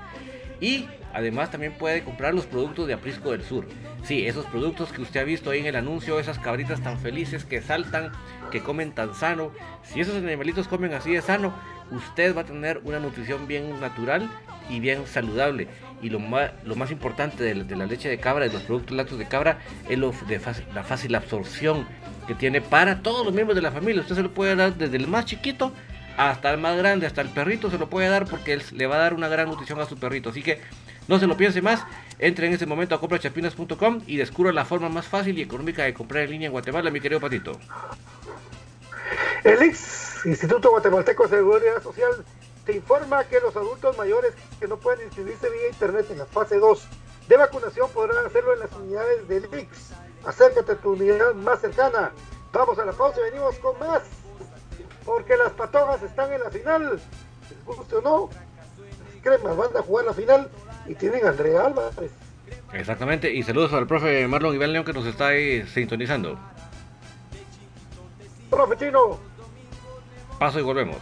Y 0.59 0.87
además 1.13 1.51
también 1.51 1.73
puede 1.73 2.03
comprar 2.03 2.33
los 2.33 2.47
productos 2.47 2.87
de 2.87 2.93
Aprisco 2.95 3.29
del 3.29 3.43
Sur. 3.43 3.67
Sí, 4.03 4.25
esos 4.25 4.45
productos 4.47 4.91
que 4.91 5.03
usted 5.03 5.19
ha 5.19 5.23
visto 5.23 5.51
ahí 5.51 5.59
en 5.59 5.67
el 5.67 5.75
anuncio, 5.75 6.19
esas 6.19 6.39
cabritas 6.39 6.81
tan 6.81 6.97
felices 6.97 7.45
que 7.45 7.61
saltan, 7.61 8.11
que 8.49 8.61
comen 8.61 8.91
tan 8.91 9.13
sano. 9.13 9.51
Si 9.83 10.01
esos 10.01 10.15
animalitos 10.15 10.67
comen 10.67 10.93
así 10.93 11.13
de 11.13 11.21
sano, 11.21 11.53
usted 11.91 12.35
va 12.35 12.41
a 12.41 12.45
tener 12.45 12.81
una 12.83 12.99
nutrición 12.99 13.47
bien 13.47 13.79
natural 13.79 14.29
y 14.69 14.79
bien 14.79 15.05
saludable. 15.07 15.67
Y 16.01 16.09
lo 16.09 16.19
más, 16.19 16.91
importante 16.91 17.43
de, 17.43 17.75
la 17.75 17.85
leche 17.85 18.09
de 18.09 18.19
cabra, 18.19 18.45
de 18.45 18.53
los 18.53 18.63
productos 18.63 18.95
lácteos 18.95 19.19
de 19.19 19.27
cabra, 19.27 19.59
es 19.89 19.97
lo 19.97 20.13
de 20.27 20.41
la 20.73 20.83
fácil 20.83 21.15
absorción 21.15 21.87
que 22.27 22.35
tiene 22.35 22.61
para 22.61 23.01
todos 23.01 23.25
los 23.25 23.33
miembros 23.33 23.55
de 23.55 23.61
la 23.61 23.71
familia. 23.71 24.01
Usted 24.01 24.15
se 24.15 24.23
lo 24.23 24.33
puede 24.33 24.55
dar 24.55 24.75
desde 24.75 24.97
el 24.97 25.07
más 25.07 25.25
chiquito 25.25 25.71
hasta 26.17 26.51
el 26.51 26.59
más 26.59 26.77
grande, 26.77 27.07
hasta 27.07 27.21
el 27.21 27.29
perrito 27.29 27.69
se 27.69 27.77
lo 27.77 27.89
puede 27.89 28.07
dar 28.07 28.25
porque 28.25 28.53
él 28.53 28.63
le 28.71 28.87
va 28.87 28.95
a 28.95 28.99
dar 28.99 29.13
una 29.13 29.27
gran 29.27 29.49
nutrición 29.49 29.79
a 29.79 29.85
su 29.85 29.97
perrito. 29.97 30.29
Así 30.29 30.41
que 30.41 30.59
no 31.07 31.19
se 31.19 31.27
lo 31.27 31.37
piense 31.37 31.61
más, 31.61 31.83
entre 32.19 32.47
en 32.47 32.53
ese 32.53 32.65
momento 32.65 32.95
a 32.95 32.99
comprachapinas.com 32.99 34.01
y 34.07 34.17
descubra 34.17 34.51
la 34.51 34.65
forma 34.65 34.89
más 34.89 35.05
fácil 35.05 35.37
y 35.37 35.41
económica 35.41 35.83
de 35.83 35.93
comprar 35.93 36.23
en 36.23 36.31
línea 36.31 36.45
en 36.47 36.51
Guatemala, 36.51 36.89
mi 36.89 36.99
querido 36.99 37.19
Patito. 37.19 37.59
El 39.43 39.61
ex 39.61 40.25
Instituto 40.25 40.71
Guatemalteco 40.71 41.23
de 41.23 41.29
Seguridad 41.29 41.83
Social 41.83 42.11
te 42.65 42.73
informa 42.73 43.23
que 43.25 43.39
los 43.39 43.55
adultos 43.55 43.97
mayores 43.97 44.33
que 44.59 44.67
no 44.67 44.77
pueden 44.77 45.05
inscribirse 45.05 45.49
vía 45.49 45.69
internet 45.69 46.07
en 46.09 46.17
la 46.19 46.25
fase 46.25 46.57
2 46.57 46.87
de 47.27 47.37
vacunación 47.37 47.89
podrán 47.91 48.25
hacerlo 48.25 48.53
en 48.53 48.59
las 48.59 48.71
unidades 48.73 49.27
del 49.27 49.45
IX. 49.45 49.67
Acércate 50.25 50.71
a 50.71 50.75
tu 50.75 50.93
unidad 50.93 51.33
más 51.35 51.61
cercana. 51.61 52.11
Vamos 52.51 52.79
a 52.79 52.85
la 52.85 52.93
pausa 52.93 53.19
y 53.21 53.31
venimos 53.31 53.55
con 53.59 53.77
más. 53.79 54.03
Porque 55.05 55.37
las 55.37 55.51
patojas 55.51 56.01
están 56.01 56.33
en 56.33 56.41
la 56.41 56.49
final. 56.49 56.99
Les 57.49 57.65
guste 57.65 57.95
o 57.97 58.01
no, 58.01 58.29
las 59.29 59.57
van 59.57 59.75
a 59.75 59.81
jugar 59.81 60.05
la 60.05 60.13
final 60.13 60.49
y 60.87 60.95
tienen 60.95 61.25
a 61.25 61.29
Andrea 61.29 61.65
Álvarez. 61.65 62.11
Exactamente, 62.73 63.31
y 63.33 63.43
saludos 63.43 63.73
al 63.73 63.87
profe 63.87 64.27
Marlon 64.27 64.55
Iván 64.55 64.73
León 64.73 64.85
que 64.85 64.93
nos 64.93 65.05
está 65.05 65.27
ahí 65.29 65.65
sintonizando. 65.67 66.37
Profe 68.55 68.77
Chino. 68.77 69.19
Paso 70.39 70.59
y 70.59 70.63
volvemos. 70.63 71.01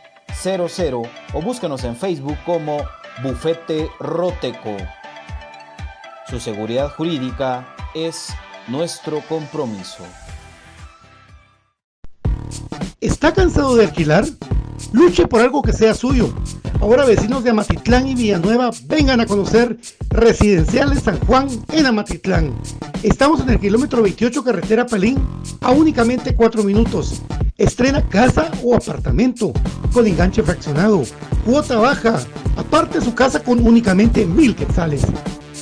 4978-4900 0.31 1.09
o 1.33 1.41
búsquenos 1.41 1.83
en 1.83 1.95
Facebook 1.95 2.37
como 2.45 2.83
Bufete 3.23 3.89
Roteco. 3.99 4.77
Su 6.27 6.39
seguridad 6.39 6.89
jurídica 6.95 7.75
es 7.93 8.29
nuestro 8.67 9.21
compromiso. 9.27 10.03
¿Está 13.01 13.33
cansado 13.33 13.75
de 13.75 13.85
alquilar? 13.85 14.25
Luche 14.93 15.27
por 15.27 15.41
algo 15.41 15.61
que 15.61 15.73
sea 15.73 15.93
suyo. 15.93 16.33
Ahora 16.79 17.05
vecinos 17.05 17.43
de 17.43 17.51
Amatitlán 17.51 18.07
y 18.07 18.15
Villanueva 18.15 18.71
vengan 18.85 19.21
a 19.21 19.25
conocer 19.25 19.77
Residenciales 20.09 21.03
San 21.03 21.19
Juan 21.19 21.47
en 21.71 21.85
Amatitlán. 21.85 22.53
Estamos 23.03 23.41
en 23.41 23.49
el 23.49 23.59
kilómetro 23.59 24.01
28 24.01 24.43
carretera 24.43 24.85
Pelín 24.85 25.19
a 25.61 25.71
únicamente 25.71 26.35
4 26.35 26.63
minutos. 26.63 27.21
Estrena 27.57 28.01
casa 28.07 28.51
o 28.63 28.75
apartamento 28.75 29.53
con 29.93 30.07
enganche 30.07 30.41
fraccionado, 30.41 31.03
cuota 31.45 31.77
baja, 31.77 32.19
aparte 32.55 33.01
su 33.01 33.13
casa 33.13 33.43
con 33.43 33.65
únicamente 33.65 34.25
mil 34.25 34.55
quetzales. 34.55 35.03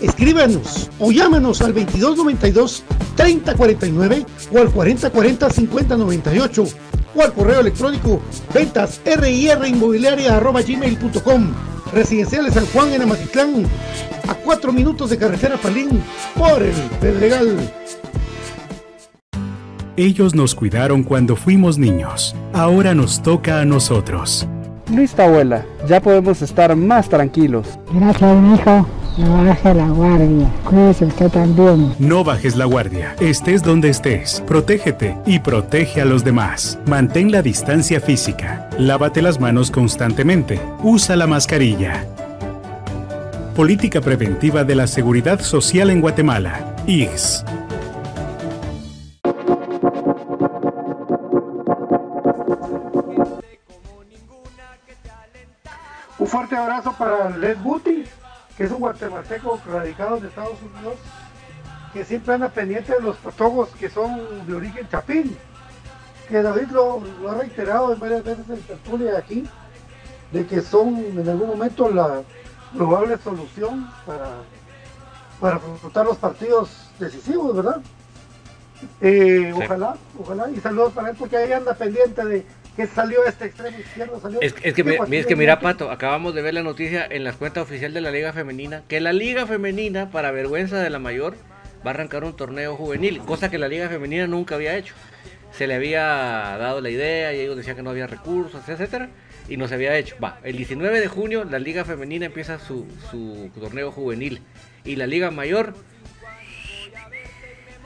Escríbanos 0.01 0.89
o 0.99 1.11
llámenos 1.11 1.61
al 1.61 1.73
2292 1.73 2.83
3049 3.15 4.25
o 4.53 4.59
al 4.59 4.71
4040 4.71 5.49
5098 5.49 6.65
o 7.15 7.21
al 7.21 7.33
correo 7.33 7.59
electrónico 7.59 8.21
ventas 8.53 9.01
gmail.com 10.65 11.53
Residenciales 11.91 12.53
San 12.53 12.65
Juan 12.67 12.93
en 12.93 13.01
Amatitlán, 13.01 13.65
a 14.27 14.35
cuatro 14.35 14.71
minutos 14.71 15.09
de 15.09 15.17
carretera 15.17 15.57
Palín, 15.57 16.03
por 16.35 16.61
el 16.61 16.75
Pedregal. 17.01 17.57
Ellos 20.00 20.34
nos 20.34 20.56
cuidaron 20.56 21.04
cuando 21.04 21.36
fuimos 21.36 21.78
niños. 21.78 22.34
Ahora 22.54 22.95
nos 22.95 23.22
toca 23.22 23.60
a 23.60 23.66
nosotros. 23.66 24.47
Listo, 24.89 25.24
abuela. 25.24 25.66
Ya 25.89 26.00
podemos 26.00 26.41
estar 26.41 26.74
más 26.74 27.10
tranquilos. 27.10 27.68
Gracias, 27.93 28.38
hijo. 28.54 28.88
No 29.18 29.43
baje 29.43 29.74
la 29.74 29.89
guardia. 29.89 30.50
Cuídese 30.64 31.04
usted 31.04 31.30
también. 31.30 31.93
No 32.00 32.24
bajes 32.24 32.56
la 32.56 32.64
guardia. 32.64 33.14
Estés 33.20 33.62
donde 33.62 33.89
estés. 33.89 34.41
Protégete 34.47 35.18
y 35.26 35.39
protege 35.39 36.00
a 36.00 36.06
los 36.06 36.24
demás. 36.24 36.80
Mantén 36.86 37.30
la 37.30 37.41
distancia 37.41 38.00
física. 38.00 38.70
Lávate 38.80 39.22
las 39.22 39.41
manos 39.41 39.70
constantemente. 39.70 40.62
Usa 40.82 41.18
la 41.18 41.28
mascarilla. 41.28 42.06
Política 43.54 44.00
Preventiva 44.00 44.64
de 44.64 44.76
la 44.76 44.88
Seguridad 44.88 45.41
Social 45.41 45.89
en 45.89 46.00
Guatemala. 46.00 46.74
IGS. 46.88 47.43
Fuerte 56.30 56.55
abrazo 56.55 56.93
para 56.93 57.30
Led 57.32 57.57
Buti, 57.57 58.05
que 58.55 58.63
es 58.63 58.71
un 58.71 58.80
guatemalteco 58.80 59.59
radicado 59.65 60.17
en 60.17 60.25
Estados 60.25 60.57
Unidos, 60.61 60.95
que 61.93 62.05
siempre 62.05 62.36
anda 62.36 62.49
pendiente 62.49 62.93
de 62.93 63.01
los 63.01 63.17
patogos 63.17 63.69
que 63.80 63.89
son 63.89 64.45
de 64.47 64.53
origen 64.53 64.88
chapín. 64.89 65.36
Que 66.27 66.43
David 66.43 66.67
lo, 66.69 67.01
lo 67.21 67.32
ha 67.32 67.36
reiterado 67.36 67.91
en 67.93 67.99
varias 67.99 68.23
veces 68.23 68.47
en 68.49 68.61
tertulia 68.61 69.17
aquí, 69.17 69.47
de 70.32 70.45
que 70.45 70.61
son 70.61 70.95
en 70.97 71.27
algún 71.27 71.47
momento 71.47 71.89
la 71.89 72.21
probable 72.75 73.17
solución 73.17 73.89
para, 74.05 74.30
para 75.39 75.55
afrontar 75.55 76.05
los 76.05 76.17
partidos 76.17 76.91
decisivos, 76.99 77.55
¿verdad? 77.55 77.82
Eh, 79.01 79.51
Sí. 79.55 79.61
Ojalá, 79.65 79.95
ojalá, 80.19 80.49
y 80.51 80.59
saludos 80.59 80.93
para 80.93 81.09
él 81.09 81.15
porque 81.17 81.36
ahí 81.38 81.51
anda 81.51 81.73
pendiente 81.73 82.23
de 82.23 82.45
que 82.80 82.88
salió 82.88 83.25
este 83.25 83.45
extremo 83.45 83.77
izquierdo, 83.77 84.21
salió 84.21 84.39
Es, 84.41 84.55
es 84.63 84.73
que, 84.73 84.82
aquí 84.82 85.15
es 85.17 85.25
que 85.25 85.36
mira. 85.36 85.59
Pato, 85.59 85.91
acabamos 85.91 86.34
de 86.34 86.41
ver 86.41 86.53
la 86.53 86.63
noticia 86.63 87.05
en 87.09 87.25
la 87.25 87.34
cuenta 87.34 87.61
oficial 87.61 87.93
de 87.93 87.99
la 87.99 88.09
Liga 88.09 88.32
Femenina, 88.32 88.84
que 88.88 89.01
la 89.01 89.11
Liga 89.11 89.45
Femenina, 89.45 90.11
para 90.11 90.32
vergüenza 90.32 90.77
de 90.80 90.89
la 90.89 90.97
mayor, 90.97 91.36
va 91.86 91.91
a 91.91 91.93
arrancar 91.93 92.23
un 92.23 92.38
torneo 92.38 92.77
juvenil, 92.77 93.19
cosa 93.19 93.51
que 93.51 93.57
la 93.57 93.67
Liga 93.67 93.89
Femenina 93.89 94.27
nunca 94.27 94.55
había 94.55 94.77
hecho. 94.77 94.93
Se 95.51 95.67
le 95.67 95.73
había 95.73 96.01
dado 96.01 96.80
la 96.80 96.89
idea 96.89 97.34
y 97.34 97.41
ellos 97.41 97.57
decían 97.57 97.75
que 97.75 97.84
no 97.84 97.89
había 97.89 98.07
recursos, 98.07 98.61
etcétera, 98.69 99.09
y 99.49 99.57
no 99.57 99.67
se 99.67 99.73
había 99.75 99.97
hecho. 99.97 100.15
Va, 100.23 100.39
el 100.43 100.55
19 100.55 101.01
de 101.01 101.07
junio 101.09 101.43
la 101.43 101.59
Liga 101.59 101.84
Femenina 101.84 102.27
empieza 102.27 102.59
su, 102.59 102.88
su 103.11 103.51
torneo 103.59 103.91
juvenil 103.91 104.41
y 104.86 104.95
la 104.95 105.05
Liga 105.05 105.32
Mayor 105.32 105.73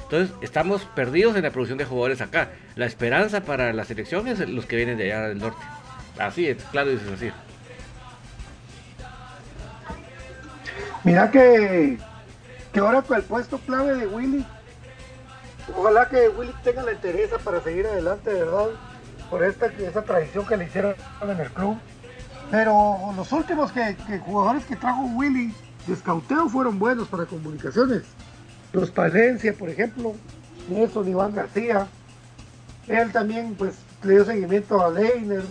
entonces 0.04 0.36
estamos 0.42 0.84
perdidos 0.96 1.36
en 1.36 1.44
la 1.44 1.52
producción 1.52 1.78
de 1.78 1.86
jugadores 1.86 2.22
acá. 2.22 2.50
La 2.76 2.86
esperanza 2.86 3.42
para 3.42 3.74
la 3.74 3.86
selección 3.86 4.28
es 4.28 4.40
los 4.48 4.66
que 4.66 4.76
vienen 4.76 4.98
de 4.98 5.12
allá 5.12 5.28
del 5.30 5.40
norte. 5.40 5.62
Así 6.20 6.48
es, 6.48 6.64
claro, 6.66 6.92
y 6.92 6.96
es 6.96 7.02
así. 7.12 7.32
Mira 11.04 11.32
que, 11.32 11.98
que 12.72 12.80
ahora 12.80 13.02
con 13.02 13.18
el 13.18 13.24
puesto 13.24 13.58
clave 13.58 13.96
de 13.96 14.08
Willy, 14.08 14.46
ojalá 15.76 16.08
que 16.08 16.30
Willy 16.30 16.54
tenga 16.64 16.84
la 16.84 16.94
interés 16.94 17.30
para 17.44 17.62
seguir 17.62 17.86
adelante, 17.88 18.32
de 18.32 18.44
verdad, 18.44 18.68
por 19.30 19.44
esta 19.44 19.66
esa 19.66 20.04
tradición 20.04 20.46
que 20.46 20.58
le 20.58 20.66
hicieron 20.66 20.96
en 21.22 21.40
el 21.40 21.50
club. 21.52 21.78
Pero 22.52 23.12
los 23.16 23.32
últimos 23.32 23.72
que 23.72 23.96
jugadores 24.20 24.64
que 24.66 24.76
trajo 24.76 25.02
Willy 25.02 25.54
de 25.88 25.94
escauteo 25.94 26.48
fueron 26.48 26.78
buenos 26.78 27.08
para 27.08 27.26
comunicaciones. 27.26 28.04
Los 28.74 28.90
Palencia, 28.90 29.54
por 29.54 29.70
ejemplo, 29.70 30.16
Nelson 30.68 31.08
Iván 31.08 31.36
García. 31.36 31.88
Él 32.88 33.12
también 33.12 33.54
pues 33.54 33.76
le 34.04 34.16
dio 34.16 34.26
seguimiento 34.26 34.84
a 34.84 34.90
Leiner, 34.90 35.44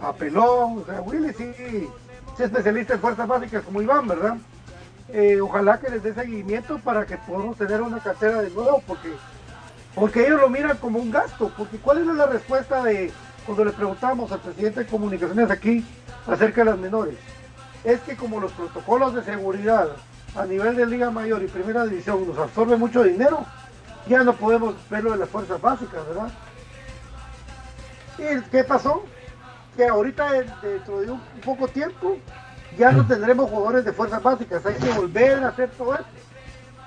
a 0.00 0.12
Pelón. 0.12 0.78
O 0.78 0.84
sea, 0.86 1.00
Willy 1.00 1.34
sí, 1.34 1.52
sí 1.56 1.88
es 2.34 2.40
especialista 2.40 2.94
en 2.94 3.00
fuerzas 3.00 3.26
básicas 3.26 3.64
como 3.64 3.82
Iván, 3.82 4.06
¿verdad? 4.06 4.36
Eh, 5.08 5.40
ojalá 5.40 5.80
que 5.80 5.90
les 5.90 6.04
dé 6.04 6.14
seguimiento 6.14 6.78
para 6.78 7.04
que 7.04 7.16
podamos 7.16 7.58
tener 7.58 7.82
una 7.82 7.98
cartera 7.98 8.40
de 8.40 8.50
nuevo, 8.50 8.80
porque, 8.86 9.10
porque 9.96 10.24
ellos 10.24 10.40
lo 10.40 10.48
miran 10.48 10.76
como 10.76 11.00
un 11.00 11.10
gasto. 11.10 11.52
Porque 11.58 11.78
¿cuál 11.78 11.98
era 11.98 12.12
la 12.12 12.26
respuesta 12.26 12.82
de 12.84 13.10
cuando 13.44 13.64
le 13.64 13.72
preguntamos 13.72 14.30
al 14.30 14.40
presidente 14.40 14.80
de 14.80 14.86
comunicaciones 14.86 15.50
aquí 15.50 15.84
acerca 16.28 16.60
de 16.60 16.70
las 16.70 16.78
menores? 16.78 17.16
Es 17.82 17.98
que 18.02 18.16
como 18.16 18.38
los 18.38 18.52
protocolos 18.52 19.16
de 19.16 19.24
seguridad 19.24 19.88
a 20.34 20.46
nivel 20.46 20.76
de 20.76 20.86
Liga 20.86 21.10
Mayor 21.10 21.42
y 21.42 21.46
Primera 21.46 21.84
División 21.84 22.26
nos 22.26 22.38
absorbe 22.38 22.76
mucho 22.76 23.02
dinero, 23.02 23.44
ya 24.06 24.22
no 24.24 24.34
podemos 24.34 24.74
verlo 24.88 25.12
de 25.12 25.18
las 25.18 25.28
fuerzas 25.28 25.60
básicas, 25.60 26.00
¿verdad? 26.08 26.30
¿Y 28.18 28.50
qué 28.50 28.64
pasó? 28.64 29.04
Que 29.76 29.86
ahorita 29.86 30.32
dentro 30.62 31.00
de 31.00 31.10
un 31.10 31.20
poco 31.44 31.68
tiempo 31.68 32.18
ya 32.78 32.92
no 32.92 33.06
tendremos 33.06 33.50
jugadores 33.50 33.84
de 33.84 33.92
fuerzas 33.92 34.22
básicas, 34.22 34.64
hay 34.64 34.74
que 34.74 34.90
volver 34.90 35.44
a 35.44 35.48
hacer 35.48 35.70
todo 35.70 35.94
esto. 35.94 36.06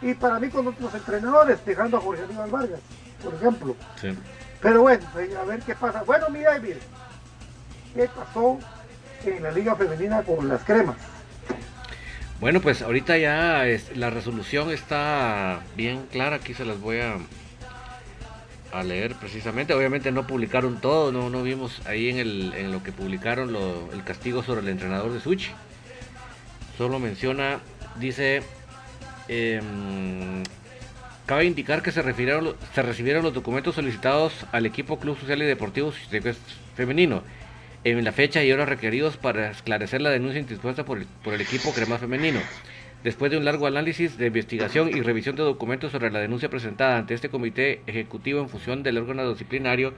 Y 0.02 0.14
para 0.14 0.40
mí 0.40 0.50
con 0.50 0.68
otros 0.68 0.94
entrenadores, 0.94 1.64
dejando 1.66 1.98
a 1.98 2.02
Jorge 2.02 2.24
Aníbal 2.24 2.50
Vargas, 2.50 2.80
por 3.24 3.34
ejemplo. 3.34 3.76
Sí. 4.00 4.18
Pero 4.62 4.82
bueno, 4.82 5.06
a 5.42 5.46
ver 5.46 5.60
qué 5.62 5.76
pasa. 5.76 6.04
Bueno, 6.04 6.28
mira, 6.30 6.52
David, 6.52 6.78
¿qué 7.94 8.10
pasó 8.10 8.60
en 9.24 9.44
la 9.44 9.52
Liga 9.52 9.76
Femenina 9.76 10.24
con 10.24 10.48
las 10.48 10.64
cremas? 10.64 10.98
Bueno, 12.40 12.60
pues 12.62 12.82
ahorita 12.82 13.18
ya 13.18 13.66
es- 13.68 13.96
la 13.96 14.10
resolución 14.10 14.72
está 14.72 15.62
bien 15.76 16.06
clara. 16.12 16.38
Aquí 16.38 16.54
se 16.54 16.66
las 16.66 16.80
voy 16.80 17.00
a, 17.00 17.18
a 18.74 18.84
leer 18.84 19.16
precisamente. 19.16 19.74
Obviamente 19.74 20.12
no 20.12 20.28
publicaron 20.28 20.82
todo, 20.82 21.12
no, 21.12 21.30
no 21.30 21.44
vimos 21.44 21.82
ahí 21.88 22.10
en, 22.10 22.18
el, 22.18 22.54
en 22.56 22.72
lo 22.72 22.84
que 22.84 22.92
publicaron 22.92 23.54
lo- 23.54 23.90
el 23.94 24.04
castigo 24.04 24.44
sobre 24.44 24.62
el 24.62 24.70
entrenador 24.70 25.12
de 25.14 25.20
Suchi. 25.22 25.50
Solo 26.78 27.00
menciona, 27.00 27.60
dice, 28.00 28.44
Em, 29.28 30.44
cabe 31.26 31.46
indicar 31.46 31.82
que 31.82 31.92
se, 31.92 32.04
refirieron, 32.04 32.56
se 32.76 32.84
recibieron 32.84 33.24
los 33.24 33.34
documentos 33.34 33.74
solicitados 33.74 34.34
al 34.52 34.68
equipo 34.68 35.00
Club 35.00 35.20
Social 35.20 35.42
y 35.42 35.46
Deportivo 35.46 35.92
Femenino 36.76 37.24
en 37.86 38.04
la 38.04 38.12
fecha 38.12 38.44
y 38.44 38.52
horas 38.52 38.68
requeridos 38.68 39.16
para 39.16 39.52
esclarecer 39.52 40.02
la 40.02 40.10
denuncia 40.10 40.40
interpuesta 40.40 40.84
por 40.86 40.98
el, 40.98 41.06
por 41.24 41.36
el 41.36 41.42
equipo 41.42 41.72
Crema 41.72 42.00
Femenino. 42.00 42.40
Después 43.04 43.32
de 43.32 43.38
un 43.38 43.46
largo 43.46 43.68
análisis 43.68 44.18
de 44.18 44.26
investigación 44.26 44.90
y 44.90 45.02
revisión 45.02 45.36
de 45.36 45.44
documentos 45.44 45.92
sobre 45.92 46.10
la 46.10 46.20
denuncia 46.20 46.50
presentada 46.50 46.98
ante 46.98 47.14
este 47.14 47.30
comité 47.30 47.82
ejecutivo 47.86 48.40
en 48.40 48.50
función 48.50 48.82
del 48.82 48.98
órgano 48.98 49.30
disciplinario 49.30 49.94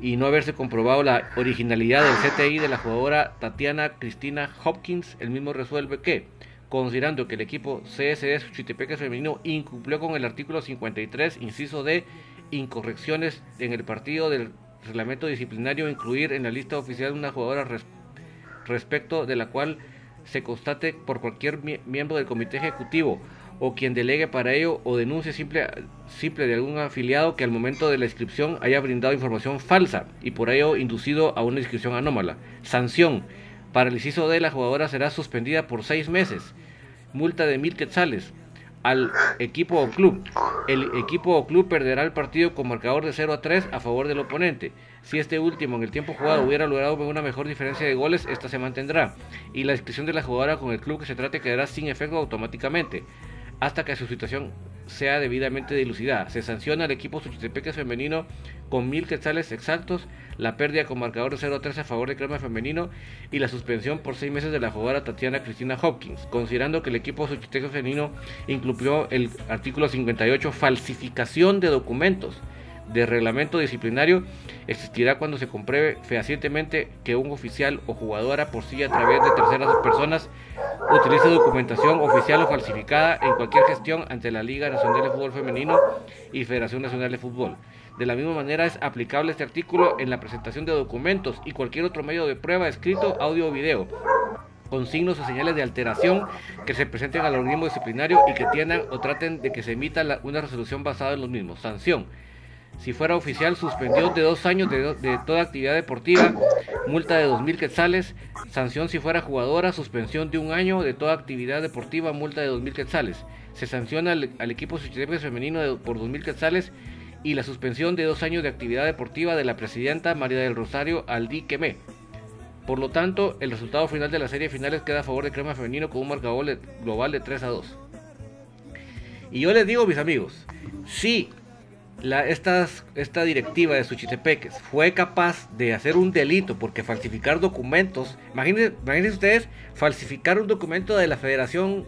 y 0.00 0.16
no 0.16 0.24
haberse 0.24 0.54
comprobado 0.54 1.02
la 1.02 1.28
originalidad 1.36 2.02
del 2.02 2.30
CTI 2.30 2.58
de 2.58 2.68
la 2.68 2.78
jugadora 2.78 3.34
Tatiana 3.38 3.90
Cristina 3.98 4.50
Hopkins, 4.64 5.18
el 5.20 5.28
mismo 5.28 5.52
resuelve 5.52 6.00
que, 6.00 6.24
considerando 6.70 7.28
que 7.28 7.34
el 7.34 7.42
equipo 7.42 7.82
CSD 7.84 8.40
Suchitepeques 8.40 8.98
femenino 8.98 9.40
incumplió 9.44 10.00
con 10.00 10.16
el 10.16 10.24
artículo 10.24 10.62
53, 10.62 11.36
inciso 11.42 11.84
de 11.84 12.04
incorrecciones 12.50 13.42
en 13.58 13.74
el 13.74 13.84
partido 13.84 14.30
del 14.30 14.52
reglamento 14.84 15.26
disciplinario, 15.26 15.88
incluir 15.88 16.32
en 16.32 16.44
la 16.44 16.50
lista 16.50 16.78
oficial 16.78 17.12
una 17.12 17.32
jugadora 17.32 17.66
respecto 18.66 19.26
de 19.26 19.36
la 19.36 19.46
cual 19.46 19.78
se 20.24 20.42
constate 20.42 20.94
por 20.94 21.20
cualquier 21.20 21.60
miembro 21.86 22.16
del 22.16 22.26
comité 22.26 22.56
ejecutivo 22.56 23.20
o 23.60 23.74
quien 23.74 23.94
delegue 23.94 24.26
para 24.26 24.52
ello 24.52 24.80
o 24.84 24.96
denuncie 24.96 25.32
simple, 25.32 25.66
simple 26.06 26.46
de 26.46 26.54
algún 26.54 26.78
afiliado 26.78 27.36
que 27.36 27.44
al 27.44 27.50
momento 27.50 27.90
de 27.90 27.98
la 27.98 28.06
inscripción 28.06 28.58
haya 28.62 28.80
brindado 28.80 29.14
información 29.14 29.60
falsa 29.60 30.06
y 30.22 30.32
por 30.32 30.50
ello 30.50 30.76
inducido 30.76 31.36
a 31.38 31.42
una 31.42 31.60
inscripción 31.60 31.94
anómala. 31.94 32.36
Sanción. 32.62 33.24
Para 33.72 33.90
el 33.90 33.96
inciso 33.96 34.28
de 34.28 34.40
la 34.40 34.50
jugadora 34.50 34.88
será 34.88 35.10
suspendida 35.10 35.66
por 35.66 35.82
seis 35.82 36.08
meses. 36.08 36.54
Multa 37.12 37.46
de 37.46 37.58
mil 37.58 37.76
quetzales 37.76 38.32
al 38.84 39.10
equipo 39.40 39.80
o 39.80 39.90
club. 39.90 40.22
El 40.68 40.96
equipo 40.96 41.36
o 41.36 41.46
club 41.46 41.68
perderá 41.68 42.02
el 42.02 42.12
partido 42.12 42.54
con 42.54 42.68
marcador 42.68 43.04
de 43.04 43.12
0 43.12 43.32
a 43.32 43.40
3 43.40 43.68
a 43.72 43.80
favor 43.80 44.06
del 44.06 44.20
oponente. 44.20 44.72
Si 45.02 45.18
este 45.18 45.38
último 45.38 45.76
en 45.76 45.82
el 45.82 45.90
tiempo 45.90 46.14
jugado 46.14 46.44
hubiera 46.44 46.66
logrado 46.66 46.94
una 46.96 47.22
mejor 47.22 47.48
diferencia 47.48 47.86
de 47.86 47.94
goles, 47.94 48.26
esta 48.30 48.48
se 48.48 48.58
mantendrá. 48.58 49.14
Y 49.52 49.64
la 49.64 49.72
inscripción 49.72 50.06
de 50.06 50.12
la 50.12 50.22
jugadora 50.22 50.58
con 50.58 50.72
el 50.72 50.80
club 50.80 51.00
que 51.00 51.06
se 51.06 51.16
trate 51.16 51.40
quedará 51.40 51.66
sin 51.66 51.88
efecto 51.88 52.16
automáticamente 52.16 53.02
hasta 53.60 53.84
que 53.84 53.96
su 53.96 54.06
situación 54.06 54.52
sea 54.86 55.20
debidamente 55.20 55.74
dilucidada. 55.74 56.28
Se 56.28 56.42
sanciona 56.42 56.84
al 56.84 56.90
equipo 56.90 57.20
Suchitepeques 57.20 57.74
femenino 57.74 58.26
con 58.68 58.90
mil 58.90 59.06
quetzales 59.06 59.52
exactos, 59.52 60.06
la 60.36 60.56
pérdida 60.56 60.84
con 60.84 60.98
marcador 60.98 61.32
de 61.32 61.38
0 61.38 61.56
a 61.56 61.60
3 61.60 61.78
a 61.78 61.84
favor 61.84 62.08
de 62.08 62.16
Crema 62.16 62.38
femenino 62.38 62.90
y 63.30 63.38
la 63.38 63.48
suspensión 63.48 64.00
por 64.00 64.16
seis 64.16 64.32
meses 64.32 64.52
de 64.52 64.60
la 64.60 64.70
jugadora 64.70 65.04
Tatiana 65.04 65.42
Cristina 65.42 65.78
Hopkins, 65.80 66.26
considerando 66.30 66.82
que 66.82 66.90
el 66.90 66.96
equipo 66.96 67.28
Suchitepeques 67.28 67.70
femenino 67.70 68.10
incluyó 68.46 69.08
el 69.10 69.30
artículo 69.48 69.88
58 69.88 70.52
falsificación 70.52 71.60
de 71.60 71.68
documentos 71.68 72.40
de 72.88 73.06
reglamento 73.06 73.58
disciplinario 73.58 74.24
existirá 74.66 75.18
cuando 75.18 75.38
se 75.38 75.48
compruebe 75.48 75.98
fehacientemente 76.02 76.88
que 77.02 77.16
un 77.16 77.30
oficial 77.30 77.80
o 77.86 77.94
jugadora 77.94 78.50
por 78.50 78.62
sí 78.64 78.82
a 78.82 78.88
través 78.88 79.22
de 79.22 79.30
terceras 79.30 79.74
personas 79.82 80.28
utilice 80.90 81.28
documentación 81.28 82.00
oficial 82.00 82.42
o 82.42 82.46
falsificada 82.46 83.18
en 83.22 83.34
cualquier 83.34 83.64
gestión 83.64 84.04
ante 84.08 84.30
la 84.30 84.42
Liga 84.42 84.68
Nacional 84.68 85.02
de 85.02 85.10
Fútbol 85.10 85.32
Femenino 85.32 85.78
y 86.32 86.44
Federación 86.44 86.82
Nacional 86.82 87.10
de 87.10 87.18
Fútbol. 87.18 87.56
De 87.98 88.06
la 88.06 88.16
misma 88.16 88.34
manera 88.34 88.64
es 88.66 88.78
aplicable 88.80 89.30
este 89.30 89.44
artículo 89.44 89.98
en 90.00 90.10
la 90.10 90.20
presentación 90.20 90.64
de 90.64 90.72
documentos 90.72 91.40
y 91.44 91.52
cualquier 91.52 91.84
otro 91.84 92.02
medio 92.02 92.26
de 92.26 92.36
prueba 92.36 92.68
escrito, 92.68 93.16
audio 93.20 93.48
o 93.48 93.52
video 93.52 93.86
con 94.68 94.86
signos 94.86 95.20
o 95.20 95.24
señales 95.24 95.54
de 95.54 95.62
alteración 95.62 96.26
que 96.66 96.74
se 96.74 96.86
presenten 96.86 97.22
al 97.22 97.34
organismo 97.36 97.66
disciplinario 97.66 98.18
y 98.28 98.34
que 98.34 98.46
tiendan 98.52 98.82
o 98.90 98.98
traten 98.98 99.40
de 99.40 99.52
que 99.52 99.62
se 99.62 99.72
emita 99.72 100.02
una 100.24 100.40
resolución 100.40 100.82
basada 100.82 101.12
en 101.12 101.20
los 101.20 101.30
mismos. 101.30 101.60
Sanción 101.60 102.06
si 102.78 102.92
fuera 102.92 103.16
oficial, 103.16 103.56
suspendió 103.56 104.10
de 104.10 104.22
dos 104.22 104.44
años 104.46 104.70
de, 104.70 105.18
toda 105.26 105.42
actividad 105.42 105.74
deportiva, 105.74 106.34
multa 106.86 107.16
de 107.16 107.24
dos 107.24 107.42
mil 107.42 107.56
quetzales, 107.56 108.14
sanción 108.50 108.88
si 108.88 108.98
fuera 108.98 109.20
jugadora, 109.20 109.72
suspensión 109.72 110.30
de 110.30 110.38
un 110.38 110.52
año 110.52 110.82
de 110.82 110.94
toda 110.94 111.14
actividad 111.14 111.62
deportiva, 111.62 112.12
multa 112.12 112.40
de 112.40 112.48
dos 112.48 112.60
mil 112.60 112.74
quetzales. 112.74 113.24
Se 113.54 113.66
sanciona 113.66 114.12
al, 114.12 114.50
equipo 114.50 114.78
femenino 114.78 115.78
por 115.78 115.98
dos 115.98 116.08
mil 116.08 116.22
quetzales 116.22 116.72
y 117.22 117.34
la 117.34 117.42
suspensión 117.42 117.96
de 117.96 118.04
dos 118.04 118.22
años 118.22 118.42
de 118.42 118.50
actividad 118.50 118.84
deportiva 118.84 119.34
de 119.34 119.44
la 119.44 119.56
presidenta 119.56 120.14
María 120.14 120.38
del 120.38 120.54
Rosario 120.54 121.04
Aldi 121.06 121.42
Quemé. 121.42 121.76
Por 122.66 122.78
lo 122.78 122.90
tanto, 122.90 123.36
el 123.40 123.50
resultado 123.50 123.88
final 123.88 124.10
de 124.10 124.18
la 124.18 124.28
serie 124.28 124.48
finales 124.48 124.82
queda 124.82 125.00
a 125.00 125.02
favor 125.02 125.24
de 125.24 125.32
Crema 125.32 125.54
Femenino 125.54 125.90
con 125.90 126.02
un 126.02 126.08
marcador 126.08 126.58
global 126.82 127.12
de 127.12 127.20
3 127.20 127.42
a 127.42 127.48
2. 127.48 127.78
Y 129.30 129.40
yo 129.40 129.52
les 129.52 129.66
digo, 129.66 129.86
mis 129.86 129.98
amigos, 129.98 130.46
si 130.86 131.30
la, 132.02 132.26
esta 132.26 133.24
directiva 133.24 133.74
de 133.74 133.84
Suchitepeques 133.84 134.58
fue 134.70 134.92
capaz 134.92 135.48
de 135.56 135.72
hacer 135.72 135.96
un 135.96 136.12
delito 136.12 136.58
porque 136.58 136.82
falsificar 136.82 137.40
documentos, 137.40 138.18
imagínense 138.32 139.10
ustedes 139.10 139.48
falsificar 139.74 140.38
un 140.38 140.46
documento 140.46 140.96
de 140.96 141.06
la 141.06 141.16
Federación 141.16 141.86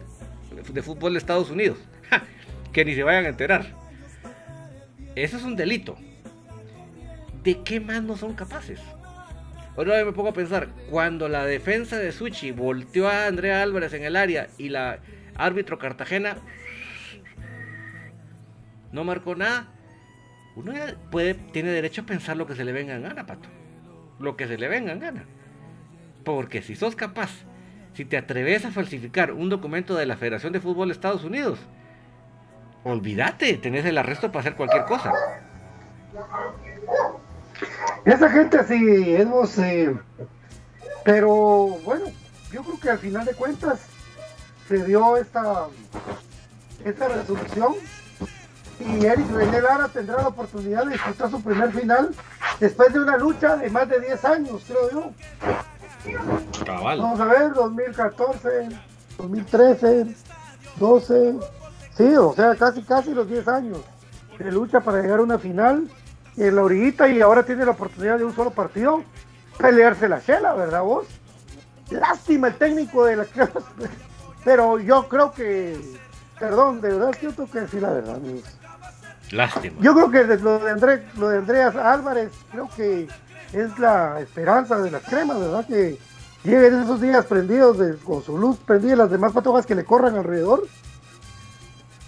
de 0.71 0.81
Fútbol 0.81 1.13
de 1.13 1.19
Estados 1.19 1.51
Unidos, 1.51 1.77
que 2.73 2.85
ni 2.85 2.95
se 2.95 3.03
vayan 3.03 3.25
a 3.25 3.29
enterar. 3.29 3.67
Eso 5.15 5.37
es 5.37 5.43
un 5.43 5.55
delito. 5.55 5.97
¿De 7.43 7.61
qué 7.63 7.79
más 7.79 8.03
no 8.03 8.17
son 8.17 8.33
capaces? 8.33 8.79
Ahora 9.75 10.03
me 10.03 10.11
pongo 10.11 10.29
a 10.29 10.33
pensar, 10.33 10.69
cuando 10.89 11.29
la 11.29 11.45
defensa 11.45 11.97
de 11.97 12.11
Suchi 12.11 12.51
volteó 12.51 13.07
a 13.07 13.27
Andrea 13.27 13.61
Álvarez 13.61 13.93
en 13.93 14.03
el 14.03 14.15
área 14.15 14.47
y 14.57 14.69
la 14.69 14.99
árbitro 15.35 15.77
Cartagena 15.77 16.37
no 18.91 19.03
marcó 19.03 19.35
nada, 19.35 19.67
uno 20.57 20.73
puede, 21.11 21.35
tiene 21.35 21.69
derecho 21.69 22.01
a 22.01 22.05
pensar 22.07 22.35
lo 22.35 22.47
que 22.47 22.55
se 22.55 22.65
le 22.65 22.71
venga 22.71 22.95
en 22.95 23.03
gana, 23.03 23.27
pato. 23.27 23.47
Lo 24.19 24.35
que 24.35 24.47
se 24.47 24.57
le 24.57 24.67
venga 24.67 24.91
en 24.91 24.99
gana. 24.99 25.25
Porque 26.23 26.63
si 26.63 26.75
sos 26.75 26.95
capaz, 26.95 27.29
si 27.93 28.05
te 28.05 28.17
atreves 28.17 28.65
a 28.65 28.71
falsificar 28.71 29.31
un 29.33 29.49
documento 29.49 29.93
de 29.93 30.07
la 30.07 30.17
Federación 30.17 30.53
de 30.53 30.59
Fútbol 30.59 30.87
de 30.87 30.93
Estados 30.93 31.23
Unidos, 31.23 31.59
olvídate, 32.83 33.53
tenés 33.57 33.85
el 33.85 33.99
arresto 33.99 34.31
para 34.31 34.39
hacer 34.39 34.55
cualquier 34.55 34.85
cosa. 34.85 35.13
Esa 38.05 38.27
gente 38.27 38.63
sí, 38.63 39.13
es 39.13 39.59
eh, 39.59 39.95
pero 41.05 41.77
bueno, 41.85 42.05
yo 42.51 42.63
creo 42.63 42.79
que 42.79 42.89
al 42.89 42.97
final 42.97 43.25
de 43.25 43.33
cuentas 43.35 43.81
se 44.67 44.83
dio 44.85 45.17
esta, 45.17 45.67
esta 46.83 47.09
resolución 47.09 47.75
y 48.79 49.05
Eric 49.05 49.29
René 49.31 49.61
Lara 49.61 49.87
tendrá 49.87 50.17
la 50.21 50.27
oportunidad 50.27 50.85
de 50.85 50.93
disputar 50.93 51.29
su 51.31 51.41
primer 51.41 51.71
final 51.71 52.13
después 52.59 52.93
de 52.93 52.99
una 52.99 53.17
lucha 53.17 53.57
de 53.57 53.69
más 53.69 53.89
de 53.89 53.99
10 53.99 54.25
años, 54.25 54.63
creo 54.67 54.91
yo. 54.91 55.11
Vamos 56.65 57.19
a 57.19 57.25
ver, 57.25 57.53
2014, 57.53 58.69
2013, 59.17 60.15
12, 60.77 61.35
sí, 61.95 62.15
o 62.15 62.33
sea, 62.33 62.55
casi 62.55 62.83
casi 62.83 63.13
los 63.13 63.27
10 63.27 63.47
años 63.47 63.79
de 64.37 64.51
lucha 64.51 64.79
para 64.79 65.01
llegar 65.01 65.19
a 65.19 65.23
una 65.23 65.39
final 65.39 65.89
en 66.37 66.55
la 66.55 66.63
orillita 66.63 67.09
y 67.09 67.21
ahora 67.21 67.43
tiene 67.43 67.65
la 67.65 67.71
oportunidad 67.71 68.19
de 68.19 68.25
un 68.25 68.35
solo 68.35 68.51
partido 68.51 69.03
pelearse 69.57 70.07
la 70.07 70.21
chela, 70.21 70.53
¿verdad 70.53 70.83
vos? 70.83 71.07
Lástima 71.89 72.49
el 72.49 72.55
técnico 72.55 73.05
de 73.05 73.15
la 73.15 73.25
pero 74.45 74.79
yo 74.79 75.07
creo 75.07 75.31
que, 75.31 75.77
perdón, 76.39 76.79
de 76.79 76.89
verdad 76.89 77.11
yo 77.21 77.31
tengo 77.31 77.49
que 77.49 77.61
decir 77.61 77.81
la 77.81 77.91
verdad, 77.91 78.15
amigos. 78.15 78.56
Lástima. 79.31 79.75
Yo 79.81 79.93
creo 79.93 80.11
que 80.11 80.37
lo 80.37 80.59
de, 80.59 80.71
André, 80.71 81.03
lo 81.17 81.29
de 81.29 81.37
Andreas 81.39 81.75
Álvarez, 81.75 82.31
creo 82.51 82.69
que 82.75 83.07
es 83.53 83.79
la 83.79 84.19
esperanza 84.21 84.77
de 84.79 84.91
las 84.91 85.03
cremas, 85.03 85.39
¿verdad? 85.39 85.65
Que 85.67 85.97
lleguen 86.43 86.81
esos 86.81 87.01
días 87.01 87.25
prendidos 87.25 87.77
con 88.03 88.23
su 88.23 88.37
luz 88.37 88.57
prendida 88.57 88.95
las 88.95 89.11
demás 89.11 89.33
patojas 89.33 89.65
que 89.65 89.75
le 89.75 89.83
corran 89.83 90.15
alrededor. 90.15 90.67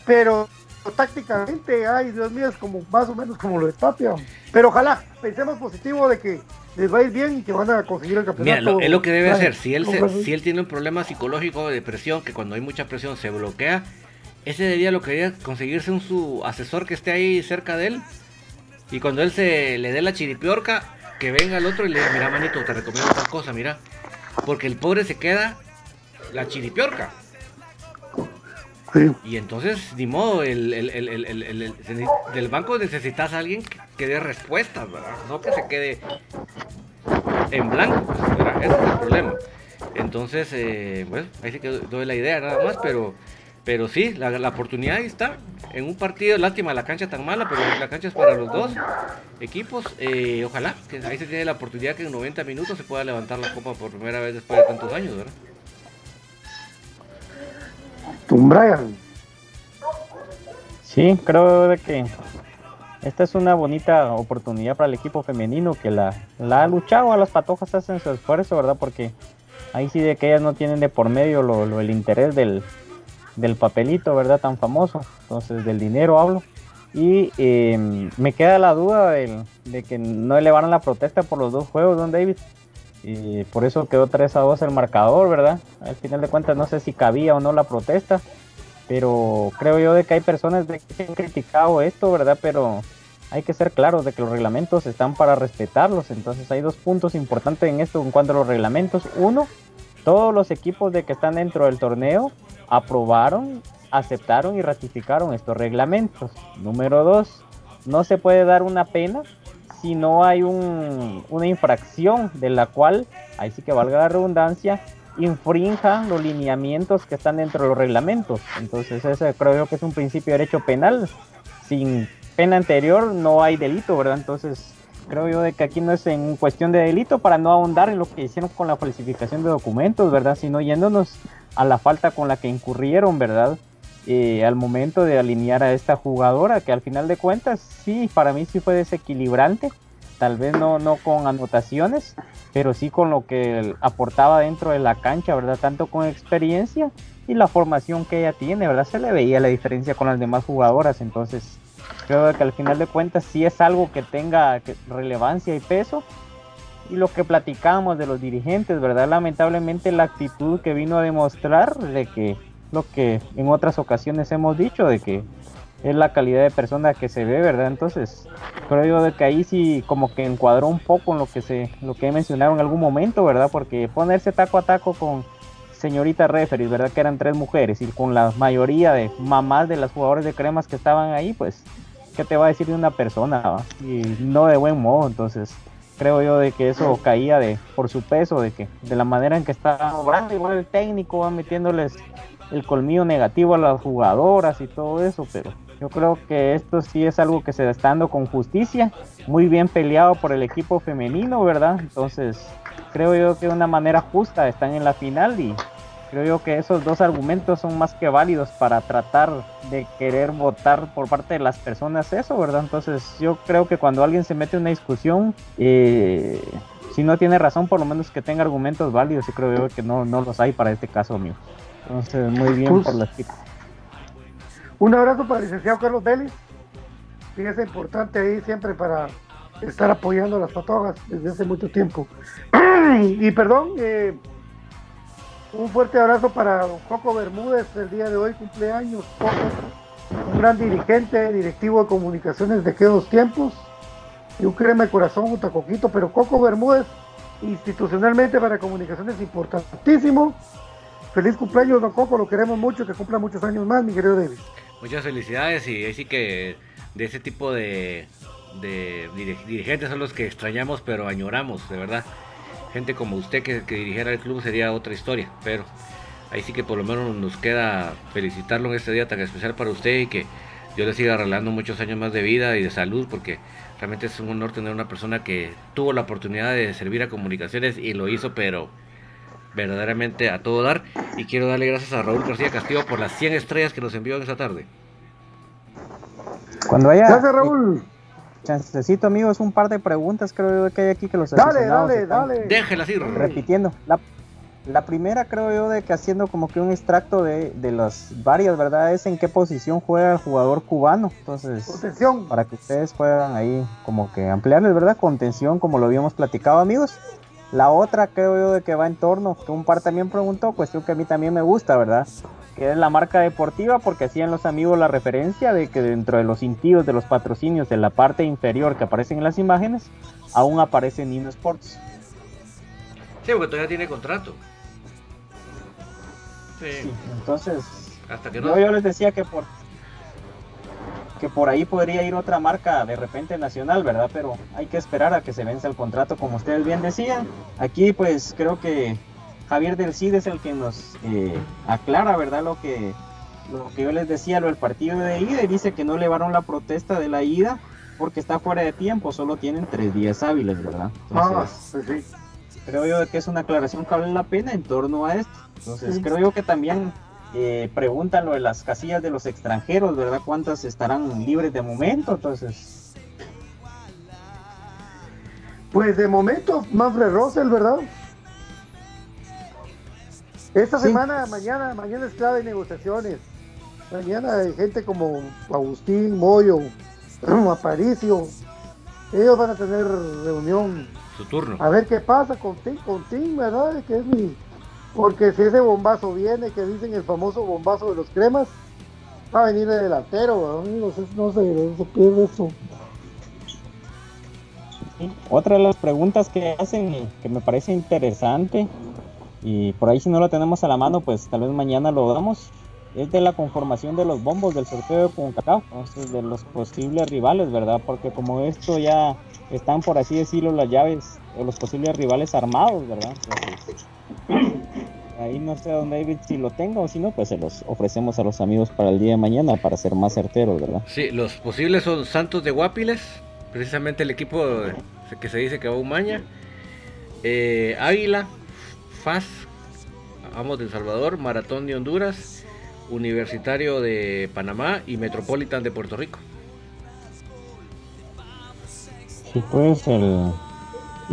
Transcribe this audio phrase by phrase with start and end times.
[0.06, 0.48] Pero
[0.96, 4.16] tácticamente, ay Dios mío, es como más o menos como lo de Tapia.
[4.52, 6.42] Pero ojalá, pensemos positivo de que
[6.78, 8.76] les va a ir bien y que van a conseguir el campeonato.
[8.76, 9.54] Mira, es lo que debe hacer.
[9.56, 9.86] Si él,
[10.24, 13.84] si él tiene un problema psicológico de depresión, que cuando hay mucha presión se bloquea,
[14.46, 18.02] ese día lo quería conseguirse un su asesor que esté ahí cerca de él.
[18.92, 20.84] Y cuando él se le dé la chiripiorca,
[21.20, 23.78] que venga el otro y le diga, mira manito, te recomiendo tal cosa, mira.
[24.46, 25.58] Porque el pobre se queda
[26.34, 27.12] la chiripiorca.
[29.24, 31.74] Y entonces, ni modo, el,
[32.34, 33.64] del banco necesitas a alguien
[33.98, 35.16] que, dé respuestas, ¿verdad?
[35.28, 36.00] No que se quede
[37.52, 38.12] en blanco,
[38.62, 39.34] Ese es el problema.
[39.96, 43.14] Entonces, eh, bueno, ahí se quedó la idea nada más, pero
[43.70, 45.38] Pero sí, la, la oportunidad ahí está.
[45.74, 48.72] En un partido, lástima la cancha tan mala, pero la cancha es para los dos
[49.40, 49.86] equipos.
[50.00, 53.38] Eh, ojalá que ahí se tiene la oportunidad que en 90 minutos se pueda levantar
[53.38, 55.32] la copa por primera vez después de tantos años, ¿verdad?
[58.28, 58.98] Tom Brian.
[60.84, 62.06] Sí, creo de que
[63.04, 67.18] esta es una bonita oportunidad para el equipo femenino que la, la ha luchado a
[67.18, 68.78] las patojas hacen su esfuerzo, ¿verdad?
[68.80, 69.12] Porque
[69.74, 72.64] ahí sí de que ellas no tienen de por medio lo, lo- el interés del,
[73.40, 74.40] del papelito, ¿verdad?
[74.40, 75.02] Tan famoso.
[75.24, 76.44] Entonces, del dinero hablo.
[76.94, 81.52] Y eh, me queda la duda del- de que no elevaron la protesta por los
[81.54, 82.38] dos juegos, Don David.
[83.04, 85.60] Y por eso quedó 3 a 2 el marcador, ¿verdad?
[85.82, 88.20] Al final de cuentas no sé si cabía o no la protesta.
[88.88, 92.38] Pero creo yo de que hay personas de que han criticado esto, ¿verdad?
[92.42, 92.82] Pero
[93.32, 96.10] hay que ser claros de que los reglamentos están para respetarlos.
[96.10, 99.04] Entonces hay dos puntos importantes en esto en cuanto a los reglamentos.
[99.16, 99.48] Uno,
[100.04, 102.32] todos los equipos de que están dentro del torneo
[102.70, 103.62] aprobaron,
[103.92, 106.32] aceptaron y ratificaron estos reglamentos.
[106.58, 107.44] Número dos,
[107.86, 109.24] no se puede dar una pena
[109.82, 113.08] si no hay un- una infracción de la cual,
[113.38, 114.82] ahí sí que valga la redundancia,
[115.18, 118.42] infrinja los lineamientos que están dentro de los reglamentos.
[118.60, 121.10] Entonces ese creo yo que es un principio de derecho penal.
[121.68, 124.18] Sin pena anterior no hay delito, ¿verdad?
[124.18, 124.74] Entonces
[125.10, 128.00] creo yo de que aquí no es en cuestión de delito para no ahondar en
[128.00, 130.38] lo que hicieron con la falsificación de documentos, ¿verdad?
[130.38, 131.16] Sino yéndonos
[131.56, 133.58] a la falta con la que incurrieron, ¿verdad?
[134.08, 138.32] Eh, al momento de alinear a esta jugadora, que al final de cuentas sí, para
[138.32, 139.72] mí sí fue desequilibrante,
[140.18, 142.16] tal vez no, no con anotaciones,
[142.54, 145.58] pero sí con lo que aportaba dentro de la cancha, ¿verdad?
[145.60, 146.92] Tanto con experiencia
[147.28, 148.86] y la formación que ella tiene, ¿verdad?
[148.86, 151.60] Se le veía la diferencia con las demás jugadoras, entonces
[152.08, 156.04] creo que al final de cuentas sí es algo que tenga relevancia y peso.
[156.90, 159.08] Y lo que platicamos de los dirigentes, ¿verdad?
[159.08, 162.36] Lamentablemente la actitud que vino a demostrar de que
[162.72, 165.24] lo que en otras ocasiones hemos dicho, de que
[165.84, 167.68] es la calidad de persona que se ve, ¿verdad?
[167.68, 168.28] Entonces,
[168.68, 171.72] creo yo de que ahí sí como que encuadró un poco en lo que se,
[171.82, 173.50] lo que he mencionado en algún momento, ¿verdad?
[173.52, 175.24] Porque ponerse taco a taco con
[175.80, 176.92] señorita referee, ¿verdad?
[176.92, 180.68] Que eran tres mujeres y con la mayoría de mamás de las jugadores de cremas
[180.68, 181.64] que estaban ahí, pues,
[182.16, 183.58] ¿qué te va a decir de una persona?
[183.82, 185.56] Y no de buen modo, entonces
[185.98, 189.38] creo yo de que eso caía de por su peso, de que de la manera
[189.38, 191.96] en que estaba obrando, igual el técnico va metiéndoles
[192.52, 197.06] el colmillo negativo a las jugadoras y todo eso, pero yo creo que esto sí
[197.06, 198.92] es algo que se está dando con justicia,
[199.28, 201.80] muy bien peleado por el equipo femenino, ¿verdad?
[201.80, 202.50] Entonces,
[202.92, 205.56] creo yo que de una manera justa están en la final y
[206.10, 209.32] creo yo que esos dos argumentos son más que válidos para tratar
[209.70, 212.62] de querer votar por parte de las personas eso, ¿verdad?
[212.62, 216.42] Entonces, yo creo que cuando alguien se mete en una discusión, eh,
[216.96, 219.84] si no tiene razón, por lo menos que tenga argumentos válidos y creo yo que
[219.84, 221.34] no, no los hay para este caso mío.
[221.88, 223.36] Entonces, muy bien Pues, por las chicas.
[224.80, 226.32] Un abrazo para el licenciado Carlos Vélez.
[227.36, 229.08] Fíjese importante ahí siempre para
[229.62, 232.08] estar apoyando a las patojas desde hace mucho tiempo.
[233.02, 234.14] y perdón, eh,
[235.54, 239.04] un fuerte abrazo para Coco Bermúdez, el día de hoy cumpleaños.
[239.18, 239.34] Coco,
[240.32, 243.54] un gran dirigente, directivo de comunicaciones de aquellos tiempos.
[244.40, 246.86] Y un crema de corazón junto a Coquito, pero Coco Bermúdez,
[247.42, 250.34] institucionalmente para comunicaciones importantísimo.
[251.14, 254.38] Feliz cumpleaños, don Coco, lo queremos mucho, que cumpla muchos años más, mi querido David.
[254.82, 256.56] Muchas felicidades y así que
[256.96, 258.08] de ese tipo de,
[258.62, 262.06] de dir- dirigentes son los que extrañamos pero añoramos, de verdad.
[262.74, 265.66] Gente como usted que, que dirigiera el club sería otra historia, pero
[266.32, 269.72] ahí sí que por lo menos nos queda felicitarlo en este día tan especial para
[269.72, 270.26] usted y que
[270.76, 273.40] Dios le siga regalando muchos años más de vida y de salud porque
[273.80, 277.78] realmente es un honor tener una persona que tuvo la oportunidad de servir a comunicaciones
[277.78, 278.70] y lo hizo pero
[279.56, 280.84] verdaderamente a todo dar
[281.18, 284.16] y quiero darle gracias a Raúl García Castillo por las 100 estrellas que nos envió
[284.18, 284.68] en esta tarde.
[286.68, 287.84] Cuando haya Gracias, Raúl.
[288.44, 292.02] Chancecito, amigos, un par de preguntas creo yo que hay aquí que los Dale, dale,
[292.04, 292.46] están dale.
[292.48, 293.02] Déjelas ir.
[293.02, 293.72] repitiendo.
[293.88, 294.00] La,
[294.66, 298.58] la primera creo yo de que haciendo como que un extracto de, de las varias,
[298.58, 298.94] ¿verdad?
[298.94, 301.12] Es en qué posición juega el jugador cubano.
[301.20, 301.68] Entonces,
[302.28, 304.98] para que ustedes puedan ahí como que ampliarles, ¿verdad?
[304.98, 306.98] Contención, como lo habíamos platicado, amigos.
[307.52, 310.84] La otra creo yo de que va en torno, que un par también preguntó, cuestión
[310.84, 312.08] que a mí también me gusta, ¿verdad?
[312.56, 316.24] Que es la marca deportiva, porque hacían los amigos la referencia de que dentro de
[316.24, 319.90] los cintillos de los patrocinios de la parte inferior que aparecen en las imágenes,
[320.34, 321.80] aún aparece Nino Sports.
[323.26, 324.34] Sí, porque todavía tiene contrato.
[326.60, 327.64] Sí, Entonces,
[328.10, 328.50] hasta que no.
[328.56, 329.44] yo, yo les decía que por
[331.20, 334.10] que por ahí podría ir otra marca de repente nacional, ¿verdad?
[334.12, 337.28] Pero hay que esperar a que se venza el contrato, como ustedes bien decían.
[337.58, 338.98] Aquí, pues creo que
[339.50, 342.44] Javier del Cid es el que nos eh, aclara, ¿verdad?
[342.44, 342.94] Lo que
[343.52, 346.32] lo que yo les decía, lo del partido de ida, y dice que no elevaron
[346.32, 347.58] la protesta de la ida
[347.98, 350.92] porque está fuera de tiempo, solo tienen tres días hábiles, ¿verdad?
[351.14, 352.04] Ah, pues sí.
[352.66, 355.34] creo yo que es una aclaración que vale la pena en torno a esto.
[355.58, 356.94] Entonces, creo yo que también
[357.34, 360.20] eh, preguntan lo de las casillas de los extranjeros, ¿verdad?
[360.26, 362.14] ¿Cuántas estarán libres de momento?
[362.16, 362.76] Entonces,
[365.72, 367.78] Pues de momento, Manfred Rosel, ¿verdad?
[370.56, 370.88] Esta Sí.
[370.88, 373.18] semana, mañana, mañana es clave de negociaciones.
[373.92, 376.60] Mañana hay gente como Agustín, Moyo,
[377.52, 378.28] Aparicio.
[379.14, 381.56] Ellos van a tener reunión Su turno.
[381.60, 383.84] a ver qué pasa con Tim, con Tim, ¿verdad?
[383.88, 384.36] Que es mi...
[384.96, 388.48] Porque si ese bombazo viene, que dicen el famoso bombazo de los cremas,
[389.34, 392.50] va a venir de delantero, no sé, no se pierde eso.
[394.98, 395.12] sí.
[395.30, 398.68] otra de las preguntas que hacen que me parece interesante,
[399.44, 402.12] y por ahí si no lo tenemos a la mano, pues tal vez mañana lo
[402.14, 402.50] damos,
[402.96, 407.08] es de la conformación de los bombos del sorteo de CONCACAF, entonces de los posibles
[407.10, 407.80] rivales, ¿verdad?
[407.86, 409.16] Porque como esto ya
[409.52, 413.14] están, por así decirlo, las llaves o los posibles rivales armados, ¿verdad?
[413.30, 413.86] Entonces,
[415.20, 418.20] ahí no sé, don David, si lo tengo o si no, pues se los ofrecemos
[418.20, 420.82] a los amigos para el día de mañana para ser más certeros, ¿verdad?
[420.88, 423.02] Sí, los posibles son Santos de Guapiles,
[423.52, 424.44] precisamente el equipo
[425.20, 426.22] que se dice que va a Umaña.
[427.24, 428.28] Eh, Águila,
[429.04, 429.26] FAS,
[430.36, 432.46] Amos de El Salvador, Maratón de Honduras,
[432.90, 436.20] Universitario de Panamá y Metropolitan de Puerto Rico.
[439.34, 440.32] Sí, pues el...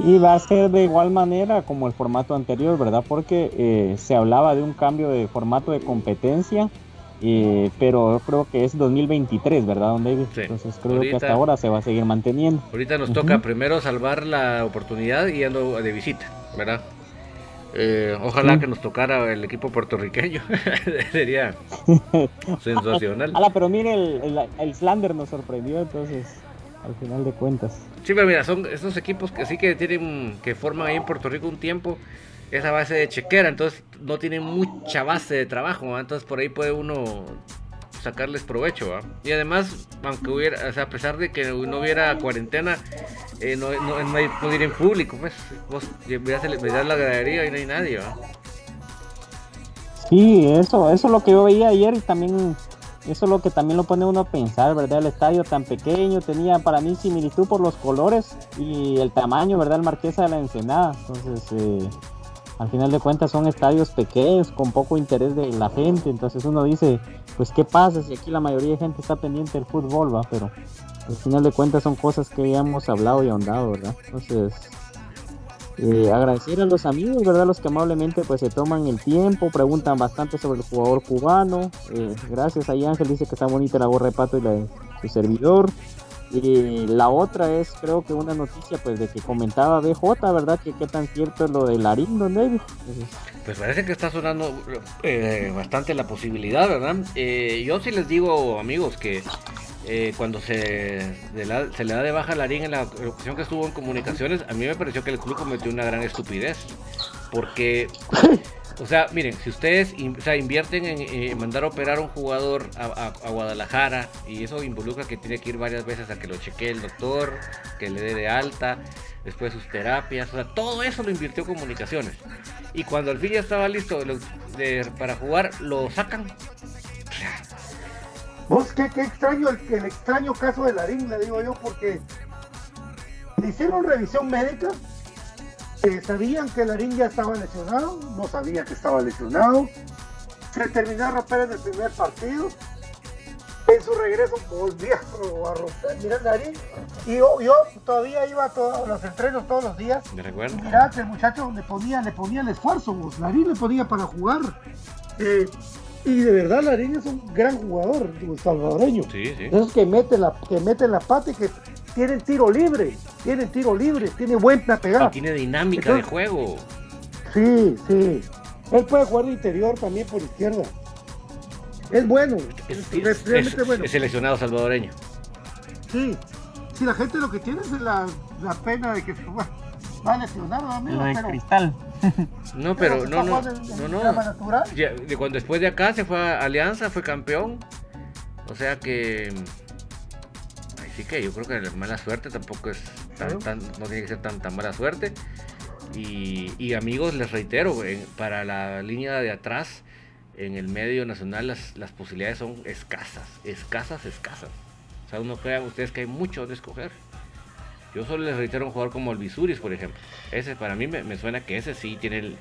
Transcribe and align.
Y 0.04 0.18
va 0.18 0.34
a 0.34 0.38
ser 0.38 0.70
de 0.70 0.84
igual 0.84 1.10
manera 1.10 1.62
como 1.62 1.86
el 1.86 1.92
formato 1.94 2.34
anterior, 2.34 2.78
¿verdad? 2.78 3.02
Porque 3.06 3.50
eh, 3.56 3.94
se 3.98 4.14
hablaba 4.14 4.54
de 4.54 4.62
un 4.62 4.74
cambio 4.74 5.08
de 5.08 5.26
formato 5.26 5.72
de 5.72 5.80
competencia, 5.80 6.68
eh, 7.22 7.70
pero 7.78 8.12
yo 8.18 8.20
creo 8.20 8.46
que 8.50 8.64
es 8.64 8.76
2023, 8.76 9.64
¿verdad, 9.64 9.88
don 9.88 10.04
David? 10.04 10.26
Sí. 10.34 10.42
Entonces 10.42 10.76
creo 10.82 10.92
que 10.92 10.98
Ahorita- 10.98 11.16
hasta 11.16 11.32
ahora 11.32 11.56
se 11.56 11.70
va 11.70 11.78
a 11.78 11.82
seguir 11.82 12.04
manteniendo. 12.04 12.62
Ahorita 12.72 12.98
nos 12.98 13.12
toca 13.12 13.38
primero 13.38 13.80
salvar 13.80 14.26
la 14.26 14.64
oportunidad 14.66 15.28
y 15.28 15.42
ando 15.44 15.80
de 15.82 15.92
visita, 15.92 16.26
¿verdad? 16.58 16.82
Eh, 17.78 18.16
ojalá 18.22 18.54
Sí. 18.54 18.60
que 18.60 18.66
nos 18.68 18.80
tocara 18.80 19.32
el 19.32 19.44
equipo 19.44 19.70
puertorriqueño. 19.70 20.40
Sería 21.12 21.54
sensacional. 22.60 23.32
Ala, 23.34 23.50
pero 23.50 23.68
mire, 23.68 23.94
el, 23.94 24.20
el, 24.22 24.40
el 24.58 24.74
Slander 24.74 25.14
nos 25.14 25.30
sorprendió, 25.30 25.80
entonces, 25.80 26.26
al 26.86 26.94
final 26.94 27.24
de 27.24 27.32
cuentas. 27.32 27.78
Sí, 28.04 28.14
pero 28.14 28.26
mira, 28.26 28.44
son 28.44 28.66
esos 28.66 28.96
equipos 28.96 29.32
que 29.32 29.44
sí 29.46 29.58
que 29.58 29.74
tienen, 29.74 30.38
que 30.42 30.54
forman 30.54 30.88
ahí 30.88 30.96
en 30.96 31.04
Puerto 31.04 31.28
Rico 31.28 31.48
un 31.48 31.58
tiempo, 31.58 31.98
esa 32.50 32.70
base 32.70 32.94
de 32.94 33.08
chequera, 33.08 33.48
entonces 33.48 33.82
no 34.00 34.18
tienen 34.18 34.42
mucha 34.42 35.02
base 35.02 35.34
de 35.34 35.46
trabajo, 35.46 35.88
¿va? 35.88 36.00
entonces 36.00 36.26
por 36.26 36.38
ahí 36.38 36.48
puede 36.48 36.70
uno 36.70 37.24
sacarles 38.00 38.44
provecho, 38.44 38.88
¿va? 38.90 39.00
Y 39.24 39.32
además, 39.32 39.88
aunque 40.04 40.30
hubiera, 40.30 40.68
o 40.68 40.72
sea, 40.72 40.84
a 40.84 40.88
pesar 40.88 41.16
de 41.16 41.32
que 41.32 41.46
no 41.46 41.80
hubiera 41.80 42.16
cuarentena, 42.18 42.76
eh, 43.40 43.56
no, 43.56 43.72
no, 43.72 44.00
no 44.00 44.16
hay 44.16 44.28
poder 44.40 44.62
en 44.62 44.70
público, 44.70 45.16
pues, 45.20 45.32
vos 45.68 45.82
la 46.06 46.94
gradería 46.94 47.44
y 47.44 47.50
no 47.50 47.56
hay 47.56 47.66
nadie, 47.66 47.98
¿va? 47.98 48.16
Sí, 50.08 50.52
eso, 50.52 50.92
eso 50.92 51.08
es 51.08 51.12
lo 51.12 51.24
que 51.24 51.32
yo 51.32 51.42
veía 51.42 51.68
ayer 51.68 51.94
y 51.94 52.00
también 52.00 52.56
eso 53.12 53.26
es 53.26 53.30
lo 53.30 53.40
que 53.40 53.50
también 53.50 53.76
lo 53.76 53.84
pone 53.84 54.04
uno 54.04 54.20
a 54.20 54.24
pensar, 54.24 54.74
¿verdad? 54.74 54.98
El 54.98 55.06
estadio 55.06 55.44
tan 55.44 55.64
pequeño 55.64 56.20
tenía 56.20 56.58
para 56.58 56.80
mí 56.80 56.94
similitud 56.94 57.46
por 57.46 57.60
los 57.60 57.74
colores 57.76 58.36
y 58.58 58.98
el 58.98 59.12
tamaño, 59.12 59.58
¿verdad? 59.58 59.78
El 59.78 59.84
Marquesa 59.84 60.22
de 60.22 60.28
la 60.28 60.38
Ensenada. 60.38 60.92
Entonces, 61.06 61.52
eh, 61.52 61.88
al 62.58 62.68
final 62.68 62.90
de 62.90 63.00
cuentas 63.00 63.30
son 63.30 63.46
estadios 63.46 63.90
pequeños 63.90 64.50
con 64.50 64.72
poco 64.72 64.96
interés 64.96 65.36
de 65.36 65.52
la 65.52 65.68
gente. 65.68 66.10
Entonces 66.10 66.44
uno 66.44 66.64
dice, 66.64 67.00
pues 67.36 67.52
qué 67.52 67.64
pasa 67.64 68.02
si 68.02 68.14
aquí 68.14 68.30
la 68.30 68.40
mayoría 68.40 68.70
de 68.70 68.78
gente 68.78 69.00
está 69.00 69.16
pendiente 69.16 69.52
del 69.52 69.66
fútbol, 69.66 70.14
va, 70.14 70.22
pero 70.30 70.50
al 71.06 71.16
final 71.16 71.42
de 71.42 71.52
cuentas 71.52 71.82
son 71.82 71.96
cosas 71.96 72.28
que 72.28 72.50
ya 72.50 72.58
hemos 72.58 72.88
hablado 72.88 73.22
y 73.22 73.28
ahondado, 73.28 73.72
¿verdad? 73.72 73.94
Entonces, 74.06 74.54
eh, 75.78 76.10
agradecer 76.12 76.60
a 76.60 76.66
los 76.66 76.86
amigos, 76.86 77.22
¿verdad? 77.22 77.46
Los 77.46 77.60
que 77.60 77.68
amablemente 77.68 78.22
pues 78.22 78.40
se 78.40 78.48
toman 78.48 78.86
el 78.86 78.98
tiempo, 78.98 79.50
preguntan 79.50 79.98
bastante 79.98 80.38
sobre 80.38 80.60
el 80.60 80.66
jugador 80.66 81.02
cubano. 81.02 81.70
Eh, 81.92 82.14
gracias 82.30 82.68
ahí 82.68 82.84
Ángel, 82.84 83.08
dice 83.08 83.26
que 83.26 83.34
está 83.34 83.46
bonita 83.46 83.78
la 83.78 83.86
gorra 83.86 84.06
de 84.06 84.12
pato 84.12 84.38
y 84.38 84.40
la 84.40 84.52
de 84.52 84.66
su 85.00 85.08
servidor. 85.08 85.70
Y 86.32 86.86
la 86.88 87.08
otra 87.08 87.52
es 87.52 87.70
creo 87.80 88.02
que 88.02 88.12
una 88.12 88.34
noticia 88.34 88.78
pues 88.78 88.98
de 88.98 89.06
que 89.08 89.20
comentaba 89.20 89.80
BJ, 89.80 90.32
¿verdad? 90.32 90.58
Que 90.62 90.72
qué 90.72 90.86
tan 90.86 91.06
cierto 91.06 91.44
es 91.44 91.50
lo 91.50 91.66
de 91.66 91.78
Larín, 91.78 92.18
don 92.18 92.34
David. 92.34 92.60
Pues 93.44 93.58
parece 93.58 93.84
que 93.84 93.92
está 93.92 94.10
sonando 94.10 94.50
eh, 95.02 95.52
bastante 95.54 95.94
la 95.94 96.06
posibilidad, 96.06 96.68
¿verdad? 96.68 96.96
Eh, 97.14 97.62
yo 97.64 97.80
sí 97.80 97.92
les 97.92 98.08
digo, 98.08 98.58
amigos, 98.58 98.96
que 98.96 99.22
eh, 99.88 100.12
cuando 100.16 100.40
se, 100.40 101.14
le 101.32 101.44
da 101.44 102.02
de 102.02 102.10
baja 102.10 102.32
a 102.32 102.36
Larín 102.36 102.64
en 102.64 102.72
la 102.72 102.82
ocasión 102.82 103.36
que 103.36 103.42
estuvo 103.42 103.64
en 103.66 103.72
comunicaciones, 103.72 104.42
a 104.48 104.52
mí 104.52 104.66
me 104.66 104.74
pareció 104.74 105.04
que 105.04 105.10
el 105.10 105.20
club 105.20 105.36
cometió 105.36 105.70
una 105.70 105.84
gran 105.84 106.02
estupidez. 106.02 106.58
Porque, 107.30 107.86
o 108.80 108.86
sea, 108.86 109.06
miren, 109.12 109.34
si 109.34 109.50
ustedes 109.50 109.94
invierten 109.96 110.84
en 110.84 111.38
mandar 111.38 111.62
a 111.62 111.68
operar 111.68 111.98
a 111.98 112.00
un 112.00 112.08
jugador 112.08 112.68
a, 112.76 113.12
Guadalajara 113.28 114.08
y 114.26 114.42
eso 114.42 114.62
involucra 114.64 115.04
que 115.04 115.16
tiene 115.16 115.38
que 115.38 115.50
ir 115.50 115.56
varias 115.56 115.86
veces 115.86 116.10
a 116.10 116.18
que 116.18 116.26
lo 116.26 116.36
chequee 116.36 116.70
el 116.70 116.82
doctor, 116.82 117.38
que 117.78 117.88
le 117.88 118.00
dé 118.00 118.14
de 118.14 118.28
alta, 118.28 118.78
después 119.24 119.52
sus 119.52 119.68
terapias, 119.68 120.28
o 120.30 120.32
sea, 120.32 120.52
todo 120.52 120.82
eso 120.82 121.04
lo 121.04 121.10
invirtió 121.10 121.44
comunicaciones. 121.44 122.14
Y 122.74 122.82
cuando 122.82 123.12
al 123.12 123.18
fin 123.18 123.32
ya 123.34 123.40
estaba 123.40 123.68
listo 123.68 124.00
para 124.98 125.14
jugar, 125.14 125.50
lo 125.60 125.88
sacan. 125.90 126.26
Vos, 128.48 128.72
qué, 128.72 128.88
qué 128.90 129.02
extraño 129.02 129.48
el, 129.48 129.74
el 129.74 129.84
extraño 129.86 130.32
caso 130.32 130.64
de 130.64 130.72
Larín, 130.72 131.08
le 131.08 131.18
digo 131.18 131.42
yo, 131.42 131.54
porque 131.54 132.00
le 133.38 133.48
hicieron 133.48 133.84
revisión 133.84 134.28
médica, 134.28 134.68
eh, 135.82 136.00
sabían 136.04 136.48
que 136.50 136.64
Larín 136.64 136.96
ya 136.96 137.06
estaba 137.06 137.34
lesionado, 137.34 137.98
no 138.16 138.28
sabía 138.28 138.64
que 138.64 138.74
estaba 138.74 139.02
lesionado, 139.02 139.68
se 140.52 140.68
terminó 140.68 141.06
de 141.06 141.10
romper 141.10 141.40
en 141.40 141.52
el 141.52 141.58
primer 141.58 141.90
partido, 141.90 142.48
en 143.66 143.82
su 143.82 143.92
regreso 143.94 144.36
volvía 144.48 144.94
a 144.94 145.54
romper, 145.54 145.98
mira 146.00 146.20
Larín, 146.22 146.52
y 147.04 147.16
yo, 147.16 147.40
yo 147.40 147.52
todavía 147.84 148.26
iba 148.26 148.44
a 148.44 148.48
todos 148.50 148.86
los 148.86 149.02
entrenos 149.02 149.46
todos 149.48 149.64
los 149.64 149.76
días, 149.76 150.04
¿Me 150.14 150.22
recuerdan? 150.22 150.64
Mirá 150.64 150.88
que 150.88 151.00
el 151.00 151.06
muchacho 151.06 151.50
le 151.52 151.62
ponía, 151.64 152.00
le 152.00 152.12
ponía 152.12 152.42
el 152.42 152.48
esfuerzo, 152.48 152.94
vos. 152.94 153.18
Larín 153.18 153.48
le 153.48 153.54
ponía 153.56 153.86
para 153.88 154.04
jugar. 154.04 154.40
Eh, 155.18 155.46
y 156.06 156.20
de 156.20 156.30
verdad 156.32 156.62
Larín 156.62 156.94
es 156.96 157.04
un 157.04 157.22
gran 157.34 157.58
jugador 157.58 158.12
salvadoreño. 158.42 159.02
Sí, 159.10 159.34
sí. 159.36 159.44
Esos 159.46 159.72
que 159.72 159.84
meten 159.84 160.20
la, 160.22 160.32
que 160.48 160.60
meten 160.60 160.92
la 160.92 161.00
pata 161.00 161.30
y 161.30 161.34
que 161.34 161.50
tienen 161.94 162.20
tiro 162.20 162.50
libre, 162.50 162.96
tienen 163.24 163.48
tiro 163.48 163.74
libre, 163.74 164.08
tiene 164.16 164.36
buena 164.36 164.74
Y 164.76 164.78
pegada. 164.78 165.10
tiene 165.10 165.32
dinámica 165.32 165.94
de 165.94 166.02
juego. 166.02 166.56
Sí, 167.34 167.74
sí. 167.88 168.20
Él 168.72 168.84
puede 168.84 169.04
jugar 169.04 169.26
de 169.26 169.32
interior 169.32 169.74
también 169.78 170.06
por 170.06 170.20
izquierda. 170.22 170.62
Es 171.90 172.06
bueno, 172.06 172.36
Es, 172.68 173.64
bueno. 173.66 173.84
es 173.84 173.90
seleccionado 173.90 174.36
salvadoreño. 174.36 174.90
Sí, 175.92 176.16
sí, 176.74 176.84
la 176.84 176.94
gente 176.94 177.18
lo 177.18 177.30
que 177.30 177.38
tiene 177.38 177.60
es 177.60 177.70
la, 177.80 178.06
la 178.42 178.54
pena 178.54 178.92
de 178.92 179.04
que 179.04 179.12
va, 179.12 179.48
va 180.06 181.06
de 181.08 181.14
Pero- 181.14 181.28
cristal. 181.28 181.74
No, 182.54 182.76
pero 182.76 183.02
se 183.02 183.08
no, 183.08 183.22
no, 183.22 183.36
jugando 183.40 183.50
en- 183.50 183.90
no, 183.90 184.12
no. 184.12 184.64
Ya, 184.74 184.90
de 184.92 185.16
cuando 185.16 185.34
después 185.34 185.60
de 185.60 185.66
acá 185.66 185.92
se 185.92 186.04
fue 186.04 186.18
a 186.18 186.40
Alianza, 186.40 186.90
fue 186.90 187.02
campeón. 187.02 187.58
O 188.48 188.54
sea 188.54 188.78
que. 188.78 189.32
Ay, 190.82 190.90
sí 190.96 191.04
que 191.04 191.22
yo 191.22 191.32
creo 191.32 191.44
que 191.46 191.60
la 191.60 191.70
mala 191.72 191.98
suerte 191.98 192.30
tampoco 192.30 192.70
es 192.70 192.80
tan, 193.18 193.38
tan- 193.40 193.58
no 193.58 193.86
tiene 193.86 194.02
que 194.02 194.08
ser 194.08 194.18
tan, 194.22 194.40
tan 194.40 194.54
mala 194.56 194.72
suerte. 194.72 195.12
Y, 195.94 196.52
y 196.58 196.74
amigos, 196.74 197.14
les 197.14 197.30
reitero, 197.32 197.84
en- 197.84 198.04
para 198.16 198.44
la 198.44 198.82
línea 198.82 199.14
de 199.20 199.30
atrás, 199.30 199.82
en 200.36 200.54
el 200.56 200.68
medio 200.68 201.06
nacional 201.06 201.46
las, 201.46 201.76
las 201.78 201.92
posibilidades 201.92 202.38
son 202.38 202.56
escasas, 202.66 203.24
escasas, 203.44 204.04
escasas. 204.04 204.50
O 205.06 205.08
sea, 205.10 205.20
uno 205.20 205.36
crean 205.36 205.62
ustedes 205.62 205.92
que 205.92 206.00
hay 206.02 206.06
mucho 206.06 206.46
de 206.46 206.54
escoger. 206.54 206.90
Yo 207.96 208.04
solo 208.04 208.24
les 208.24 208.36
reitero 208.36 208.66
un 208.66 208.72
jugador 208.72 208.92
como 208.92 209.10
el 209.10 209.16
Visuris, 209.16 209.58
por 209.58 209.72
ejemplo. 209.72 209.98
Ese 210.30 210.54
para 210.54 210.74
mí 210.74 210.86
me, 210.86 211.16
suena 211.16 211.40
que 211.40 211.56
ese 211.56 211.72
sí 211.72 211.96
tiene 211.98 212.18
el, 212.18 212.36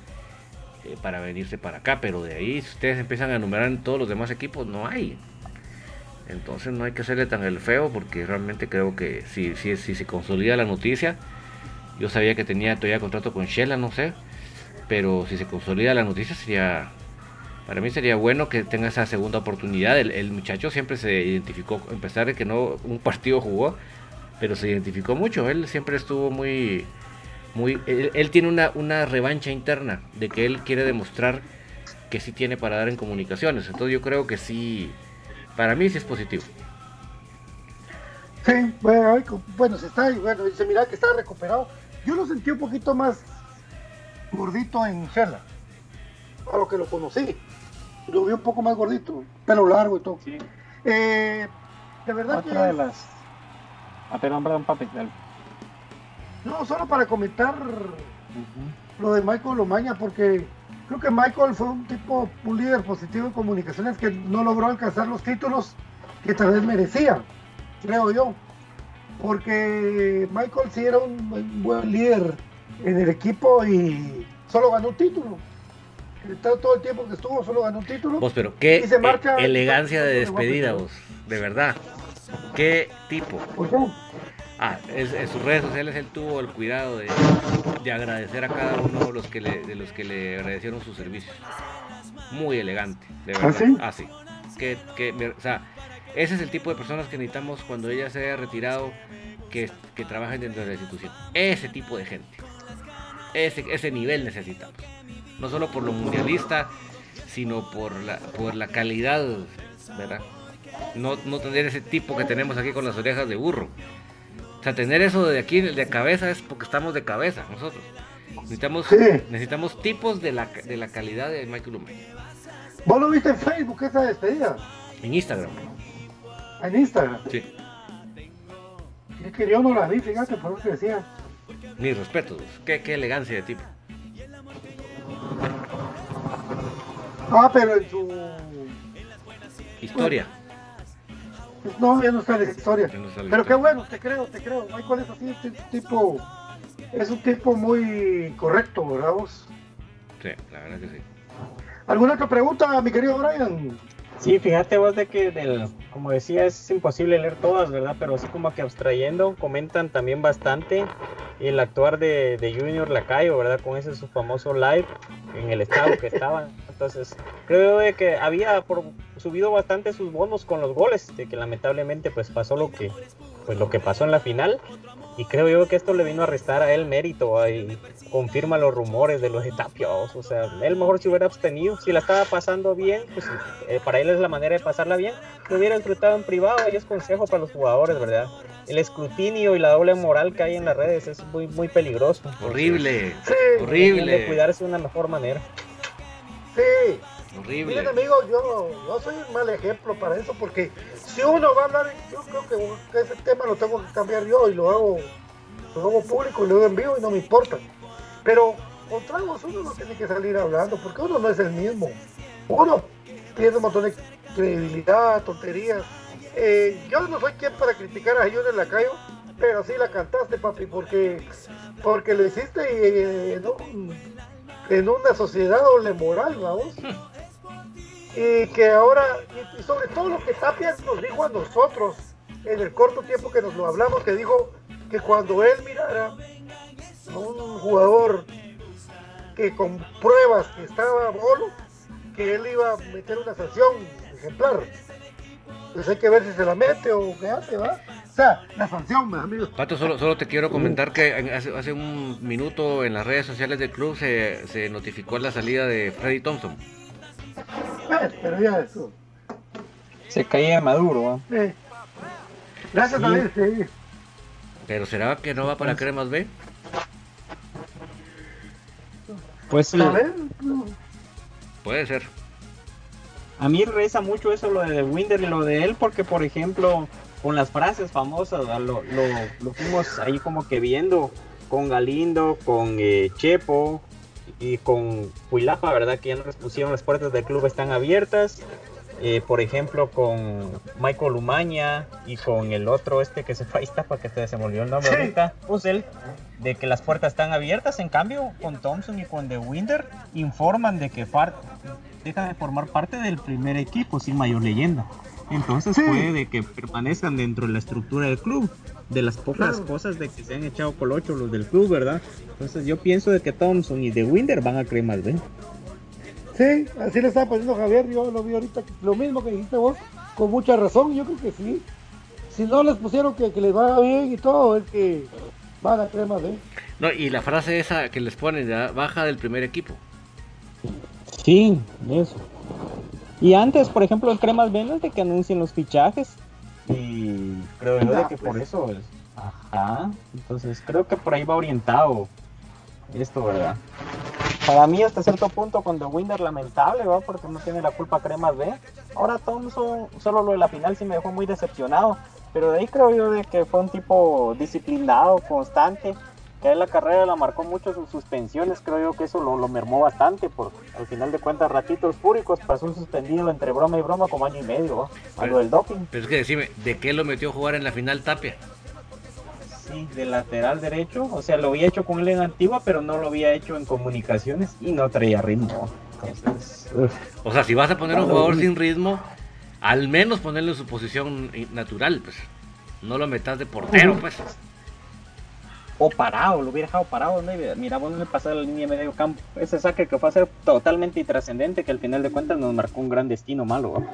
eh, 0.84 0.96
para 1.00 1.18
venirse 1.18 1.56
para 1.56 1.78
acá, 1.78 1.98
pero 1.98 2.22
de 2.22 2.34
ahí 2.34 2.60
si 2.60 2.68
ustedes 2.68 2.98
empiezan 2.98 3.30
a 3.30 3.36
enumerar 3.36 3.68
en 3.68 3.78
todos 3.78 3.98
los 3.98 4.06
demás 4.06 4.30
equipos, 4.30 4.66
no 4.66 4.86
hay. 4.86 5.16
Entonces 6.28 6.74
no 6.74 6.84
hay 6.84 6.92
que 6.92 7.00
hacerle 7.00 7.24
tan 7.24 7.42
el 7.42 7.58
feo 7.58 7.90
porque 7.90 8.26
realmente 8.26 8.68
creo 8.68 8.94
que 8.96 9.22
si, 9.22 9.56
si, 9.56 9.78
si 9.78 9.94
se 9.94 10.04
consolida 10.04 10.58
la 10.58 10.66
noticia, 10.66 11.16
yo 11.98 12.10
sabía 12.10 12.34
que 12.34 12.44
tenía 12.44 12.76
todavía 12.76 13.00
contrato 13.00 13.32
con 13.32 13.46
Shella, 13.46 13.78
no 13.78 13.90
sé, 13.90 14.12
pero 14.88 15.24
si 15.26 15.38
se 15.38 15.46
consolida 15.46 15.94
la 15.94 16.04
noticia 16.04 16.36
sería 16.36 16.90
para 17.66 17.80
mí 17.80 17.88
sería 17.88 18.14
bueno 18.14 18.50
que 18.50 18.62
tenga 18.62 18.88
esa 18.88 19.06
segunda 19.06 19.38
oportunidad. 19.38 19.98
El, 19.98 20.30
muchacho 20.32 20.70
siempre 20.70 20.98
se 20.98 21.22
identificó, 21.22 21.76
a 21.76 22.00
pesar 22.00 22.26
de 22.26 22.34
que 22.34 22.44
no 22.44 22.76
un 22.84 22.98
partido 22.98 23.40
jugó, 23.40 23.76
pero 24.40 24.56
se 24.56 24.68
identificó 24.68 25.14
mucho. 25.14 25.48
Él 25.48 25.68
siempre 25.68 25.96
estuvo 25.96 26.30
muy, 26.30 26.86
muy, 27.54 27.80
él, 27.86 28.30
tiene 28.30 28.48
una, 28.48 28.70
una, 28.74 29.06
revancha 29.06 29.50
interna 29.50 30.02
de 30.14 30.28
que 30.28 30.46
él 30.46 30.60
quiere 30.60 30.84
demostrar 30.84 31.40
que 32.10 32.20
sí 32.20 32.32
tiene 32.32 32.56
para 32.56 32.76
dar 32.76 32.88
en 32.88 32.96
comunicaciones. 32.96 33.66
Entonces 33.66 33.92
yo 33.92 34.00
creo 34.00 34.26
que 34.26 34.36
sí, 34.36 34.90
para 35.56 35.74
mí 35.74 35.88
sí 35.88 35.98
es 35.98 36.04
positivo. 36.04 36.42
Sí, 38.44 38.72
bueno, 38.80 39.42
bueno 39.56 39.76
se 39.76 39.86
está, 39.86 40.10
bueno, 40.10 40.44
dice 40.44 40.64
mira 40.66 40.86
que 40.86 40.94
está 40.94 41.08
recuperado. 41.16 41.68
Yo 42.04 42.14
lo 42.14 42.26
sentí 42.26 42.50
un 42.50 42.58
poquito 42.58 42.94
más 42.94 43.20
gordito 44.30 44.86
en 44.86 45.06
Shella, 45.08 45.40
a 46.52 46.56
lo 46.56 46.68
que 46.68 46.78
lo 46.78 46.86
conocí 46.86 47.36
lo 48.08 48.24
vi 48.24 48.32
un 48.32 48.40
poco 48.40 48.62
más 48.62 48.76
gordito, 48.76 49.24
pelo 49.44 49.68
largo 49.68 49.96
y 49.96 50.00
todo. 50.00 50.18
Sí. 50.24 50.38
Eh, 50.84 51.48
de 52.06 52.12
verdad 52.12 52.38
Otra 52.38 52.62
que... 52.62 52.66
de 52.68 52.72
las... 52.72 53.06
Ah, 54.10 54.18
perdón, 54.18 54.42
perdón, 54.42 54.64
papi. 54.64 54.88
No, 56.44 56.64
solo 56.64 56.86
para 56.86 57.06
comentar 57.06 57.54
lo 58.98 59.14
de 59.14 59.22
Michael 59.22 59.56
Lomaña, 59.56 59.94
porque 59.94 60.46
creo 60.86 61.00
que 61.00 61.10
Michael 61.10 61.54
fue 61.54 61.68
un 61.68 61.86
tipo, 61.86 62.28
un 62.44 62.56
líder 62.56 62.82
positivo 62.82 63.26
en 63.26 63.32
comunicaciones 63.32 63.98
que 63.98 64.10
no 64.10 64.44
logró 64.44 64.66
alcanzar 64.66 65.08
los 65.08 65.22
títulos 65.22 65.74
que 66.24 66.34
tal 66.34 66.52
vez 66.52 66.62
merecía, 66.62 67.20
creo 67.82 68.10
yo. 68.10 68.32
Porque 69.20 70.28
Michael 70.30 70.70
sí 70.70 70.84
era 70.84 70.98
un 70.98 71.62
buen 71.62 71.90
líder 71.90 72.34
en 72.84 72.98
el 73.00 73.08
equipo 73.08 73.64
y 73.64 74.26
solo 74.48 74.70
ganó 74.70 74.88
un 74.88 74.94
título 74.94 75.38
todo 76.34 76.74
el 76.74 76.82
tiempo 76.82 77.06
que 77.06 77.14
estuvo 77.14 77.44
solo 77.44 77.62
ganó 77.62 77.78
un 77.78 77.84
título. 77.84 78.20
Vos, 78.20 78.32
pero 78.34 78.54
qué 78.58 78.76
e- 78.78 79.44
elegancia 79.44 80.02
de 80.02 80.20
despedida, 80.20 80.72
vos, 80.72 80.90
de 81.28 81.40
verdad. 81.40 81.76
Qué 82.54 82.88
tipo. 83.08 83.40
Ah, 84.58 84.78
en 84.88 85.28
sus 85.28 85.42
redes 85.42 85.62
sociales 85.62 85.94
él 85.96 86.06
tuvo 86.06 86.40
el 86.40 86.48
cuidado 86.48 86.98
de, 86.98 87.08
agradecer 87.92 88.44
a 88.44 88.48
cada 88.48 88.80
uno 88.80 89.06
de 89.06 89.12
los 89.12 89.26
que 89.26 89.40
le, 89.40 89.62
de 89.62 89.74
los 89.74 89.92
que 89.92 90.04
le 90.04 90.36
agradecieron 90.36 90.80
sus 90.82 90.96
servicios. 90.96 91.34
Muy 92.32 92.58
elegante, 92.58 93.06
de 93.26 93.34
¿Ah, 93.34 93.38
verdad. 93.38 93.68
¿Ah, 93.80 93.92
sí? 93.92 94.08
Que, 94.58 94.76
o 95.36 95.40
sea, 95.40 95.66
ese 96.14 96.34
es 96.34 96.40
el 96.40 96.50
tipo 96.50 96.70
de 96.70 96.76
personas 96.76 97.06
que 97.08 97.18
necesitamos 97.18 97.62
cuando 97.62 97.90
ella 97.90 98.08
se 98.10 98.24
haya 98.24 98.36
retirado, 98.36 98.92
que, 99.50 99.70
que 99.94 100.04
trabajen 100.04 100.40
dentro 100.40 100.62
de 100.62 100.68
la 100.68 100.72
institución. 100.72 101.12
Ese 101.34 101.68
tipo 101.68 101.96
de 101.98 102.06
gente. 102.06 102.36
Ese, 103.34 103.64
ese 103.70 103.90
nivel 103.90 104.24
necesitamos 104.24 104.74
no 105.38 105.48
solo 105.48 105.70
por 105.70 105.82
lo 105.82 105.92
mundialista, 105.92 106.68
sino 107.26 107.70
por 107.70 107.94
la, 108.00 108.18
por 108.18 108.54
la 108.54 108.68
calidad, 108.68 109.24
¿verdad? 109.98 110.20
No, 110.94 111.16
no 111.24 111.38
tener 111.40 111.66
ese 111.66 111.80
tipo 111.80 112.16
que 112.16 112.24
tenemos 112.24 112.56
aquí 112.56 112.72
con 112.72 112.84
las 112.84 112.96
orejas 112.96 113.28
de 113.28 113.36
burro. 113.36 113.68
O 114.60 114.62
sea, 114.62 114.74
tener 114.74 115.02
eso 115.02 115.26
de 115.26 115.38
aquí 115.38 115.60
de 115.60 115.88
cabeza 115.88 116.30
es 116.30 116.42
porque 116.42 116.64
estamos 116.64 116.94
de 116.94 117.04
cabeza 117.04 117.44
nosotros. 117.50 117.82
Necesitamos, 118.42 118.86
necesitamos 119.30 119.80
tipos 119.82 120.20
de 120.20 120.32
la, 120.32 120.46
de 120.46 120.76
la 120.76 120.88
calidad 120.88 121.30
de 121.30 121.46
Michael 121.46 121.76
Umay. 121.76 121.94
¿Vos 122.84 123.00
lo 123.00 123.10
viste 123.10 123.30
en 123.30 123.36
Facebook 123.36 123.82
esa 123.82 124.02
despedida? 124.02 124.56
En 125.02 125.14
Instagram. 125.14 125.50
¿En 126.62 126.76
Instagram? 126.76 127.20
Sí. 127.30 127.42
Es 129.24 129.32
que 129.32 129.48
yo 129.48 129.60
no 129.60 129.74
la 129.74 129.88
vi, 129.88 130.00
fíjate, 130.00 130.36
por 130.36 130.52
lo 130.52 130.56
que 130.56 130.70
decía. 130.70 131.04
Ni 131.78 131.92
respeto, 131.92 132.36
qué, 132.64 132.82
qué 132.82 132.94
elegancia 132.94 133.36
de 133.36 133.42
tipo. 133.42 133.62
Ah, 137.30 137.50
pero 137.52 137.76
en 137.76 137.90
su 137.90 138.08
historia. 139.80 140.26
No, 141.78 142.02
ya 142.02 142.12
no 142.12 142.20
está 142.20 142.36
en 142.36 142.50
historia. 142.50 142.90
pero 143.30 143.44
qué 143.44 143.54
bueno, 143.54 143.84
te 143.88 143.98
creo, 143.98 144.24
te 144.26 144.42
creo. 144.42 144.66
Michael 144.74 145.00
es 145.00 145.10
así, 145.10 145.30
es 145.30 145.44
un 145.44 145.70
tipo, 145.70 146.16
es 146.92 147.10
un 147.10 147.22
tipo 147.22 147.56
muy 147.56 148.34
correcto, 148.36 148.86
¿verdad 148.88 149.12
vos? 149.12 149.46
Sí, 150.22 150.30
la 150.52 150.60
verdad 150.60 150.80
que 150.80 150.88
sí. 150.88 151.02
¿Alguna 151.86 152.14
otra 152.14 152.28
pregunta, 152.28 152.80
mi 152.82 152.90
querido 152.90 153.18
Brian? 153.18 153.78
Sí, 154.18 154.38
fíjate 154.38 154.78
vos 154.78 154.96
de 154.96 155.06
que, 155.06 155.30
del, 155.30 155.68
como 155.92 156.10
decía, 156.10 156.46
es 156.46 156.70
imposible 156.70 157.18
leer 157.18 157.36
todas, 157.36 157.70
¿verdad? 157.70 157.96
Pero 157.98 158.14
así 158.14 158.26
como 158.28 158.52
que 158.54 158.62
abstrayendo, 158.62 159.36
comentan 159.38 159.88
también 159.88 160.22
bastante 160.22 160.84
el 161.38 161.60
actuar 161.60 161.98
de, 161.98 162.38
de 162.38 162.54
Junior 162.54 162.88
Lacayo, 162.88 163.36
¿verdad? 163.36 163.60
Con 163.60 163.76
ese 163.76 163.94
su 163.94 164.08
famoso 164.08 164.54
live 164.54 164.86
en 165.34 165.50
el 165.50 165.60
estado 165.60 165.98
que 165.98 166.06
estaba. 166.06 166.48
Entonces, 166.68 167.16
creo 167.46 167.78
de 167.78 167.94
que 167.94 168.16
había 168.16 168.64
subido 169.16 169.50
bastante 169.50 169.92
sus 169.92 170.12
bonos 170.12 170.44
con 170.44 170.60
los 170.60 170.74
goles, 170.74 171.14
de 171.16 171.26
que 171.26 171.36
lamentablemente 171.36 172.10
pues 172.10 172.30
pasó 172.30 172.56
lo 172.56 172.70
que 172.70 172.90
pues 173.46 173.58
lo 173.58 173.70
que 173.70 173.78
pasó 173.78 174.04
en 174.04 174.10
la 174.10 174.20
final 174.20 174.60
y 175.16 175.24
creo 175.24 175.48
yo 175.48 175.66
que 175.66 175.76
esto 175.76 175.94
le 175.94 176.04
vino 176.04 176.22
a 176.22 176.26
restar 176.26 176.62
a 176.62 176.72
él 176.72 176.84
mérito 176.84 177.48
y 177.48 177.78
confirma 178.10 178.58
los 178.58 178.74
rumores 178.74 179.20
de 179.20 179.30
los 179.30 179.44
etapios, 179.44 180.14
o 180.14 180.22
sea, 180.22 180.44
él 180.62 180.76
mejor 180.76 180.98
si 180.98 181.08
hubiera 181.08 181.26
abstenido, 181.26 181.78
si 181.78 181.92
la 181.92 182.00
estaba 182.00 182.24
pasando 182.24 182.74
bien, 182.74 183.02
pues 183.14 183.26
eh, 183.68 183.80
para 183.84 184.00
él 184.00 184.10
es 184.10 184.20
la 184.20 184.28
manera 184.28 184.56
de 184.56 184.62
pasarla 184.62 184.96
bien, 184.96 185.14
lo 185.48 185.56
hubiera 185.56 185.76
disfrutado 185.76 186.16
en 186.16 186.22
privado 186.22 186.56
y 186.70 186.76
es 186.76 186.84
consejo 186.84 187.26
para 187.26 187.40
los 187.40 187.52
jugadores, 187.52 187.98
¿verdad? 187.98 188.26
El 188.68 188.78
escrutinio 188.78 189.56
y 189.56 189.58
la 189.58 189.70
doble 189.70 189.94
moral 189.94 190.34
que 190.34 190.42
hay 190.42 190.56
en 190.56 190.64
las 190.64 190.76
redes 190.76 191.06
es 191.06 191.24
muy 191.26 191.46
muy 191.46 191.68
peligroso. 191.68 192.22
Horrible, 192.42 193.14
horrible. 193.60 194.18
De 194.18 194.26
cuidarse 194.26 194.64
de 194.64 194.70
una 194.70 194.78
mejor 194.78 195.08
manera. 195.08 195.40
Sí. 196.54 197.00
Horrible. 197.38 197.74
Miren, 197.74 197.88
amigos, 197.88 198.24
yo 198.30 198.70
no 198.88 199.00
soy 199.00 199.14
un 199.14 199.32
mal 199.32 199.48
ejemplo 199.50 199.94
para 199.94 200.16
eso, 200.16 200.34
porque 200.38 200.70
si 201.16 201.22
uno 201.22 201.54
va 201.54 201.62
a 201.62 201.64
hablar, 201.64 201.94
yo 202.12 202.20
creo 202.20 202.76
que 202.92 203.00
ese 203.00 203.16
tema 203.22 203.46
lo 203.46 203.56
tengo 203.56 203.82
que 203.82 203.90
cambiar 203.92 204.26
yo 204.26 204.50
y 204.50 204.54
lo 204.54 204.70
hago, 204.70 204.98
lo 205.74 205.80
hago 205.80 206.02
público 206.02 206.44
y 206.44 206.48
lo 206.48 206.56
hago 206.56 206.66
en 206.66 206.76
vivo 206.76 206.94
y 206.98 207.00
no 207.00 207.10
me 207.10 207.16
importa. 207.16 207.56
Pero 208.22 208.54
con 208.90 209.02
tragos 209.06 209.42
uno 209.44 209.62
no 209.62 209.70
tiene 209.72 209.96
que 209.96 210.06
salir 210.06 210.36
hablando, 210.36 210.76
porque 210.76 211.00
uno 211.00 211.18
no 211.18 211.30
es 211.30 211.38
el 211.38 211.52
mismo. 211.52 211.90
Uno 212.48 212.82
tiene 213.34 213.56
un 213.56 213.62
montón 213.62 213.84
de 213.84 213.94
credibilidad, 214.34 215.22
tonterías. 215.22 215.84
Eh, 216.34 216.86
yo 216.90 217.00
no 217.08 217.18
soy 217.18 217.32
quien 217.32 217.54
para 217.54 217.72
criticar 217.72 218.18
a 218.18 218.24
Junior 218.24 218.54
Lacayo, 218.54 218.92
pero 219.38 219.64
sí 219.64 219.72
la 219.78 219.90
cantaste, 219.90 220.36
papi, 220.36 220.66
porque, 220.66 221.26
porque 221.82 222.12
lo 222.12 222.26
hiciste 222.26 222.60
eh, 222.60 223.40
en 224.68 224.88
una 224.88 225.14
sociedad 225.14 225.62
doble 225.62 225.94
moral, 225.94 226.36
vamos. 226.36 226.74
Y 228.16 228.46
que 228.48 228.70
ahora, 228.70 229.04
y, 229.58 229.62
sobre 229.62 229.88
todo 229.88 230.08
lo 230.08 230.24
que 230.24 230.32
Tapia 230.32 230.74
nos 230.86 231.02
dijo 231.02 231.22
a 231.22 231.28
nosotros 231.28 231.96
en 232.44 232.60
el 232.60 232.72
corto 232.72 233.02
tiempo 233.02 233.30
que 233.30 233.42
nos 233.42 233.54
lo 233.54 233.66
hablamos, 233.66 234.02
que 234.04 234.12
dijo 234.12 234.52
que 234.90 235.00
cuando 235.00 235.44
él 235.44 235.62
mirara 235.64 236.16
a 237.12 237.18
un 237.18 237.58
jugador 237.58 238.24
que 239.36 239.54
con 239.54 239.78
pruebas 240.00 240.46
que 240.56 240.64
estaba 240.64 241.10
bolo, 241.10 241.50
que 242.16 242.34
él 242.34 242.46
iba 242.50 242.72
a 242.72 242.76
meter 242.94 243.18
una 243.18 243.34
sanción 243.34 243.74
ejemplar. 244.14 244.60
Pues 245.74 245.86
hay 245.88 245.96
que 245.96 246.08
ver 246.08 246.24
si 246.24 246.32
se 246.32 246.44
la 246.46 246.54
mete 246.54 246.90
o 246.92 247.14
qué 247.20 247.28
hace, 247.28 247.58
¿va? 247.58 247.78
O 248.10 248.12
sea, 248.16 248.46
la 248.56 248.66
sanción, 248.66 249.08
mis 249.08 249.18
amigos. 249.18 249.50
Pato, 249.54 249.76
solo, 249.76 249.98
solo 249.98 250.16
te 250.16 250.26
quiero 250.26 250.50
comentar 250.50 250.94
que 250.94 251.12
hace, 251.34 251.54
hace, 251.54 251.72
un 251.72 252.18
minuto 252.26 252.82
en 252.82 252.94
las 252.94 253.06
redes 253.06 253.26
sociales 253.26 253.58
del 253.58 253.70
club 253.70 253.94
se, 253.94 254.46
se 254.46 254.70
notificó 254.70 255.18
la 255.18 255.30
salida 255.30 255.66
de 255.66 255.92
Freddy 255.92 256.20
Thompson. 256.20 256.56
Pero 258.22 258.40
ya 258.40 258.60
eso. 258.60 258.92
Se 260.08 260.24
caía 260.24 260.60
Maduro. 260.60 261.20
Sí. 261.30 261.52
Gracias 262.72 263.02
a 263.02 263.10
Dios, 263.10 263.30
sí. 263.34 263.64
Pero 264.66 264.86
será 264.86 265.16
que 265.16 265.34
no 265.34 265.46
va 265.46 265.56
para 265.56 265.76
Cremas 265.76 266.10
B? 266.10 266.26
Pues 269.48 269.68
sí. 269.68 269.78
Puede 271.62 271.86
ser. 271.86 272.02
A 273.38 273.48
mí 273.48 273.64
reza 273.64 274.00
mucho 274.00 274.32
eso 274.32 274.50
lo 274.50 274.60
de 274.60 274.82
Winder 274.82 275.20
y 275.20 275.26
lo 275.26 275.44
de 275.44 275.64
él, 275.64 275.76
porque 275.78 276.04
por 276.04 276.22
ejemplo, 276.22 276.88
con 277.22 277.36
las 277.36 277.50
frases 277.50 277.90
famosas, 277.90 278.44
lo, 278.60 278.82
lo, 278.82 279.52
fuimos 279.52 279.98
ahí 279.98 280.18
como 280.18 280.48
que 280.48 280.58
viendo 280.58 281.10
con 281.48 281.68
Galindo, 281.68 282.38
con 282.44 282.76
eh, 282.78 283.10
Chepo, 283.16 283.82
y 284.38 284.58
con 284.58 285.10
Huilapa, 285.30 285.72
¿verdad? 285.72 285.98
Que 285.98 286.10
ya 286.10 286.16
nos 286.16 286.36
pusieron 286.36 286.72
las 286.72 286.82
puertas 286.82 287.12
del 287.12 287.24
club 287.24 287.44
están 287.46 287.72
abiertas. 287.72 288.40
Eh, 289.02 289.20
por 289.26 289.42
ejemplo, 289.42 289.90
con 289.90 290.50
Michael 290.80 291.12
Umaña 291.12 291.86
y 292.06 292.16
con 292.16 292.52
el 292.52 292.66
otro 292.66 293.02
este 293.02 293.24
que 293.24 293.34
se 293.34 293.44
fue 293.44 293.60
a 293.60 293.62
Iztapa, 293.62 293.98
que 293.98 294.08
se 294.08 294.36
me 294.38 294.44
olvidó 294.44 294.62
el 294.62 294.70
nombre 294.70 294.90
ahorita, 294.90 295.34
Puzzle, 295.46 295.84
de 296.38 296.54
que 296.54 296.66
las 296.66 296.80
puertas 296.80 297.12
están 297.12 297.32
abiertas. 297.32 297.78
En 297.78 297.90
cambio, 297.90 298.32
con 298.40 298.60
Thompson 298.60 298.98
y 298.98 299.04
con 299.04 299.28
The 299.28 299.36
Winder 299.36 299.86
informan 300.14 300.78
de 300.78 300.88
que 300.88 301.04
Far 301.04 301.34
deja 302.04 302.26
de 302.26 302.34
formar 302.34 302.68
parte 302.68 302.96
del 302.96 303.18
primer 303.18 303.58
equipo 303.58 304.00
sin 304.00 304.16
mayor 304.16 304.42
leyenda. 304.42 304.86
Entonces 305.30 305.76
puede 305.76 306.26
que 306.26 306.42
permanezcan 306.42 307.16
dentro 307.16 307.46
de 307.46 307.52
la 307.52 307.58
estructura 307.58 308.06
del 308.06 308.18
club. 308.18 308.50
De 308.88 309.02
las 309.02 309.16
pocas 309.16 309.60
cosas 309.60 309.98
de 309.98 310.08
que 310.08 310.22
se 310.22 310.34
han 310.34 310.44
echado 310.44 310.72
colocho 310.72 311.14
los 311.14 311.32
del 311.32 311.44
club, 311.46 311.68
¿verdad? 311.68 312.00
Entonces 312.30 312.66
yo 312.66 312.76
pienso 312.76 313.10
de 313.10 313.20
que 313.20 313.32
Thompson 313.32 313.82
y 313.82 313.90
The 313.90 314.04
Winder 314.04 314.40
van 314.40 314.58
a 314.58 314.64
creer 314.64 314.84
B. 315.02 315.16
Sí, 316.36 316.66
así 316.78 317.00
le 317.00 317.08
estaba 317.08 317.28
poniendo 317.28 317.56
Javier, 317.56 317.88
yo 317.90 318.10
lo 318.10 318.22
vi 318.22 318.34
ahorita, 318.34 318.62
lo 318.82 318.94
mismo 318.94 319.24
que 319.24 319.32
dijiste 319.32 319.56
vos, 319.56 319.76
con 320.14 320.30
mucha 320.30 320.54
razón, 320.56 320.94
yo 320.94 321.04
creo 321.04 321.16
que 321.16 321.32
sí. 321.32 321.62
Si 322.30 322.44
no 322.44 322.62
les 322.62 322.76
pusieron 322.76 323.14
que, 323.14 323.32
les 323.34 323.52
vaya 323.52 323.80
bien 323.80 324.12
y 324.12 324.16
todo, 324.18 324.58
es 324.58 324.64
que 324.70 325.06
van 325.62 325.80
a 325.80 325.86
creer 325.86 326.06
más 326.06 326.22
¿eh? 326.22 326.38
No, 326.78 326.92
y 326.92 327.08
la 327.08 327.22
frase 327.22 327.58
esa 327.58 327.88
que 327.88 328.00
les 328.00 328.14
ponen, 328.14 328.48
baja 328.74 329.04
del 329.04 329.16
primer 329.16 329.42
equipo. 329.42 329.74
Sí, 331.24 331.58
eso. 331.90 332.16
Y 333.20 333.34
antes, 333.34 333.68
por 333.68 333.82
ejemplo, 333.82 334.12
el 334.12 334.18
Cremas 334.18 334.52
ven 334.52 334.78
de 334.78 334.90
que 334.90 335.00
anuncien 335.00 335.38
los 335.38 335.52
fichajes. 335.52 336.10
Y 336.68 337.35
creo 337.66 337.80
yo 337.80 338.08
que 338.08 338.16
por 338.16 338.40
eso 338.40 338.70
es. 338.70 338.78
Ajá. 339.16 339.90
Entonces 340.14 340.62
creo 340.64 340.86
que 340.86 340.96
por 340.96 341.14
ahí 341.14 341.24
va 341.24 341.36
orientado 341.36 342.08
esto, 342.94 343.24
¿verdad? 343.24 343.56
Para 344.46 344.66
mí 344.66 344.82
hasta 344.82 345.02
cierto 345.02 345.28
punto 345.28 345.62
con 345.62 345.78
The 345.78 345.86
Winder 345.86 346.20
lamentable, 346.20 346.84
¿va? 346.84 347.00
Porque 347.00 347.26
no 347.26 347.40
tiene 347.40 347.60
la 347.60 347.72
culpa 347.72 348.00
Cremas 348.00 348.36
B. 348.36 348.54
Ahora 348.94 349.18
Thompson, 349.18 349.88
solo 349.98 350.22
lo 350.22 350.32
de 350.32 350.38
la 350.38 350.48
final 350.48 350.76
sí 350.76 350.84
me 350.84 350.94
dejó 350.94 351.10
muy 351.10 351.26
decepcionado. 351.26 351.96
Pero 352.32 352.52
de 352.52 352.60
ahí 352.60 352.68
creo 352.68 352.94
yo 352.94 353.10
de 353.10 353.24
que 353.24 353.44
fue 353.44 353.60
un 353.60 353.68
tipo 353.68 354.36
disciplinado, 354.38 355.18
constante. 355.28 355.94
Que 356.46 356.54
la 356.54 356.68
carrera 356.68 357.04
la 357.06 357.16
marcó 357.16 357.42
mucho 357.42 357.74
sus 357.74 357.90
suspensiones. 357.90 358.60
Creo 358.60 358.80
yo 358.80 358.92
que 358.92 359.02
eso 359.02 359.20
lo, 359.20 359.36
lo 359.36 359.48
mermó 359.48 359.80
bastante. 359.80 360.28
Porque 360.28 360.56
al 360.78 360.86
final 360.86 361.10
de 361.10 361.18
cuentas, 361.18 361.50
ratitos 361.50 361.96
púricos 361.96 362.38
pasó 362.46 362.72
suspendido 362.72 363.28
entre 363.30 363.50
broma 363.50 363.78
y 363.78 363.82
broma 363.82 364.06
como 364.06 364.26
año 364.26 364.38
y 364.38 364.44
medio, 364.44 364.76
¿va? 364.76 364.88
A 365.16 365.26
lo 365.26 365.38
del 365.38 365.50
doping. 365.50 365.86
Pero 365.90 366.04
es 366.04 366.08
que 366.08 366.16
decime, 366.18 366.50
¿de 366.62 366.78
qué 366.78 366.92
lo 366.92 367.04
metió 367.04 367.30
a 367.30 367.32
jugar 367.32 367.56
en 367.56 367.64
la 367.64 367.72
final 367.72 368.02
Tapia? 368.02 368.36
sí, 369.66 369.88
de 369.96 370.06
lateral 370.06 370.60
derecho. 370.60 371.08
O 371.10 371.20
sea, 371.20 371.36
lo 371.36 371.48
había 371.48 371.66
hecho 371.66 371.84
con 371.84 371.98
él 371.98 372.08
en 372.08 372.20
Antigua, 372.20 372.62
pero 372.64 372.80
no 372.80 372.96
lo 372.98 373.08
había 373.08 373.32
hecho 373.32 373.56
en 373.56 373.64
comunicaciones 373.64 374.54
y 374.60 374.70
no 374.70 374.88
traía 374.88 375.20
ritmo. 375.22 375.68
o 377.24 377.32
sea, 377.32 377.42
si 377.42 377.54
vas 377.54 377.72
a 377.72 377.76
poner 377.76 377.98
un 377.98 378.06
jugador 378.06 378.36
sin 378.36 378.54
ritmo, 378.54 379.00
al 379.60 379.88
menos 379.88 380.20
ponerle 380.20 380.52
en 380.52 380.56
su 380.56 380.64
posición 380.64 381.32
natural, 381.52 382.00
pues. 382.04 382.14
No 382.82 382.98
lo 382.98 383.08
metas 383.08 383.36
de 383.36 383.46
portero, 383.46 383.96
pues. 383.98 384.16
O 385.78 385.90
parado, 385.90 386.42
lo 386.42 386.50
hubiera 386.50 386.68
dejado 386.68 386.84
parado. 386.84 387.22
Mira, 387.56 387.76
vos 387.76 387.92
no 387.92 387.98
le 387.98 388.06
pasaba 388.06 388.34
la 388.34 388.42
línea 388.42 388.66
de 388.66 388.76
medio 388.76 388.92
campo. 388.92 389.20
Ese 389.36 389.60
saque 389.60 389.86
que 389.86 389.98
fue 389.98 390.08
a 390.08 390.12
ser 390.12 390.28
totalmente 390.44 391.00
intrascendente, 391.00 391.64
que 391.64 391.70
al 391.70 391.78
final 391.78 392.02
de 392.02 392.10
cuentas 392.10 392.38
nos 392.38 392.54
marcó 392.54 392.80
un 392.80 392.88
gran 392.88 393.08
destino 393.08 393.44
malo. 393.44 393.84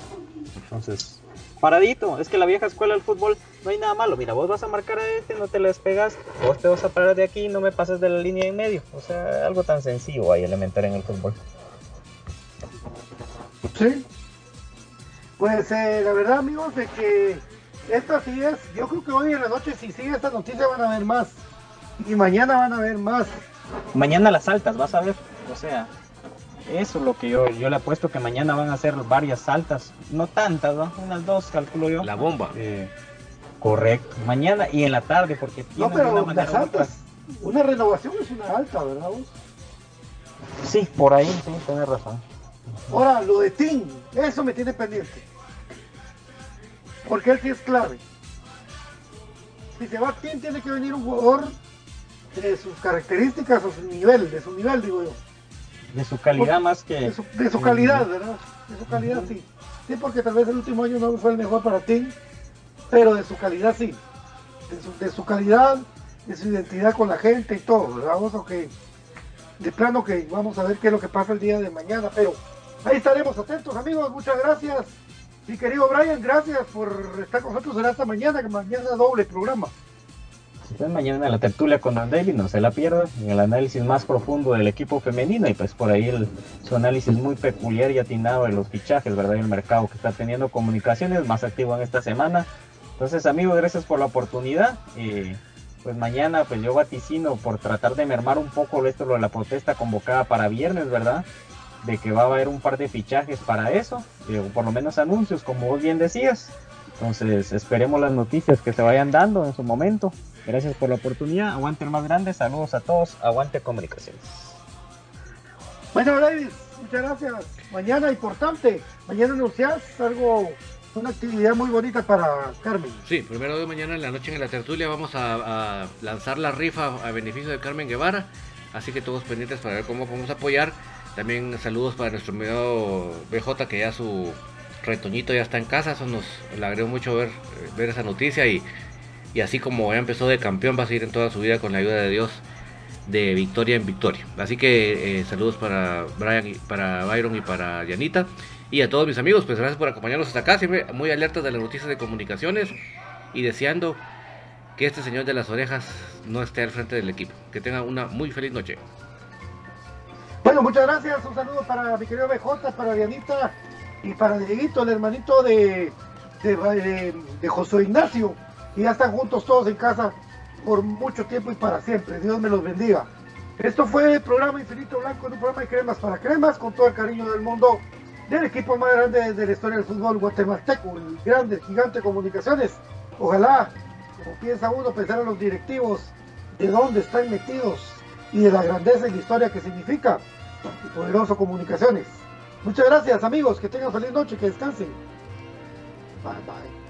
Entonces, 0.55 1.21
paradito. 1.61 2.19
Es 2.19 2.29
que 2.29 2.39
la 2.39 2.47
vieja 2.47 2.67
escuela 2.67 2.95
del 2.95 3.03
fútbol 3.03 3.37
no 3.65 3.71
hay 3.71 3.79
nada 3.79 3.95
malo. 3.95 4.17
Mira, 4.17 4.33
vos 4.33 4.49
vas 4.49 4.63
a 4.63 4.69
marcar 4.69 4.99
a 4.99 5.09
este, 5.19 5.35
no 5.35 5.49
te 5.49 5.59
lo 5.59 5.69
despegas, 5.69 6.17
vos 6.47 6.59
te 6.59 6.69
vas 6.69 6.85
a 6.85 6.89
parar 6.89 7.15
de 7.17 7.25
aquí, 7.25 7.49
no 7.49 7.61
me 7.61 7.73
pases 7.73 8.01
de 8.01 8.09
la 8.09 8.19
línea 8.19 8.47
en 8.47 8.57
medio. 8.57 8.83
O 8.95 9.01
sea, 9.01 9.47
algo 9.47 9.65
tan 9.65 9.83
sencillo 9.83 10.31
hay 10.33 10.45
elemental 10.45 10.85
en 10.85 10.95
el 10.95 11.03
fútbol. 11.03 11.35
Sí. 13.79 14.05
Pues 15.39 15.73
eh, 15.73 16.03
la 16.05 16.13
verdad, 16.13 16.39
amigos, 16.39 16.75
de 16.77 16.87
que 16.87 17.37
estas 17.91 18.27
ideas, 18.29 18.59
yo 18.77 18.89
creo 18.89 19.05
que 19.05 19.11
hoy 19.11 19.33
en 19.33 19.41
la 19.41 19.49
noche, 19.49 19.75
si 19.75 19.91
sigue 19.91 20.11
esta 20.11 20.31
noticia, 20.31 20.67
van 20.69 20.83
a 20.83 20.91
ver 20.91 21.05
más. 21.05 21.29
Y 22.07 22.15
mañana 22.15 22.57
van 22.57 22.73
a 22.73 22.81
ver 22.81 22.99
más. 22.99 23.27
Mañana 23.95 24.31
las 24.31 24.49
altas, 24.49 24.77
vas 24.77 24.95
a 24.95 25.01
ver. 25.01 25.15
O 25.53 25.57
sea, 25.57 25.87
eso 26.71 26.99
es 26.99 27.05
lo 27.05 27.17
que 27.17 27.29
yo, 27.29 27.49
yo 27.49 27.69
le 27.69 27.77
apuesto 27.77 28.09
que 28.09 28.19
mañana 28.19 28.55
van 28.55 28.71
a 28.71 28.77
ser 28.77 28.95
varias 28.95 29.41
saltas, 29.41 29.93
no 30.11 30.27
tantas, 30.27 30.75
¿no? 30.75 30.93
unas 31.05 31.25
dos 31.27 31.47
calculo 31.47 31.89
yo. 31.89 32.05
La 32.05 32.15
bomba. 32.15 32.51
Eh, 32.57 32.89
correcto, 33.59 34.17
mañana 34.27 34.69
y 34.71 34.85
en 34.85 34.93
la 34.93 35.01
tarde 35.01 35.37
porque 35.37 35.65
no, 35.77 35.91
pero 35.91 36.23
una 36.25 36.35
las 36.35 36.55
altas, 36.55 36.99
una 37.43 37.63
renovación 37.63 38.15
es 38.21 38.31
una 38.31 38.47
alta, 38.57 38.83
¿verdad 38.83 39.09
vos? 39.09 39.27
Sí, 40.65 40.89
por 40.97 41.15
ahí 41.15 41.27
sí, 41.27 41.53
tienes 41.67 41.89
razón. 41.89 42.21
Ahora, 42.91 43.21
lo 43.23 43.41
de 43.41 43.51
Tim, 43.51 43.85
eso 44.15 44.45
me 44.45 44.53
tiene 44.53 44.73
pendiente. 44.73 45.23
Porque 47.09 47.33
él 47.33 47.41
sí 47.43 47.51
es 47.51 47.59
clave. 47.59 47.99
Si 49.79 49.89
se 49.89 49.99
va 49.99 50.15
Tim, 50.21 50.41
tiene 50.41 50.61
que 50.61 50.71
venir 50.71 50.95
un 50.95 51.05
jugador 51.05 51.49
de 52.41 52.57
sus 52.57 52.75
características 52.79 53.63
o 53.65 53.73
su 53.73 53.83
nivel, 53.83 54.31
de 54.31 54.41
su 54.41 54.53
nivel, 54.53 54.83
digo 54.83 55.05
yo. 55.05 55.13
De 55.95 56.05
su 56.05 56.19
calidad 56.19 56.61
más 56.61 56.83
que... 56.83 57.13
De 57.35 57.51
su, 57.51 57.61
calidad, 57.61 58.07
¿verdad? 58.07 58.37
De 58.69 58.79
su 58.79 58.87
calidad, 58.87 59.23
sí. 59.29 59.45
Sí, 59.87 59.97
porque 59.97 60.23
tal 60.23 60.35
vez 60.35 60.49
el 60.49 60.57
último 60.57 60.85
año 60.85 60.99
no 60.99 61.17
fue 61.19 61.33
el 61.33 61.37
mejor 61.37 61.63
para 61.63 61.81
ti, 61.81 62.09
pero 62.91 63.15
de 63.15 63.25
su 63.25 63.37
calidad 63.37 63.77
sí. 63.77 63.95
De 65.01 65.11
su, 65.11 65.25
calidad, 65.25 65.79
de 66.27 66.37
su 66.37 66.49
identidad 66.49 66.95
con 66.95 67.09
la 67.09 67.19
gente 67.19 67.57
y 67.57 67.59
todo, 67.59 67.95
¿verdad? 67.95 68.15
Vamos 68.15 68.35
a 68.35 68.45
que... 68.47 68.71
De 69.59 69.71
plano 69.71 70.03
que 70.03 70.27
vamos 70.31 70.59
a 70.59 70.65
ver 70.65 70.79
qué 70.79 70.89
es 70.89 70.93
lo 70.93 70.99
que 70.99 71.09
pasa 71.09 71.35
el 71.35 71.39
día 71.39 71.61
de 71.61 71.71
mañana, 71.71 72.11
pero 72.13 72.35
ahí 72.85 72.97
estaremos 72.97 73.37
atentos, 73.39 73.77
amigos. 73.77 74.11
Muchas 74.11 74.37
gracias. 74.43 74.87
Mi 75.47 75.57
querido 75.57 75.89
Brian, 75.89 76.21
gracias 76.21 76.67
por 76.73 77.21
estar 77.23 77.43
con 77.43 77.53
nosotros. 77.53 77.77
Será 77.77 77.91
hasta 77.91 78.05
mañana, 78.05 78.43
que 78.43 78.49
mañana 78.49 78.91
doble 78.97 79.25
programa 79.25 79.69
mañana 80.89 81.29
la 81.29 81.39
tertulia 81.39 81.81
con 81.81 81.95
David, 81.95 82.35
no 82.35 82.49
se 82.49 82.61
la 82.61 82.71
pierdan, 82.71 83.07
el 83.27 83.41
análisis 83.41 83.83
más 83.83 84.05
profundo 84.05 84.53
del 84.53 84.67
equipo 84.67 85.01
femenino 85.01 85.49
y 85.49 85.55
pues 85.55 85.75
por 85.75 85.91
ahí 85.91 86.13
su 86.63 86.77
análisis 86.77 87.15
muy 87.15 87.37
peculiar 87.37 87.91
y 87.91 87.99
atinado 87.99 88.45
de 88.45 88.53
los 88.53 88.69
fichajes, 88.69 89.15
¿verdad? 89.15 89.37
el 89.37 89.49
mercado 89.49 89.89
que 89.89 89.97
está 89.97 90.13
teniendo 90.13 90.49
comunicaciones 90.49 91.27
más 91.27 91.45
activo 91.45 91.77
en 91.77 91.83
esta 91.83 92.03
semana. 92.03 92.47
Entonces 92.93 93.27
amigos, 93.27 93.57
gracias 93.57 93.85
por 93.85 93.99
la 93.99 94.07
oportunidad. 94.07 94.79
y 94.97 95.35
pues 95.83 95.97
mañana 95.97 96.45
pues 96.45 96.63
yo 96.63 96.75
vaticino 96.75 97.37
por 97.37 97.59
tratar 97.59 97.95
de 97.95 98.07
mermar 98.07 98.39
un 98.39 98.49
poco 98.49 98.87
esto 98.87 99.05
de 99.05 99.19
la 99.19 99.29
protesta 99.29 99.75
convocada 99.75 100.25
para 100.25 100.49
viernes, 100.49 100.89
¿verdad? 100.89 101.25
De 101.85 101.99
que 101.99 102.13
va 102.13 102.23
a 102.23 102.27
haber 102.27 102.49
un 102.49 102.61
par 102.61 102.79
de 102.79 102.89
fichajes 102.89 103.41
para 103.41 103.73
eso, 103.73 104.03
eh, 104.29 104.39
o 104.39 104.45
por 104.53 104.65
lo 104.65 104.73
menos 104.73 104.99
anuncios, 104.99 105.43
como 105.43 105.67
vos 105.67 105.83
bien 105.83 105.99
decías. 105.99 106.51
Entonces 106.95 107.53
esperemos 107.53 108.01
las 108.01 108.13
noticias 108.13 108.61
que 108.61 108.73
se 108.73 108.83
vayan 108.83 109.11
dando 109.11 109.45
en 109.45 109.55
su 109.55 109.65
momento. 109.65 110.13
Gracias 110.47 110.75
por 110.75 110.89
la 110.89 110.97
oportunidad. 110.97 111.51
Aguante 111.51 111.85
el 111.85 111.91
más 111.91 112.05
grande. 112.05 112.33
Saludos 112.33 112.75
a 112.75 112.81
todos. 112.81 113.17
Aguante 113.23 113.61
comunicaciones. 113.61 114.21
Bueno, 115.95 116.19
David, 116.21 116.49
muchas 116.81 117.03
gracias. 117.03 117.33
Mañana 117.71 118.11
importante. 118.11 118.81
Mañana 119.07 119.35
anuncias 119.35 120.01
algo, 120.01 120.51
una 120.95 121.11
actividad 121.11 121.55
muy 121.55 121.71
bonita 121.71 122.03
para 122.03 122.53
Carmen. 122.63 122.91
Sí, 123.07 123.23
primero 123.23 123.59
de 123.59 123.67
mañana 123.67 123.95
en 123.95 124.03
la 124.03 124.11
noche 124.11 124.35
en 124.35 124.41
la 124.41 124.49
tertulia 124.49 124.89
vamos 124.89 125.11
a, 125.15 125.87
lanzar 126.01 126.39
la 126.39 126.51
rifa 126.51 126.97
a 127.07 127.11
beneficio 127.13 127.51
de 127.51 127.61
Carmen 127.61 127.89
Guevara. 127.89 128.27
Así 128.73 128.91
que 128.93 129.03
todos 129.03 129.23
pendientes 129.25 129.61
para 129.61 129.77
ver 129.77 129.85
cómo 129.85 130.07
podemos 130.07 130.31
apoyar. 130.31 130.73
También 131.15 131.59
saludos 131.59 131.95
para 131.95 132.11
nuestro 132.11 132.33
medio 132.33 133.13
BJ 133.31 133.69
que 133.69 133.81
ya 133.81 133.93
su 133.93 134.33
retoñito 134.83 135.35
ya 135.35 135.43
está 135.43 135.59
en 135.59 135.67
casa. 135.67 135.93
Eso 135.93 136.07
nos 136.07 136.25
alegró 136.57 136.87
mucho 136.87 137.15
ver, 137.15 137.31
ver 137.77 137.91
esa 137.91 138.03
noticia 138.03 138.47
y 138.47 138.63
y 139.35 139.41
así 139.41 139.59
como 139.59 139.93
ya 139.93 139.99
empezó 139.99 140.29
de 140.29 140.39
campeón 140.39 140.79
va 140.79 140.85
a 140.85 140.87
seguir 140.87 141.05
en 141.05 141.13
toda 141.13 141.31
su 141.31 141.41
vida 141.41 141.59
con 141.59 141.73
la 141.73 141.79
ayuda 141.79 141.95
de 141.95 142.11
Dios 142.11 142.31
de 143.07 143.35
victoria 143.35 143.77
en 143.77 143.87
victoria. 143.87 144.25
Así 144.39 144.57
que 144.57 145.21
eh, 145.21 145.25
saludos 145.25 145.57
para 145.57 146.07
Brian, 146.19 146.47
y, 146.47 146.55
para 146.55 147.05
Byron 147.05 147.35
y 147.37 147.41
para 147.41 147.85
Yanita 147.85 148.27
y 148.71 148.81
a 148.83 148.89
todos 148.89 149.07
mis 149.07 149.19
amigos, 149.19 149.45
pues 149.45 149.59
gracias 149.59 149.77
por 149.77 149.89
acompañarnos 149.89 150.29
hasta 150.29 150.41
acá, 150.41 150.59
siempre 150.59 150.87
muy 150.93 151.11
alertas 151.11 151.43
de 151.45 151.51
las 151.51 151.61
noticias 151.61 151.89
de 151.89 151.99
comunicaciones 151.99 152.71
y 153.35 153.43
deseando 153.43 153.97
que 154.77 154.87
este 154.87 155.03
señor 155.03 155.25
de 155.25 155.35
las 155.35 155.51
orejas 155.51 155.87
no 156.27 156.43
esté 156.43 156.63
al 156.63 156.71
frente 156.71 156.97
del 156.97 157.09
equipo. 157.11 157.33
Que 157.53 157.61
tenga 157.61 157.83
una 157.83 158.07
muy 158.07 158.31
feliz 158.31 158.53
noche. 158.53 158.79
Bueno, 160.45 160.63
muchas 160.63 160.87
gracias. 160.87 161.25
Un 161.25 161.35
saludo 161.35 161.63
para 161.67 161.97
mi 161.97 162.07
querido 162.07 162.29
BJ, 162.29 162.73
para 162.73 162.95
Dianita 162.95 163.53
y 164.03 164.15
para 164.15 164.39
Dieguito, 164.39 164.83
el 164.83 164.89
hermanito 164.89 165.43
de, 165.43 165.93
José 167.47 167.83
Ignacio 167.83 168.35
y 168.77 168.83
ya 168.83 168.93
están 168.93 169.13
juntos 169.13 169.45
todos 169.45 169.67
en 169.69 169.75
casa 169.75 170.13
por 170.65 170.83
mucho 170.83 171.27
tiempo 171.27 171.51
y 171.53 171.55
para 171.55 171.81
siempre. 171.81 172.21
Dios 172.21 172.41
me 172.41 172.49
los 172.49 172.63
bendiga. 172.63 173.07
Esto 173.59 173.87
fue 173.87 174.15
el 174.15 174.23
programa 174.23 174.61
Infinito 174.61 174.99
Blanco, 174.99 175.27
un 175.27 175.33
programa 175.33 175.61
de 175.61 175.69
cremas 175.69 175.99
para 175.99 176.19
cremas, 176.19 176.59
con 176.59 176.73
todo 176.73 176.89
el 176.89 176.95
cariño 176.95 177.31
del 177.31 177.43
mundo, 177.43 177.79
del 178.31 178.45
equipo 178.45 178.77
más 178.77 178.93
grande 178.93 179.33
de 179.35 179.47
la 179.47 179.53
historia 179.53 179.77
del 179.77 179.87
fútbol 179.87 180.19
guatemalteco, 180.19 180.97
el 180.97 181.19
grande, 181.25 181.61
gigante 181.67 182.01
comunicaciones. 182.01 182.73
Ojalá, 183.19 183.71
como 184.23 184.37
piensa 184.37 184.71
uno, 184.71 184.93
pensar 184.93 185.21
en 185.21 185.27
los 185.27 185.39
directivos, 185.39 186.11
de 186.59 186.69
dónde 186.69 187.01
están 187.01 187.31
metidos 187.31 187.81
y 188.33 188.41
de 188.41 188.53
la 188.53 188.63
grandeza 188.63 189.09
y 189.09 189.11
la 189.11 189.17
historia 189.19 189.51
que 189.51 189.61
significa 189.61 190.19
y 190.85 190.89
Poderoso 190.97 191.37
Comunicaciones. 191.37 192.07
Muchas 192.65 192.87
gracias 192.87 193.25
amigos, 193.25 193.59
que 193.59 193.69
tengan 193.69 193.93
feliz 193.93 194.13
noche, 194.13 194.37
que 194.37 194.47
descansen. 194.47 194.89
Bye 196.23 196.35
bye. 196.47 196.82